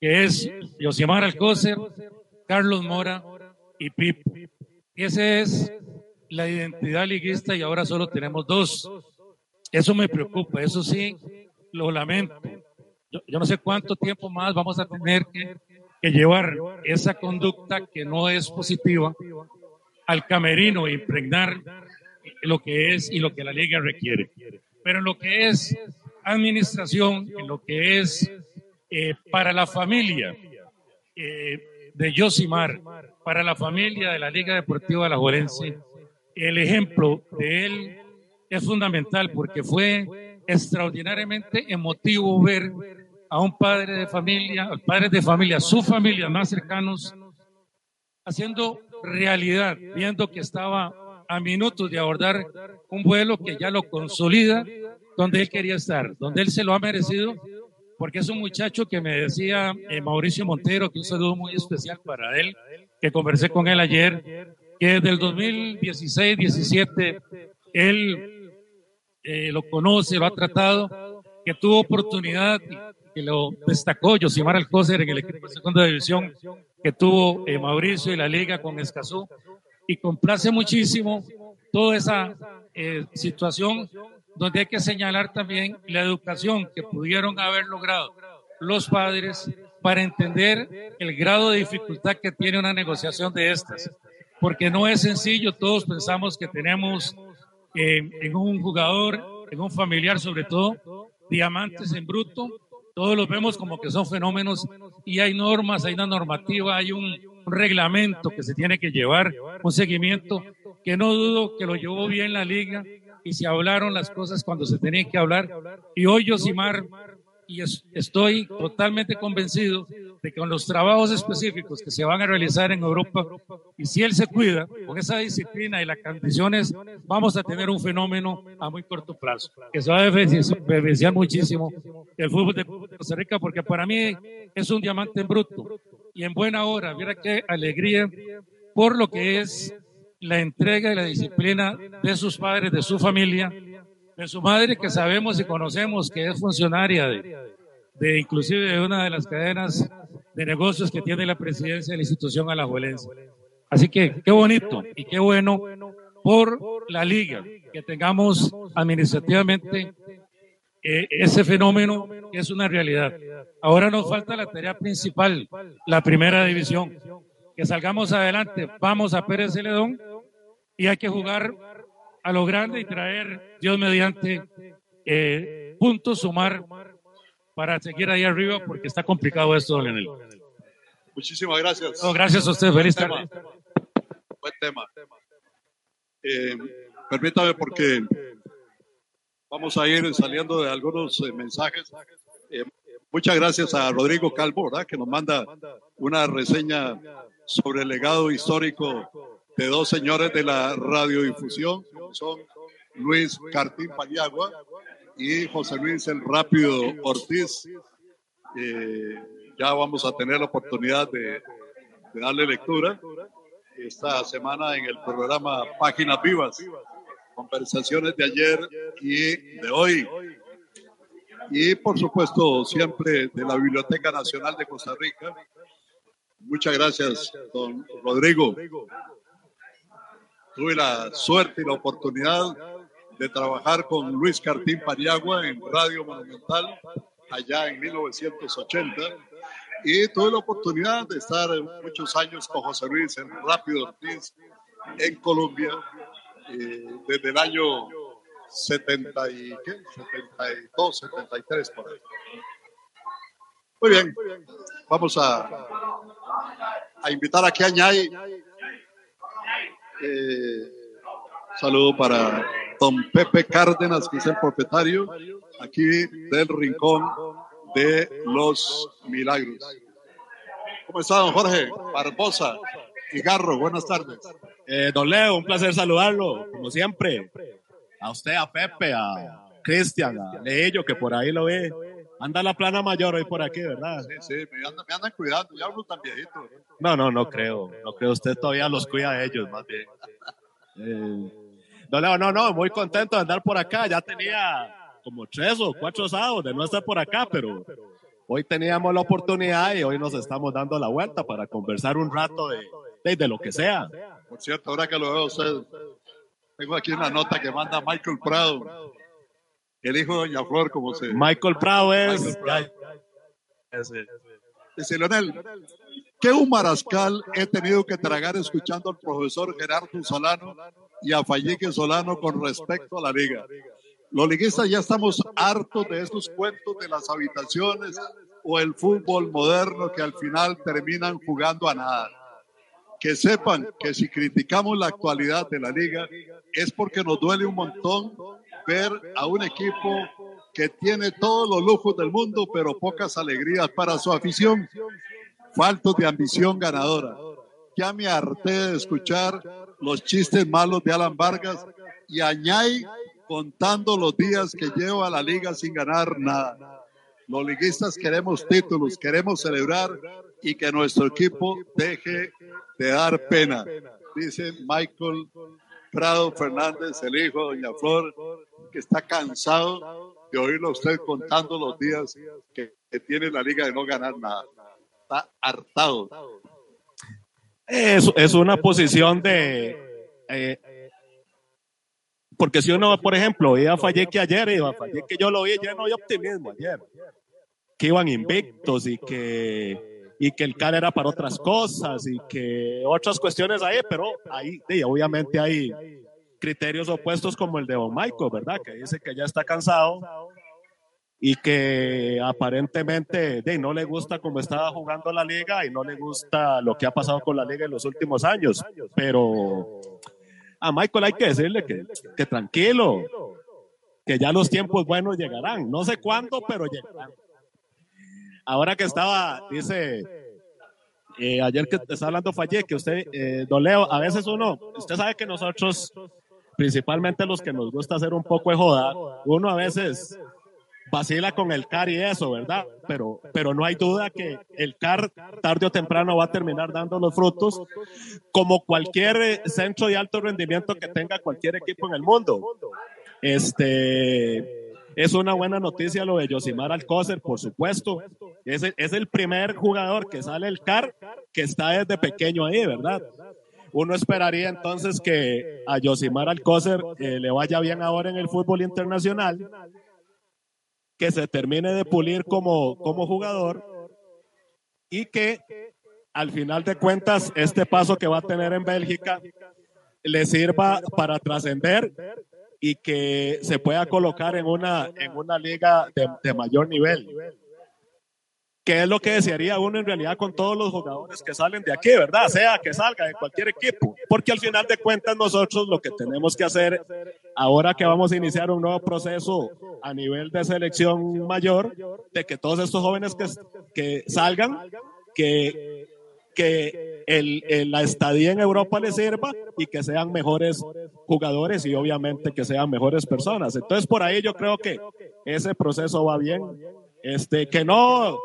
[0.00, 1.76] que es Yosimar Alcócer,
[2.46, 3.22] Carlos Mora
[3.78, 4.32] y Pipo.
[4.94, 5.70] Esa es
[6.30, 8.90] la identidad liguista y ahora solo tenemos dos.
[9.70, 11.14] Eso me preocupa, eso sí,
[11.72, 12.40] lo lamento.
[13.10, 15.56] Yo, no sé cuánto tiempo más vamos a tener que,
[16.02, 19.12] llevar esa conducta que no es positiva
[20.06, 21.56] al camerino e impregnar
[22.42, 24.30] lo que es y lo que la liga requiere.
[24.84, 25.76] pero en lo que es
[26.22, 28.30] administración, en lo que es
[28.90, 30.36] eh, para la familia
[31.16, 32.80] eh, de Yosimar,
[33.24, 35.78] para la familia de la Liga Deportiva Alajuelense,
[36.34, 37.96] el ejemplo de él
[38.48, 40.06] es fundamental porque fue
[40.48, 42.72] extraordinariamente emotivo ver
[43.30, 47.14] a un padre de familia, padres de familia, sus familias más cercanos,
[48.24, 50.94] haciendo realidad, viendo que estaba
[51.28, 52.46] a minutos de abordar
[52.88, 54.64] un vuelo que ya lo consolida
[55.18, 57.34] donde él quería estar, donde él se lo ha merecido,
[57.98, 62.00] porque es un muchacho que me decía eh, Mauricio Montero, que un saludo muy especial
[62.02, 62.56] para él,
[63.02, 67.20] que conversé con él ayer, que desde el 2016-17
[67.74, 68.37] él
[69.22, 72.60] eh, lo conoce, lo ha tratado, que tuvo oportunidad,
[73.14, 76.34] que lo destacó Josimar Alcócer en el equipo de segunda división
[76.82, 79.28] que tuvo eh, Mauricio y la liga con Escazú,
[79.86, 81.24] y complace muchísimo
[81.72, 82.36] toda esa
[83.12, 83.90] situación
[84.36, 88.14] donde hay que señalar también la educación que pudieron haber logrado
[88.60, 89.50] los padres
[89.82, 93.90] para entender el grado de dificultad que tiene una negociación de estas.
[94.40, 97.16] Porque no es sencillo, todos pensamos que tenemos
[97.78, 102.48] en un jugador, en un familiar sobre todo, diamantes en bruto,
[102.94, 104.66] todos los vemos como que son fenómenos
[105.04, 109.32] y hay normas, hay una normativa, hay un, un reglamento que se tiene que llevar,
[109.62, 110.42] un seguimiento
[110.84, 112.82] que no dudo que lo llevó bien la liga
[113.24, 115.48] y se hablaron las cosas cuando se tenían que hablar.
[115.94, 116.84] Y hoy Yosimar,
[117.48, 117.62] y
[117.94, 119.86] estoy totalmente convencido
[120.22, 123.26] de que con los trabajos específicos que se van a realizar en Europa,
[123.78, 127.80] y si él se cuida con esa disciplina y las condiciones, vamos a tener un
[127.80, 131.72] fenómeno a muy corto plazo, que se va a beneficiar muchísimo
[132.18, 134.14] el fútbol de Costa Rica, porque para mí
[134.54, 135.80] es un diamante en bruto
[136.12, 136.94] y en buena hora.
[136.94, 138.10] Mira qué alegría
[138.74, 139.74] por lo que es
[140.20, 143.50] la entrega y la disciplina de sus padres, de su familia,
[144.18, 149.10] de su madre que sabemos y conocemos que es funcionaria de, inclusive de una de
[149.10, 149.88] las cadenas
[150.34, 153.08] de negocios que tiene la presidencia de la institución alajuelense.
[153.70, 155.60] Así que qué bonito y qué bueno
[156.24, 156.58] por
[156.90, 159.92] la liga que tengamos administrativamente
[160.82, 163.14] eh, ese fenómeno que es una realidad.
[163.62, 165.48] Ahora nos falta la tarea principal,
[165.86, 166.98] la primera división.
[167.56, 168.68] Que salgamos adelante.
[168.80, 170.00] Vamos a Pérez Celedón
[170.76, 171.52] y hay que jugar
[172.28, 174.42] a lo grande y traer, Dios mediante,
[175.06, 176.62] eh, puntos, sumar
[177.54, 180.06] para seguir ahí arriba porque está complicado esto, Leonel.
[181.14, 182.02] Muchísimas gracias.
[182.12, 183.26] gracias a usted, feliz tarde.
[184.42, 184.84] Buen tema.
[186.22, 186.54] Eh,
[187.08, 188.04] permítame porque
[189.48, 191.90] vamos a ir saliendo de algunos eh, mensajes.
[192.50, 192.62] Eh,
[193.10, 194.86] muchas gracias a Rodrigo Calvo, ¿verdad?
[194.86, 195.46] que nos manda
[195.96, 197.00] una reseña
[197.46, 202.38] sobre el legado histórico de dos señores de la radiodifusión, son
[202.94, 204.52] Luis Cartín Paniagua
[205.16, 207.68] y José Luis el Rápido Ortiz.
[208.56, 209.20] Eh,
[209.58, 211.42] ya vamos a tener la oportunidad de,
[212.14, 213.00] darle lectura
[213.76, 216.64] esta semana en el programa Páginas Vivas,
[217.34, 218.60] conversaciones de ayer
[219.00, 220.08] y de hoy.
[221.50, 225.34] Y por supuesto, siempre de la Biblioteca Nacional de Costa Rica.
[226.38, 228.54] Muchas gracias, don Rodrigo,
[230.58, 232.56] tuve la suerte y la oportunidad
[233.16, 236.80] de trabajar con Luis Cartín Pariagua en Radio Monumental
[237.30, 239.02] allá en 1980
[239.84, 241.48] y tuve la oportunidad de estar
[241.80, 244.34] muchos años con José Luis en Rápido Ortiz
[244.98, 245.70] en Colombia
[246.48, 247.88] eh, desde el año
[248.48, 249.76] 70 y, ¿qué?
[249.94, 252.00] 72, 73 por ahí.
[253.80, 254.14] Muy bien,
[254.88, 255.68] vamos a,
[257.00, 258.10] a invitar aquí a Ñay
[260.02, 260.72] eh,
[261.60, 262.46] saludo para
[262.80, 265.08] don Pepe Cárdenas, que es el propietario
[265.60, 267.04] aquí del Rincón
[267.74, 269.58] de los Milagros.
[270.86, 272.56] ¿Cómo está, don Jorge Barbosa
[273.12, 273.58] y Garro?
[273.58, 274.18] Buenas tardes.
[274.66, 277.30] Eh, don Leo, un placer saludarlo, como siempre.
[278.00, 281.70] A usted, a Pepe, a Cristian, a Leillo, que por ahí lo ve.
[282.20, 284.02] Anda la plana mayor hoy por aquí, ¿verdad?
[284.02, 286.48] Sí, sí, me andan, cuidando, ya no tan viejito.
[286.80, 289.86] No, no, no creo, no creo, usted todavía los cuida a ellos, más bien.
[290.76, 291.32] Eh,
[291.90, 296.08] no, no, no, muy contento de andar por acá, ya tenía como tres o cuatro
[296.08, 297.64] sábados de no estar por acá, pero
[298.26, 302.48] hoy teníamos la oportunidad y hoy nos estamos dando la vuelta para conversar un rato
[302.48, 303.88] de, de, lo que sea.
[304.28, 305.62] Por cierto, ahora que lo veo usted,
[306.56, 308.92] tengo aquí una nota que manda Michael Prado
[309.88, 311.12] el hijo de Doña Flor, como se.
[311.12, 312.38] Michael Prado es.
[314.76, 315.34] Dice Leonel,
[316.20, 320.54] ¿qué humarascal he tenido que tragar escuchando al profesor Gerardo Solano
[321.02, 323.44] y a Fallique Solano con respecto a la liga?
[324.10, 327.98] Los liguistas ya estamos hartos de esos cuentos de las habitaciones
[328.42, 332.10] o el fútbol moderno que al final terminan jugando a nada.
[333.00, 336.08] Que sepan que si criticamos la actualidad de la liga
[336.52, 338.16] es porque nos duele un montón
[338.68, 339.88] ver a un equipo
[340.52, 344.68] que tiene todos los lujos del mundo, pero pocas alegrías para su afición,
[345.56, 347.16] faltos de ambición ganadora.
[347.78, 349.42] Ya me harté de escuchar
[349.80, 351.64] los chistes malos de Alan Vargas
[352.08, 352.84] y Añay
[353.26, 356.84] contando los días que lleva la liga sin ganar nada.
[357.26, 359.98] Los liguistas queremos títulos, queremos celebrar
[360.42, 362.32] y que nuestro equipo deje
[362.78, 363.64] de dar pena,
[364.14, 365.28] dice Michael
[365.90, 368.14] Prado Fernández, el hijo de Doña Flor,
[368.70, 372.14] que está cansado de oírlo a usted contando los días
[372.54, 374.44] que, que tiene la liga de no ganar nada.
[375.02, 376.08] Está hartado.
[377.66, 379.76] Es, es una posición de...
[380.28, 380.58] eh,
[382.36, 385.56] porque si uno, por ejemplo, iba a Falleque ayer, iba a Falleque, yo lo vi
[385.60, 386.78] lleno de optimismo ayer,
[387.76, 392.84] que iban invictos y que, y que el CAR era para otras cosas y que
[392.86, 395.72] otras cuestiones ahí, pero ahí, obviamente hay
[396.38, 398.58] criterios opuestos como el de Don Michael, ¿verdad?
[398.64, 400.00] Que dice que ya está cansado
[401.20, 405.96] y que aparentemente de, no le gusta cómo estaba jugando la liga y no le
[405.96, 409.80] gusta lo que ha pasado con la liga en los últimos años, pero
[410.60, 411.84] a Michael hay que decirle que,
[412.16, 413.02] que tranquilo,
[414.06, 415.70] que ya los tiempos buenos llegarán.
[415.70, 417.10] No sé cuándo, pero llegarán.
[418.44, 420.02] Ahora que estaba, dice,
[421.18, 424.96] eh, ayer que estaba hablando Fallé, que usted, eh, don Leo, a veces uno, usted
[424.96, 425.92] sabe que nosotros,
[426.58, 428.92] principalmente los que nos gusta hacer un poco de joda,
[429.24, 430.18] uno a veces
[430.90, 432.66] vacila con el CAR y eso, ¿verdad?
[432.88, 435.08] Pero, pero no hay duda que el CAR
[435.40, 437.62] tarde o temprano va a terminar dando los frutos,
[438.32, 442.42] como cualquier eh, centro de alto rendimiento que tenga cualquier equipo en el mundo.
[443.22, 448.02] Este, es una buena noticia lo de Yosimar Alcócer, por supuesto.
[448.44, 450.92] Es el, es el primer jugador que sale el CAR
[451.32, 453.00] que está desde pequeño ahí, ¿verdad?
[453.72, 458.62] Uno esperaría entonces que a Yosimar Alcócer eh, le vaya bien ahora en el fútbol
[458.62, 459.50] internacional
[460.98, 463.64] que se termine de pulir como, como jugador
[464.90, 465.40] y que
[466.12, 469.20] al final de cuentas este paso que va a tener en Bélgica
[470.02, 471.92] le sirva para trascender
[472.60, 477.08] y que se pueda colocar en una, en una liga de, de mayor nivel.
[478.68, 481.72] Que es lo que desearía uno en realidad con todos los jugadores que salen de
[481.72, 482.28] aquí, ¿verdad?
[482.28, 483.96] Sea que salga de cualquier equipo.
[484.10, 486.84] Porque al final de cuentas nosotros lo que tenemos que hacer,
[487.34, 489.50] ahora que vamos a iniciar un nuevo proceso
[489.82, 491.74] a nivel de selección mayor,
[492.12, 493.24] de que todos estos jóvenes que,
[493.74, 494.58] que salgan,
[495.14, 495.86] que,
[496.34, 500.62] que el, el- la estadía en Europa les sirva y que sean mejores
[501.06, 503.56] jugadores y obviamente que sean mejores personas.
[503.56, 504.78] Entonces por ahí yo creo que
[505.24, 506.42] ese proceso va bien.
[507.00, 508.18] Este, que no,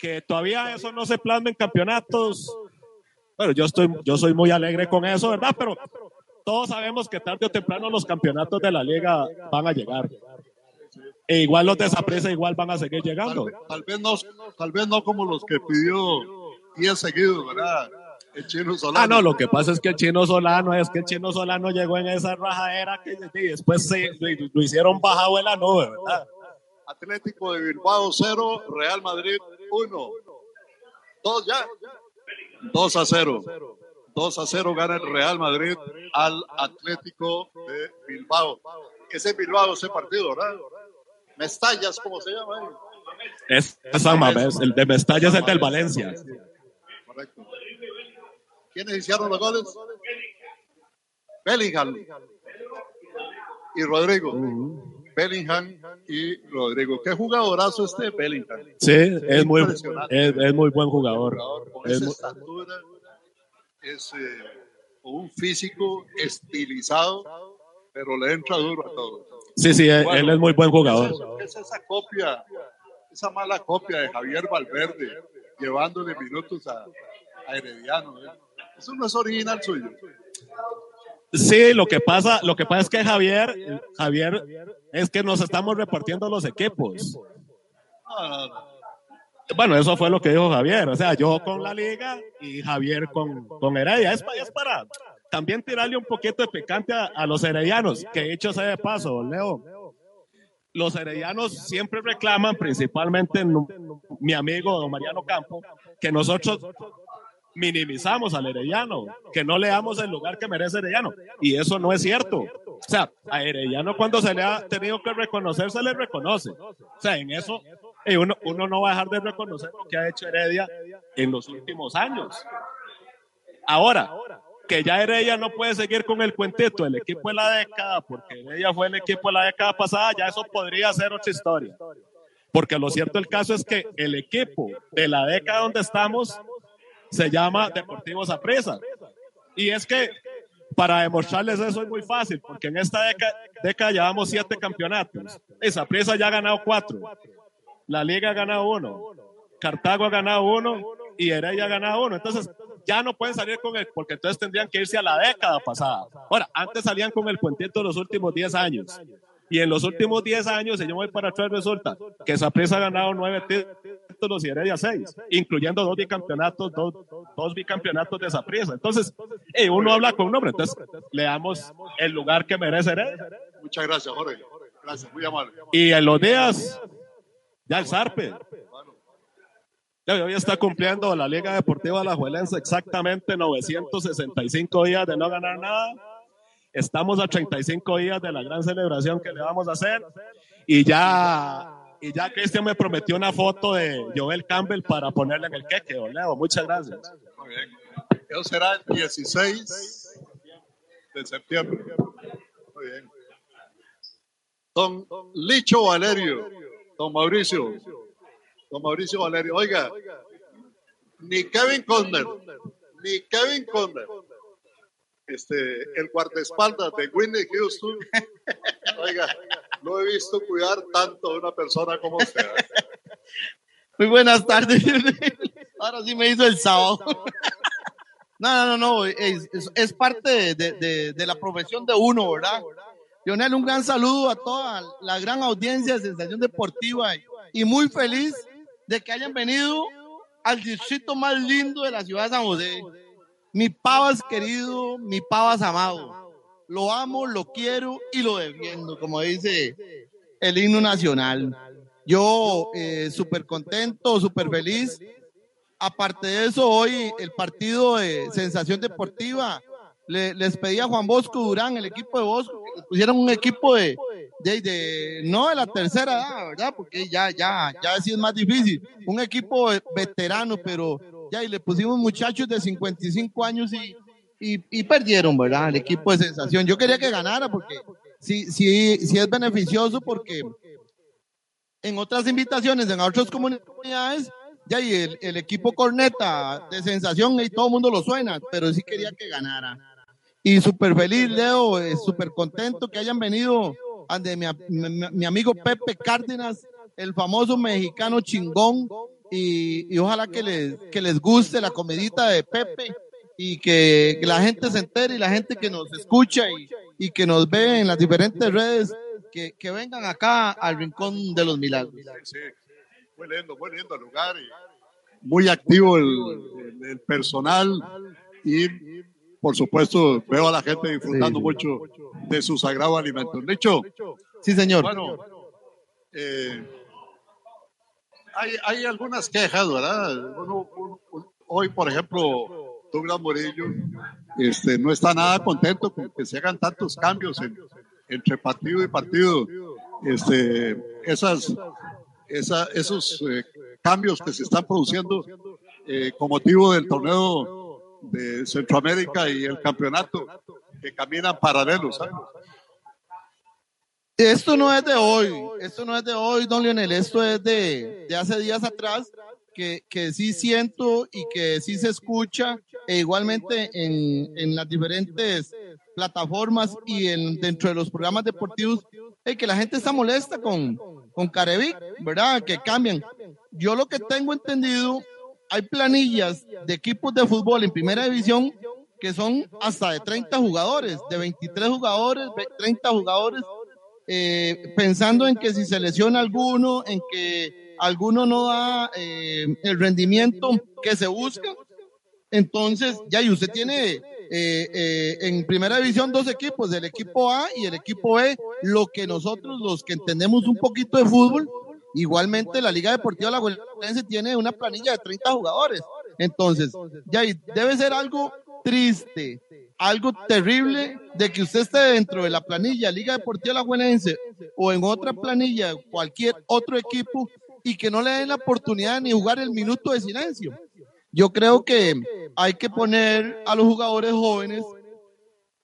[0.00, 2.56] que todavía eso no se plasma en campeonatos.
[3.36, 5.54] Bueno, yo estoy, yo soy muy alegre con eso, ¿verdad?
[5.56, 5.76] Pero
[6.44, 10.08] todos sabemos que tarde o temprano los campeonatos de la liga van a llegar.
[11.28, 13.46] E igual los de Saprissa igual van a seguir llegando.
[13.68, 14.16] Tal vez no,
[14.58, 16.20] tal vez no como los que pidió
[16.76, 17.90] 10 seguidos, ¿verdad?
[18.34, 19.04] El chino Solano.
[19.04, 21.70] Ah, no, lo que pasa es que el chino Solano, es que el chino Solano
[21.70, 25.90] llegó en esa rajadera que y después se, lo, lo hicieron bajado en la nube,
[25.90, 26.28] ¿verdad?
[26.86, 29.36] Atlético de Bilbao 0, Real Madrid
[29.70, 30.10] 1.
[31.22, 31.66] Dos ya.
[32.72, 33.44] 2 a 0.
[34.14, 35.76] 2 a 0 gana el Real Madrid
[36.12, 38.60] al Atlético de Bilbao.
[39.10, 40.56] Ese es Bilbao, ese partido, ¿verdad?
[41.36, 42.58] Mestallas, ¿cómo se llama?
[42.58, 42.66] ahí?
[43.48, 46.14] Es, es San Mamés, el de Mestalla es el del Valencia.
[47.06, 47.46] Correcto.
[48.72, 49.74] ¿Quiénes hicieron los goles?
[51.44, 51.96] Bellingham
[53.74, 54.32] y Rodrigo.
[55.28, 57.00] Bellingham y Rodrigo.
[57.02, 58.60] Qué jugadorazo este Bellingham.
[58.78, 58.92] Sí,
[59.28, 59.62] es muy,
[60.08, 61.36] es, es muy buen jugador.
[61.72, 62.74] Con Es esa muy- estatura,
[63.82, 64.38] es eh,
[65.02, 67.24] un físico estilizado,
[67.92, 69.26] pero le entra duro a todo.
[69.56, 71.08] sí, sí, él, él es muy buen jugador.
[71.08, 71.36] ¿Qué es, eso?
[71.38, 72.44] ¿Qué es esa copia,
[73.12, 75.22] esa mala copia de Javier Valverde,
[75.58, 76.86] llevándole minutos a,
[77.46, 78.16] a Herediano?
[78.24, 78.30] eh?
[78.78, 79.90] Eso no es original suyo.
[81.32, 84.44] Sí, lo que pasa, lo que pasa es que Javier, Javier,
[84.92, 87.16] es que nos estamos repartiendo los equipos.
[88.08, 88.54] No, no, no.
[89.56, 90.88] Bueno, eso fue lo que dijo Javier.
[90.88, 94.12] O sea, yo con la liga y Javier con, con Heredia.
[94.12, 94.86] Es, pa- es para
[95.30, 99.62] también tirarle un poquito de picante a, los heredianos, que dicho sea de paso, Leo.
[100.72, 103.54] Los heredianos siempre reclaman, principalmente en-
[104.20, 105.60] mi amigo Mariano Campo,
[106.00, 106.58] que nosotros
[107.54, 111.12] minimizamos al herediano, que no le damos el lugar que merece herediano.
[111.40, 112.46] Y eso no es cierto.
[112.66, 116.50] O sea, a Herediano cuando se le ha tenido que reconocer, se le reconoce.
[116.50, 117.62] O sea, en eso
[118.04, 120.68] eh, uno, uno no va a dejar de reconocer lo que ha hecho Heredia
[121.16, 122.42] en los últimos años.
[123.66, 124.10] Ahora,
[124.66, 128.40] que ya Heredia no puede seguir con el cuentito del equipo de la década, porque
[128.40, 131.76] Heredia fue el equipo de la década pasada, ya eso podría ser otra historia.
[132.52, 136.40] Porque lo cierto del caso es que el equipo de la década donde estamos
[137.10, 138.78] se llama Deportivo Zapresa.
[139.56, 140.10] Y es que
[140.76, 145.40] para demostrarles eso es muy fácil, porque en esta década, década llevamos siete campeonatos.
[145.60, 147.00] Esa presa ya ha ganado cuatro.
[147.86, 149.12] La Liga ha ganado uno.
[149.60, 150.80] Cartago ha ganado uno
[151.18, 152.16] y Heredia ha ganado uno.
[152.16, 152.48] Entonces,
[152.86, 156.06] ya no pueden salir con el, porque entonces tendrían que irse a la década pasada.
[156.30, 159.00] Ahora, antes salían con el puentito los últimos 10 años.
[159.50, 162.76] Y en los últimos 10 años, si yo voy para atrás, resulta que esa presa
[162.76, 163.42] ha ganado nueve
[164.08, 166.94] títulos y Heredia seis, incluyendo dos bicampeonatos, dos,
[167.36, 168.74] dos bicampeonatos de esa presa.
[168.74, 169.12] Entonces,
[169.52, 170.76] eh, uno habla con un nombre, entonces
[171.10, 173.28] le damos el lugar que merece Heredia.
[173.60, 174.38] Muchas gracias, Jorge.
[174.84, 175.52] Gracias, muy amable.
[175.72, 176.80] Y en los días,
[177.66, 178.32] ya el Zarpe.
[180.06, 185.58] Ya, hoy está cumpliendo la Liga Deportiva La Juelense exactamente 965 días de no ganar
[185.58, 185.92] nada.
[186.72, 190.04] Estamos a 35 días de la gran celebración que le vamos a hacer.
[190.66, 195.54] Y ya, y ya Cristian me prometió una foto de Joel Campbell para ponerle en
[195.54, 196.36] el queque, Leo.
[196.36, 197.00] Muchas gracias.
[197.36, 197.70] Muy bien.
[198.28, 200.20] Eso será el 16
[201.14, 201.80] de septiembre.
[202.74, 203.10] Muy bien.
[204.72, 206.48] Don Licho Valerio,
[206.96, 207.74] don Mauricio,
[208.70, 209.56] don Mauricio Valerio.
[209.56, 209.90] Oiga,
[211.18, 212.24] ni Kevin Conner,
[213.02, 214.06] ni Kevin Conner,
[215.32, 217.98] este, el guardaespaldas de Whitney Houston,
[218.98, 219.26] oiga,
[219.82, 222.46] no he visto cuidar tanto a una persona como usted.
[223.98, 224.82] Muy buenas tardes.
[225.78, 226.98] Ahora sí me hizo el sábado.
[228.38, 232.62] No, no, no, es, es, es parte de, de, de, la profesión de uno, ¿verdad?
[233.26, 237.88] Lionel, un gran saludo a toda la gran audiencia de Sensación Deportiva y, y muy
[237.90, 238.34] feliz
[238.86, 239.84] de que hayan venido
[240.42, 242.82] al distrito más lindo de la ciudad de San José.
[243.52, 246.32] Mi Pavas querido, mi Pavas amado.
[246.68, 249.74] Lo amo, lo quiero y lo defiendo, como dice
[250.40, 251.56] el himno nacional.
[252.06, 255.00] Yo eh, súper contento, súper feliz.
[255.78, 259.60] Aparte de eso, hoy el partido de Sensación Deportiva
[260.06, 263.74] le, les pedí a Juan Bosco Durán, el equipo de Bosco, que pusieran un equipo
[263.74, 263.96] de,
[264.40, 266.74] de, de, no de la tercera edad, ¿verdad?
[266.76, 268.80] Porque ya, ya, ya así es más difícil.
[269.06, 271.00] Un equipo veterano, pero
[271.30, 273.96] ya, y le pusimos muchachos de 55 años y,
[274.70, 275.68] y, perdieron, ¿verdad?
[275.68, 276.66] El equipo de sensación.
[276.66, 277.76] Yo quería que ganara porque
[278.18, 280.42] sí, sí, sí es beneficioso porque
[281.82, 284.30] en otras invitaciones, en otras comunidades,
[284.66, 288.72] ya y el, el, equipo corneta de sensación y todo el mundo lo suena, pero
[288.72, 289.78] sí quería que ganara.
[290.42, 293.74] Y súper feliz, Leo, eh, súper contento que hayan venido
[294.20, 296.66] de mi, mi, mi, amigo Pepe Cárdenas,
[296.96, 298.88] el famoso mexicano chingón,
[299.30, 302.94] y, y ojalá que les, que les guste la comedita de Pepe
[303.36, 307.26] y que, la gente se entere y la gente que nos escucha y, y que
[307.26, 308.92] nos ve en las diferentes redes,
[309.32, 311.94] que, que vengan acá al Rincón de los Milagros.
[312.24, 312.38] Sí,
[313.16, 314.36] muy lindo, muy lindo el lugar.
[314.36, 314.48] Y
[315.22, 317.78] muy activo el, el, el, personal
[318.44, 318.68] y
[319.40, 321.42] por supuesto veo a la gente disfrutando sí.
[321.42, 321.82] mucho
[322.28, 323.40] de su sagrado alimento.
[323.40, 323.82] Dicho,
[324.40, 324.82] sí señor.
[324.82, 325.18] Bueno,
[326.12, 326.62] eh,
[328.34, 330.38] hay, hay, algunas quejas, ¿verdad?
[330.38, 330.68] Uno,
[331.46, 333.64] hoy, por ejemplo, Douglas Morillo
[334.38, 337.56] este, no está nada contento con que se hagan tantos cambios en,
[338.08, 339.46] entre partido y partido.
[340.04, 341.54] Este, esas,
[342.28, 343.44] esa, esos eh,
[343.82, 345.24] cambios que se están produciendo
[345.86, 350.26] eh, con motivo del torneo de Centroamérica y el campeonato
[350.80, 351.96] que caminan paralelos.
[351.96, 352.14] ¿sabes?
[354.20, 355.32] Esto no es de hoy,
[355.62, 359.10] esto no es de hoy, don Lionel, esto es de, de hace días atrás
[359.54, 365.54] que, que, sí siento y que sí se escucha, e igualmente en, en las diferentes
[365.96, 368.86] plataformas y en, dentro de los programas deportivos,
[369.24, 370.78] eh, que la gente está molesta con,
[371.12, 372.42] con Carevic, ¿verdad?
[372.42, 373.02] Que cambian.
[373.50, 375.02] Yo lo que tengo entendido,
[375.48, 378.52] hay planillas de equipos de fútbol en primera división
[379.00, 382.28] que son hasta de 30 jugadores, de 23 jugadores,
[382.58, 383.42] 30 jugadores,
[384.12, 389.78] eh, pensando en que si se lesiona alguno, en que alguno no da eh, el
[389.78, 390.50] rendimiento
[390.82, 391.54] que se busca,
[392.32, 393.92] entonces ya y usted tiene
[394.32, 398.86] eh, eh, en primera división dos equipos, el equipo A y el equipo B, lo
[398.88, 401.48] que nosotros los que entendemos un poquito de fútbol,
[401.94, 405.82] igualmente la Liga Deportiva La Huelense tiene una planilla de 30 jugadores.
[406.18, 406.72] Entonces,
[407.06, 407.22] ya
[407.54, 408.32] debe ser algo
[408.64, 409.40] triste
[409.80, 414.14] algo terrible de que usted esté dentro de la planilla Liga Deportiva Alajuelense
[414.54, 417.30] o en otra planilla, cualquier otro equipo,
[417.64, 420.54] y que no le den la oportunidad ni jugar el minuto de silencio.
[421.10, 421.94] Yo creo que
[422.36, 424.62] hay que poner a los jugadores jóvenes,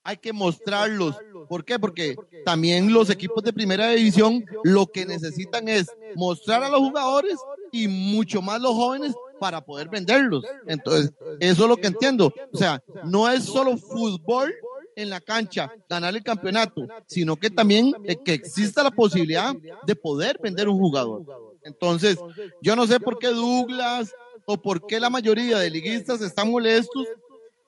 [0.03, 1.15] hay que mostrarlos.
[1.47, 1.79] ¿Por qué?
[1.79, 7.37] Porque también los equipos de primera división lo que necesitan es mostrar a los jugadores
[7.71, 10.45] y mucho más los jóvenes para poder venderlos.
[10.67, 12.33] Entonces, eso es lo que entiendo.
[12.53, 14.55] O sea, no es solo fútbol
[14.97, 19.55] en la cancha, ganar el campeonato, sino que también eh, que exista la posibilidad
[19.87, 21.23] de poder vender un jugador.
[21.63, 22.17] Entonces,
[22.63, 24.15] yo no sé por qué Douglas
[24.47, 27.07] o por qué la mayoría de liguistas están molestos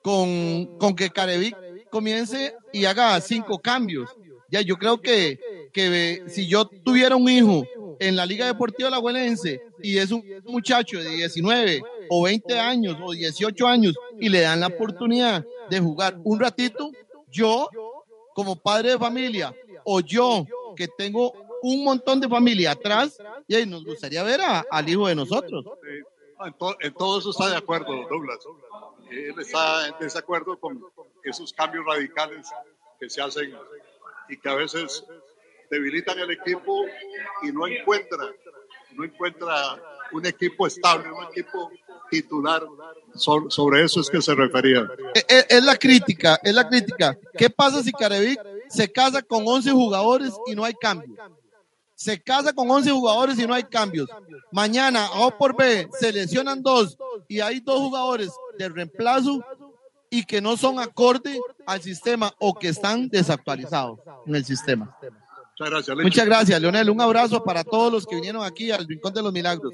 [0.01, 1.55] con, con que Carevic
[1.89, 4.09] comience y haga cinco cambios.
[4.49, 5.39] Ya, yo creo que,
[5.71, 7.63] que si yo tuviera un hijo
[7.99, 13.11] en la Liga Deportiva Alajuelense y es un muchacho de 19 o 20 años o
[13.11, 16.91] 18 años y le dan la oportunidad de jugar un ratito,
[17.31, 17.69] yo
[18.33, 23.17] como padre de familia o yo que tengo un montón de familia atrás,
[23.47, 25.65] y nos gustaría ver a- al hijo de nosotros.
[25.65, 28.37] No, En, to- en todo eso está de acuerdo, Douglas.
[29.11, 30.81] Él está en desacuerdo con
[31.25, 32.47] esos cambios radicales
[32.97, 33.53] que se hacen
[34.29, 35.03] y que a veces
[35.69, 36.85] debilitan el equipo
[37.43, 38.25] y no encuentra,
[38.93, 39.55] no encuentra
[40.11, 41.69] un equipo estable, un equipo
[42.09, 42.63] titular.
[43.15, 44.87] So- sobre eso es que se refería.
[45.13, 47.17] Es, es- es la crítica, es la crítica.
[47.37, 48.39] ¿Qué pasa si Carevic
[48.69, 51.15] se casa con 11 jugadores y no hay cambio?
[51.95, 54.09] Se casa con 11 jugadores y no hay cambios.
[54.51, 56.97] Mañana, A por B, se lesionan dos
[57.27, 59.43] y hay dos jugadores de reemplazo
[60.09, 64.97] y que no son acorde al sistema o que están desactualizados en el sistema.
[65.59, 66.07] Muchas gracias, Lecho.
[66.07, 66.89] Muchas gracias, Leonel.
[66.89, 69.73] Un abrazo para todos los que vinieron aquí al Rincón de los Milagros.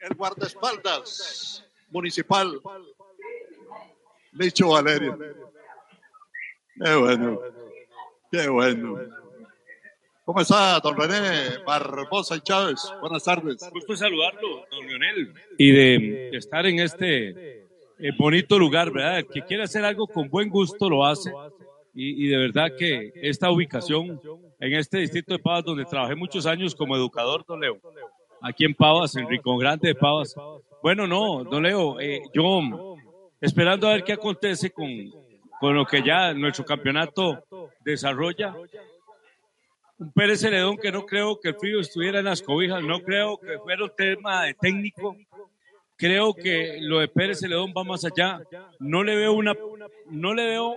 [0.00, 2.60] El guardaespaldas municipal,
[4.32, 5.16] Licho Valerio.
[6.82, 7.40] Qué bueno,
[8.32, 8.98] qué bueno.
[10.24, 12.80] ¿Cómo está, don René Barbosa y Chávez?
[13.00, 13.58] Buenas tardes.
[13.72, 17.60] Gusto saludarlo, don Leonel, y de, estar en este
[18.00, 19.20] eh, bonito lugar, ¿verdad?
[19.20, 21.32] El que quiere hacer algo con buen gusto lo hace.
[21.94, 24.20] Y, y de verdad que esta ubicación
[24.58, 27.78] en este distrito de Pavas, donde trabajé muchos años como educador, don Leo,
[28.40, 30.34] aquí en Pavas, en Rincón Grande de Pavas.
[30.82, 32.96] Bueno, no, don Leo, eh, yo
[33.40, 34.88] esperando a ver qué acontece con,
[35.60, 37.44] con lo que ya nuestro campeonato
[37.84, 38.54] desarrolla.
[39.98, 43.38] Un Pérez Celedón que no creo que el frío estuviera en las cobijas, no creo
[43.38, 45.16] que fuera un tema de técnico.
[45.96, 48.42] Creo que lo de Pérez Celedón va más allá.
[48.78, 49.54] No le veo una,
[50.10, 50.76] no le veo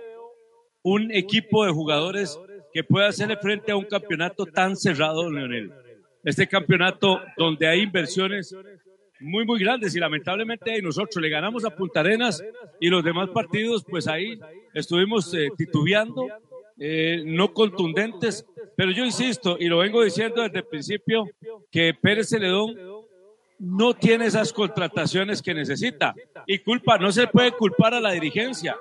[0.82, 2.40] un equipo de jugadores
[2.72, 5.72] que pueda hacerle frente a un campeonato tan cerrado, Leonel.
[6.22, 8.54] Este campeonato donde hay inversiones
[9.20, 12.42] muy, muy grandes y lamentablemente ahí nosotros le ganamos a Punta Arenas
[12.80, 14.38] y los demás partidos, pues ahí
[14.74, 16.26] estuvimos eh, titubeando,
[16.78, 21.26] eh, no contundentes, pero yo insisto y lo vengo diciendo desde el principio
[21.70, 22.76] que Pérez Celedón
[23.58, 26.14] no tiene esas contrataciones que necesita
[26.46, 28.76] y culpa, no se puede culpar a la dirigencia.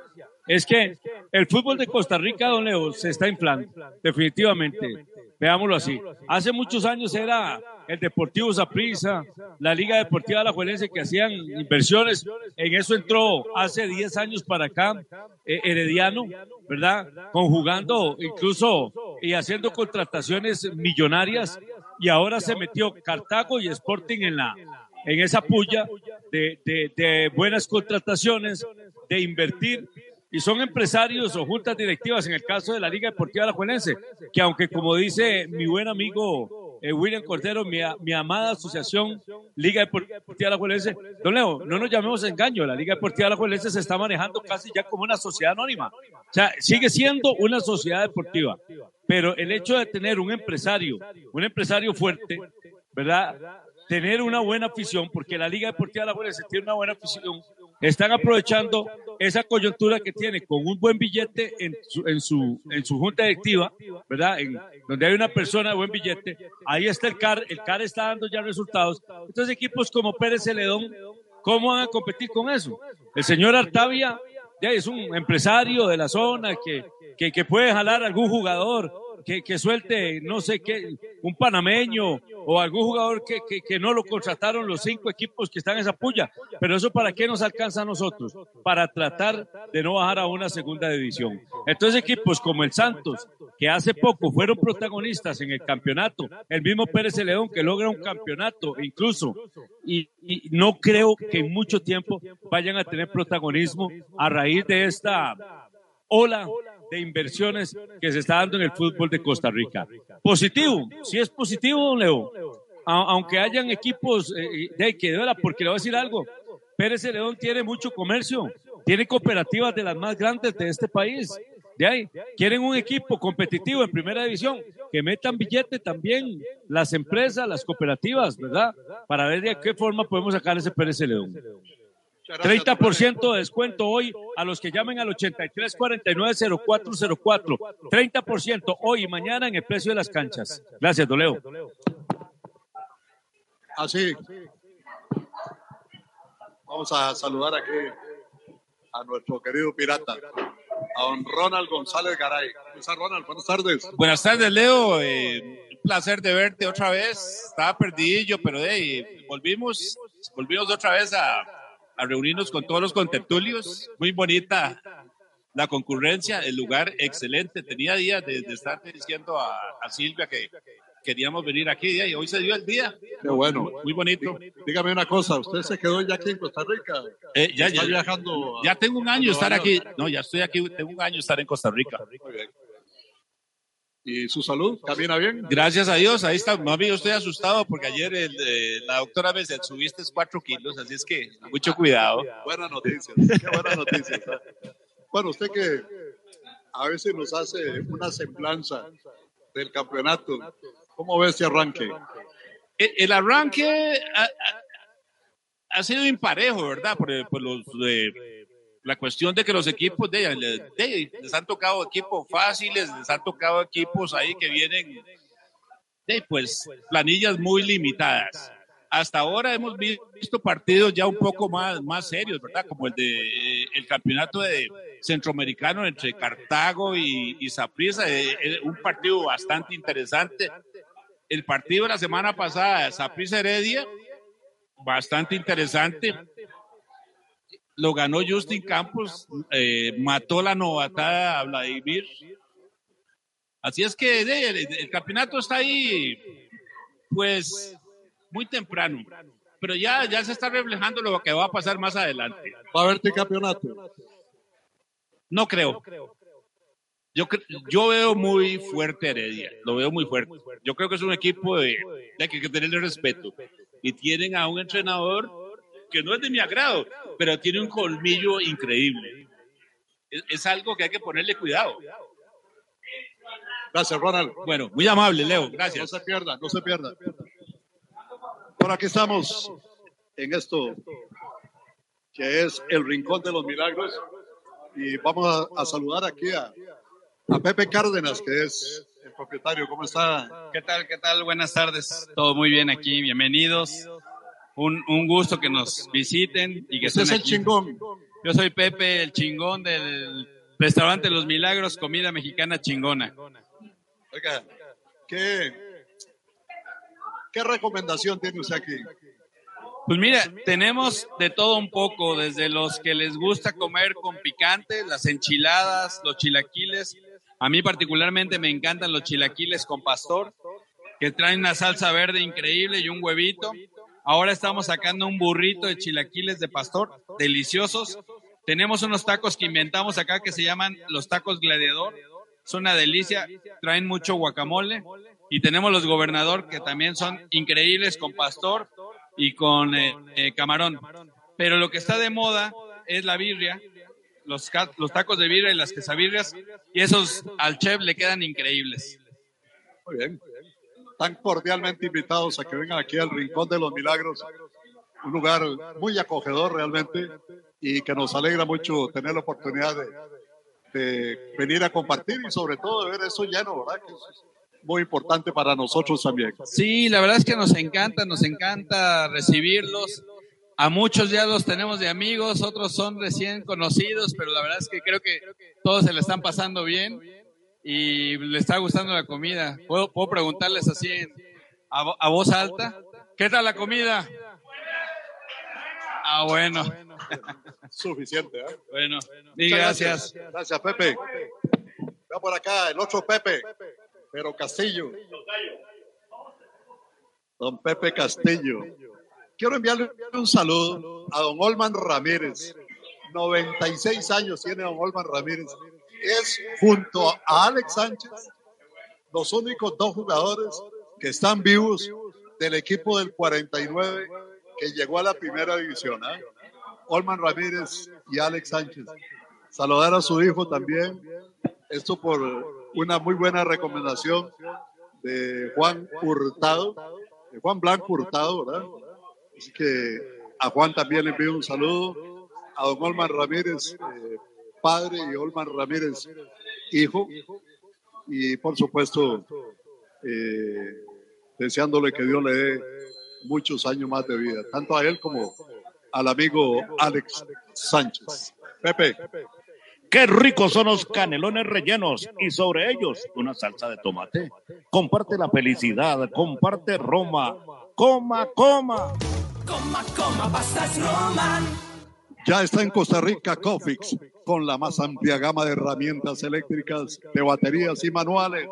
[0.50, 0.98] Es que
[1.32, 3.70] el fútbol de Costa Rica, don Leo, se está inflando,
[4.04, 5.06] definitivamente.
[5.40, 6.02] Veámoslo así.
[6.28, 9.24] Hace muchos años era el Deportivo Saprissa,
[9.60, 12.26] la Liga Deportiva Alajuelense que hacían inversiones.
[12.58, 15.02] En eso entró hace 10 años para acá
[15.46, 16.26] eh, Herediano,
[16.68, 17.08] ¿verdad?
[17.32, 21.58] Conjugando incluso y haciendo contrataciones millonarias.
[22.00, 24.56] Y ahora se metió Cartago y Sporting en la
[25.06, 25.88] en esa puya
[26.34, 28.68] de, de- de buenas contrataciones,
[29.10, 29.88] de invertir
[30.32, 33.96] y son empresarios o juntas directivas, en el caso de la Liga Deportiva Alajuelense,
[34.32, 37.82] que aunque como dice mi buen amigo eh, William Cordero, mi,
[38.14, 39.22] amada asociación
[39.56, 43.98] Liga Deportiva Alajuelense, don Leo, no nos llamemos engaño, la Liga Deportiva Alajuelense se está
[43.98, 48.58] manejando casi ya como una sociedad anónima, o sea, sigue siendo una sociedad deportiva,
[49.08, 51.00] pero el hecho de tener un empresario,
[51.34, 52.40] un empresario fuerte,
[52.94, 53.64] ¿verdad?
[53.90, 57.42] Tener una buena afición, porque la Liga Deportiva Alajuelense tiene una buena afición,
[57.82, 58.86] están aprovechando
[59.18, 63.24] esa coyuntura que tiene con un buen billete en su, en su, en su junta
[63.24, 63.74] directiva,
[64.08, 64.42] ¿verdad?
[64.42, 66.38] En, donde hay una persona de buen billete,
[66.68, 69.02] ahí está el CAR, el CAR está dando ya resultados.
[69.26, 70.94] Entonces equipos como Pérez Celedón,
[71.42, 72.80] ¿cómo van a competir con eso?
[73.16, 74.20] El señor Artavia
[74.62, 76.86] ya es un empresario de la zona que,
[77.18, 78.94] que, que puede jalar algún jugador,
[79.26, 84.04] que, suelte, no sé qué, un panameño o algún jugador que, que, que no lo
[84.04, 86.32] contrataron los cinco equipos que están en esa puya.
[86.60, 88.34] Pero eso para qué nos alcanza a nosotros?
[88.64, 91.42] Para tratar de no bajar a una segunda división.
[91.66, 93.28] Entonces equipos como el Santos,
[93.58, 98.02] que hace poco fueron protagonistas en el campeonato, el mismo Pérez León que logra un
[98.02, 99.36] campeonato incluso,
[99.86, 104.86] y, y no creo que en mucho tiempo vayan a tener protagonismo a raíz de
[104.86, 105.36] esta
[106.08, 106.48] ola
[106.90, 109.88] de inversiones que se está dando en el fútbol de Costa Rica.
[110.22, 112.32] Positivo, sí es positivo, don Leo.
[112.86, 116.26] Aunque hayan equipos eh, de que verdad, porque le voy a decir algo,
[116.76, 118.52] Pérez León tiene mucho comercio,
[118.86, 121.38] tiene cooperativas de las más grandes de este país.
[121.78, 124.60] De ahí, quieren un equipo competitivo en primera división,
[124.92, 128.74] que metan billete también las empresas, las cooperativas, ¿verdad?
[129.08, 131.36] Para ver de qué forma podemos sacar ese Pérez León.
[132.30, 137.58] 30% de descuento hoy a los que llamen al 8349-0404.
[137.90, 140.62] 30% hoy y mañana en el precio de las canchas.
[140.80, 141.42] Gracias, Doleo.
[143.78, 144.14] Así.
[146.66, 147.72] Vamos a saludar aquí
[148.94, 150.16] a nuestro querido pirata,
[150.96, 152.54] a don Ronald González Garay.
[152.54, 153.26] ¿Cómo está, Ronald?
[153.26, 153.90] Buenas tardes.
[153.96, 155.02] Buenas tardes, Leo.
[155.02, 157.46] Eh, un placer de verte otra vez.
[157.50, 159.98] Estaba perdidillo, pero ahí volvimos,
[160.36, 161.59] volvimos otra vez a,
[162.00, 163.90] a reunirnos con todos los contertulios.
[164.00, 164.82] Muy bonita
[165.54, 167.62] la concurrencia, el lugar excelente.
[167.64, 170.50] Tenía días de, de estar diciendo a, a Silvia que
[171.04, 172.96] queríamos venir aquí y hoy se dio el día.
[173.22, 173.72] Qué bueno.
[173.84, 174.38] Muy bonito.
[174.66, 177.04] Dígame una cosa, ¿usted se quedó ya aquí en Costa Rica?
[177.34, 178.60] Eh, ya, ¿Está ya, viajando?
[178.60, 179.82] a- ya tengo un año estar aquí.
[179.98, 181.98] No, ya estoy aquí, tengo un año estar en Costa Rica.
[182.24, 182.50] Muy bien.
[184.04, 184.80] ¿Y su salud?
[184.86, 185.46] ¿Camina bien?
[185.50, 186.58] Gracias a Dios, ahí está.
[186.58, 190.78] Mami, yo estoy asustado porque ayer el, eh, la doctora me dice, subiste cuatro kilos,
[190.78, 192.24] así es que mucho cuidado.
[192.46, 194.22] Buenas noticias, qué buenas noticias.
[195.12, 195.84] Bueno, usted que
[196.74, 198.88] a veces nos hace una semblanza
[199.54, 200.38] del campeonato,
[200.96, 201.90] ¿cómo ve ese arranque?
[202.78, 204.62] El, el arranque ha, ha-
[205.72, 206.98] ha sido imparejo, ¿verdad?
[206.98, 208.12] Por, por los, eh,
[208.90, 210.36] la cuestión de que los equipos de,
[210.76, 215.06] de- les han tocado equipos fáciles, les han tocado equipos ahí que vienen
[216.08, 218.52] de pues planillas muy limitadas.
[218.90, 222.66] Hasta ahora hemos visto partidos ya un poco más, más serios, ¿verdad?
[222.68, 224.68] Como el de eh, el campeonato de
[225.02, 228.06] centroamericano entre Cartago y, Saprissa,
[228.64, 230.50] un partido bastante interesante.
[231.30, 233.86] El partido de la semana pasada, Saprissa Heredia,
[234.84, 236.16] bastante interesante.
[237.80, 242.06] Lo ganó Justin Campos, eh, mató la novatada a Vladimir.
[243.62, 246.18] Así es que el, el campeonato está ahí,
[247.10, 247.76] pues,
[248.32, 249.06] muy temprano.
[249.62, 252.54] Pero ya, ya se está reflejando lo que va a pasar más adelante.
[252.76, 253.94] ¿Va a haber campeonato?
[255.30, 255.82] No creo.
[257.14, 257.28] Yo,
[257.70, 260.34] yo veo muy fuerte Heredia, lo veo muy fuerte.
[260.64, 261.78] Yo creo que es un equipo de,
[262.18, 263.34] de que hay que tenerle respeto.
[263.82, 265.30] Y tienen a un entrenador
[265.92, 266.86] que no es de mi agrado,
[267.20, 269.28] pero tiene un colmillo increíble.
[270.10, 271.78] Es, es algo que hay que ponerle cuidado.
[273.74, 274.32] Gracias, Ronald.
[274.46, 275.52] Bueno, muy amable, Leo.
[275.52, 275.92] Gracias.
[275.92, 276.96] No se pierda, no se pierda.
[278.58, 279.52] Bueno, aquí estamos
[280.16, 280.74] en esto
[282.14, 283.94] que es el Rincón de los Milagros
[284.78, 286.54] y vamos a, a saludar aquí a,
[287.28, 289.68] a Pepe Cárdenas, que es el propietario.
[289.68, 290.50] ¿Cómo está?
[290.54, 290.88] ¿Qué tal?
[290.88, 291.26] ¿Qué tal?
[291.26, 292.08] Buenas tardes.
[292.16, 293.02] Todo muy bien aquí.
[293.02, 293.86] Bienvenidos.
[294.62, 297.30] Un, un gusto que nos visiten y que Usted es el aquí.
[297.30, 297.80] chingón.
[298.26, 300.28] Yo soy Pepe, el chingón del
[300.60, 303.16] restaurante Los Milagros, comida mexicana chingona.
[304.12, 304.44] Oiga,
[305.08, 305.54] ¿qué,
[307.32, 308.76] qué recomendación tiene usted aquí?
[309.88, 314.86] Pues mira, tenemos de todo un poco, desde los que les gusta comer con picante,
[314.86, 316.98] las enchiladas, los chilaquiles.
[317.40, 320.34] A mí particularmente me encantan los chilaquiles con pastor,
[321.00, 323.54] que traen una salsa verde increíble y un huevito.
[324.04, 328.00] Ahora estamos sacando un burrito de chilaquiles de pastor, deliciosos.
[328.46, 331.96] Tenemos unos tacos que inventamos acá que se llaman los tacos gladiador.
[332.44, 333.28] Son una delicia,
[333.62, 334.84] traen mucho guacamole.
[335.30, 338.68] Y tenemos los gobernador que también son increíbles con pastor
[339.16, 340.80] y con eh, eh, camarón.
[341.38, 342.52] Pero lo que está de moda
[342.88, 343.62] es la birria,
[344.26, 346.36] los, los tacos de birria y las quesabirrias.
[346.74, 349.00] Y esos al chef le quedan increíbles.
[349.86, 350.22] Muy bien.
[351.00, 354.22] Están cordialmente invitados a que vengan aquí al Rincón de los Milagros,
[355.06, 355.42] un lugar
[355.80, 357.08] muy acogedor realmente
[357.62, 362.58] y que nos alegra mucho tener la oportunidad de, de venir a compartir y sobre
[362.58, 363.82] todo de ver eso lleno, ¿verdad?
[363.88, 364.26] Que es
[364.64, 366.34] muy importante para nosotros también.
[366.44, 370.04] Sí, la verdad es que nos encanta, nos encanta recibirlos.
[370.58, 374.68] A muchos ya los tenemos de amigos, otros son recién conocidos, pero la verdad es
[374.68, 375.22] que creo que
[375.64, 377.00] todos se le están pasando bien
[377.72, 379.58] y le está gustando la comida.
[379.68, 381.14] ¿Puedo, puedo preguntarles así en-
[381.70, 382.76] a, a voz alta?
[383.16, 384.08] ¿Qué tal la comida?
[386.04, 386.64] Ah, bueno.
[387.70, 388.58] Suficiente, ¿eh?
[388.72, 388.98] Bueno,
[389.36, 390.14] Muchas gracias.
[390.14, 390.96] Gracias, Pepe.
[392.10, 393.42] Vea por acá el otro Pepe,
[394.12, 394.92] pero Castillo.
[397.38, 398.62] Don Pepe Castillo.
[399.38, 402.56] Quiero enviarle un saludo a don Olman Ramírez.
[403.14, 405.56] 96 años tiene don Olman Ramírez.
[406.02, 408.12] Es junto a Alex Sánchez
[409.14, 410.62] los únicos dos jugadores
[411.00, 411.90] que están vivos
[412.40, 414.08] del equipo del 49
[414.58, 416.04] que llegó a la primera división.
[416.04, 416.20] ¿ah?
[416.88, 418.86] Olman Ramírez y Alex Sánchez.
[419.50, 421.02] Saludar a su hijo también.
[421.70, 422.20] Esto por
[422.76, 424.32] una muy buena recomendación
[425.04, 426.76] de Juan Hurtado,
[427.32, 428.68] de Juan Blanco Hurtado, ¿verdad?
[429.38, 430.00] Así que
[430.40, 434.18] a Juan también le envío un saludo, a don Olman Ramírez, eh,
[434.62, 436.08] padre, y Olman Ramírez,
[436.72, 437.08] hijo,
[438.08, 439.26] y por supuesto,
[440.04, 440.86] eh,
[441.38, 442.64] deseándole que Dios le dé
[443.24, 445.34] muchos años más de vida, tanto a él como
[445.92, 448.34] al amigo Alex Sánchez.
[448.62, 448.96] Pepe.
[449.90, 454.30] Qué ricos son los canelones rellenos y sobre ellos una salsa de tomate.
[454.70, 457.36] Comparte la felicidad, comparte Roma.
[457.74, 458.94] Coma, coma.
[459.46, 461.44] Coma, coma, pastas Roman.
[462.28, 463.98] Ya está en Costa Rica Cofix
[464.30, 468.48] con la más amplia gama de herramientas eléctricas, de baterías y manuales,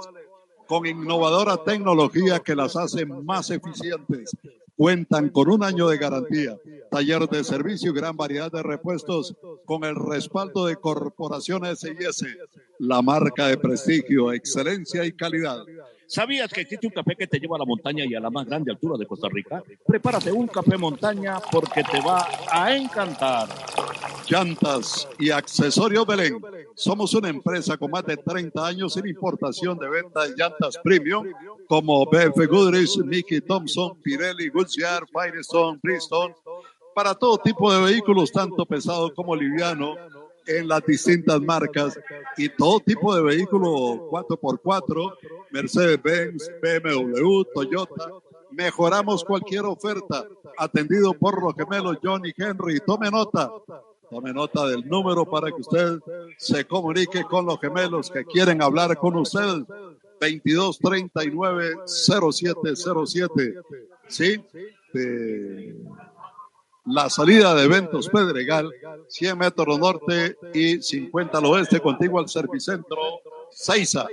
[0.66, 4.36] con innovadora tecnología que las hace más eficientes.
[4.76, 6.58] Cuentan con un año de garantía,
[6.90, 9.36] taller de servicio y gran variedad de repuestos
[9.66, 12.26] con el respaldo de Corporaciones S&S,
[12.80, 15.64] la marca de prestigio, excelencia y calidad.
[16.08, 18.46] ¿Sabías que existe un café que te lleva a la montaña y a la más
[18.46, 19.62] grande altura de Costa Rica?
[19.86, 23.50] Prepárate un café montaña porque te va a encantar.
[24.30, 26.42] Llantas y accesorios Belén.
[26.76, 31.26] Somos una empresa con más de 30 años en importación de venta de llantas premium
[31.68, 36.34] como BF Goodrich, Mickey Thompson, Pirelli, Goodyear, Firestone, Bridgestone,
[36.96, 39.96] para todo tipo de vehículos, tanto pesado como liviano,
[40.48, 42.00] en las distintas marcas
[42.38, 45.14] y todo tipo de vehículos 4x4,
[45.52, 48.12] Mercedes-Benz, BMW, Toyota.
[48.52, 50.26] Mejoramos cualquier oferta,
[50.58, 52.80] atendido por los gemelos Johnny Henry.
[52.86, 53.52] Tome nota,
[54.10, 56.00] tome nota del número para que usted
[56.38, 59.64] se comunique con los gemelos que quieren hablar con usted.
[60.20, 63.54] 2239 0707.
[64.08, 64.42] ¿Sí?
[64.94, 65.76] De
[66.88, 68.72] la salida de Eventos Pedregal,
[69.08, 72.98] 100 metros norte y 50 al oeste, contigo al Servicentro
[73.52, 74.08] Seiza.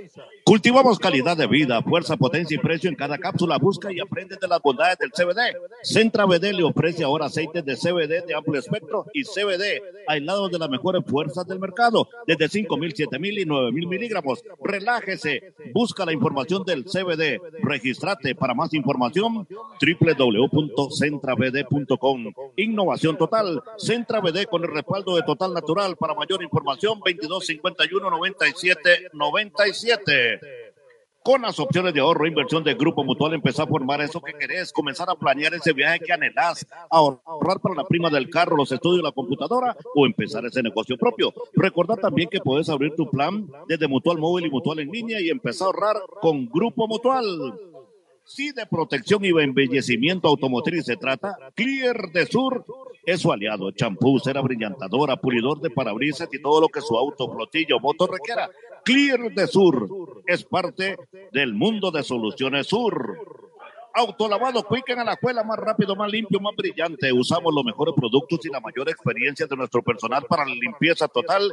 [0.47, 3.57] Cultivamos calidad de vida, fuerza, potencia y precio en cada cápsula.
[3.57, 5.57] Busca y aprende de las bondades del CBD.
[5.81, 10.59] Centra BD le ofrece ahora aceites de CBD de amplio espectro y CBD aislados de
[10.59, 14.43] las mejores fuerzas del mercado, desde 5.000, 7.000 y 9.000 miligramos.
[14.63, 17.41] Relájese, busca la información del CBD.
[17.63, 22.33] Regístrate para más información www.centrabd.com.
[22.57, 25.97] Innovación total, Centra BD con el respaldo de Total Natural.
[25.97, 30.34] Para mayor información 2251 97 97.
[31.25, 34.33] Con las opciones de ahorro e inversión de Grupo Mutual, empezar a formar eso que
[34.33, 38.71] querés, comenzar a planear ese viaje que anhelás, ahorrar para la prima del carro, los
[38.71, 41.33] estudios, la computadora o empezar ese negocio propio.
[41.55, 45.31] Recordad también que puedes abrir tu plan desde Mutual Móvil y Mutual en línea y
[45.31, 47.25] empezar a ahorrar con Grupo Mutual.
[48.27, 52.65] Si de protección y embellecimiento automotriz se trata, Clear de Sur
[53.05, 53.69] es su aliado.
[53.71, 58.49] Champú, cera brillantadora, pulidor de parabrisas y todo lo que su auto, flotillo moto requiera.
[58.83, 60.97] Clear de Sur es parte
[61.31, 63.15] del mundo de Soluciones Sur.
[63.93, 67.13] Autolavado Quick en la escuela más rápido, más limpio, más brillante.
[67.13, 71.51] Usamos los mejores productos y la mayor experiencia de nuestro personal para la limpieza total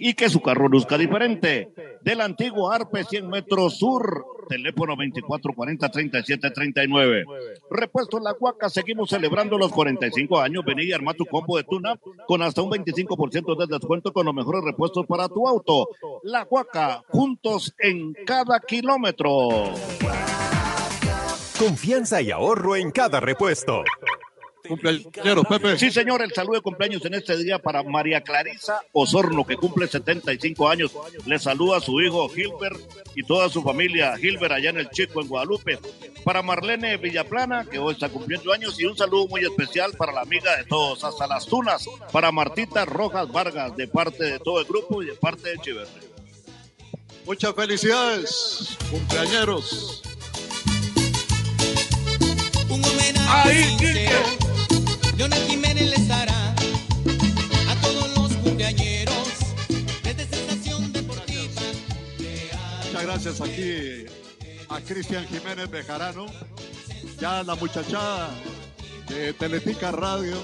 [0.00, 1.68] y que su carro luzca diferente.
[2.00, 7.24] Del antiguo Arpe 100 metros sur, teléfono 2440-3739.
[7.70, 10.64] Repuesto en la Huaca, seguimos celebrando los 45 años.
[10.64, 14.34] Vení y arma tu combo de tuna con hasta un 25% de descuento con los
[14.34, 15.90] mejores repuestos para tu auto.
[16.22, 19.74] La Huaca, juntos en cada kilómetro.
[21.58, 23.84] Confianza y ahorro en cada repuesto.
[24.70, 25.76] Cumpleaños, Pepe.
[25.78, 29.88] Sí, señor, el saludo de cumpleaños en este día para María Clarisa Osorno, que cumple
[29.88, 30.92] 75 años.
[31.26, 32.78] Le saluda a su hijo Gilbert
[33.16, 35.80] y toda su familia, Gilbert allá en el Chico, en Guadalupe.
[36.22, 40.20] Para Marlene Villaplana, que hoy está cumpliendo años, y un saludo muy especial para la
[40.20, 44.66] amiga de todos, hasta las Tunas, para Martita Rojas Vargas, de parte de todo el
[44.66, 45.90] grupo y de parte de Chiverre.
[47.26, 50.02] Muchas felicidades, cumpleañeros.
[52.68, 53.76] Un homenaje Ahí,
[55.20, 56.54] Leonel Jiménez les dará
[57.68, 59.28] a todos los cumpleañeros
[60.02, 61.60] desde Sensación Deportiva.
[62.86, 64.06] Muchas gracias aquí
[64.70, 66.24] a Cristian Jiménez Bejarano,
[67.20, 68.30] ya la muchachada
[69.10, 70.36] de Teletica Radio,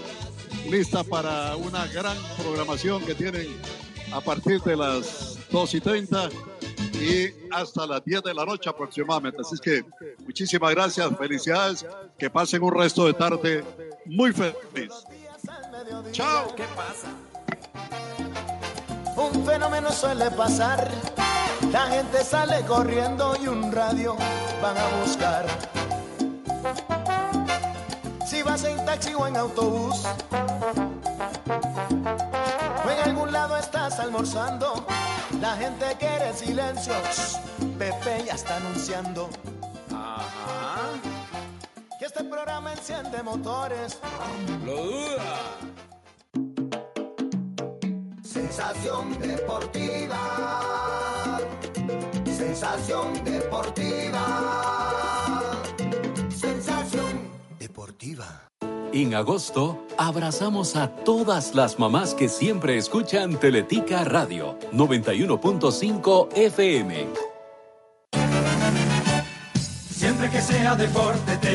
[0.71, 3.47] lista para una gran programación que tienen
[4.13, 6.29] a partir de las 2 y 30
[7.01, 9.41] y hasta las 10 de la noche aproximadamente.
[9.41, 9.85] Así es que
[10.25, 11.87] muchísimas gracias, felicidades,
[12.19, 13.65] que pasen un resto de tarde
[14.07, 14.93] muy feliz.
[16.13, 16.55] Chao.
[16.55, 17.09] ¿Qué pasa?
[19.17, 20.91] Un fenómeno suele pasar.
[21.73, 24.17] La gente sale corriendo y un radio
[24.63, 25.47] van a buscar.
[28.27, 30.05] Si vas en taxi o en autobús,
[33.67, 34.87] estás almorzando,
[35.41, 36.95] la gente quiere silencio.
[37.13, 37.37] Shh,
[37.77, 39.29] Pepe ya está anunciando.
[41.99, 43.99] Que este programa enciende motores.
[44.65, 45.39] Lo duda.
[48.23, 50.21] Sensación deportiva.
[52.25, 54.25] Sensación deportiva.
[56.31, 58.46] Sensación deportiva.
[58.93, 67.07] En agosto, abrazamos a todas las mamás que siempre escuchan Teletica Radio 91.5 FM.
[69.91, 71.55] Siempre que sea deporte te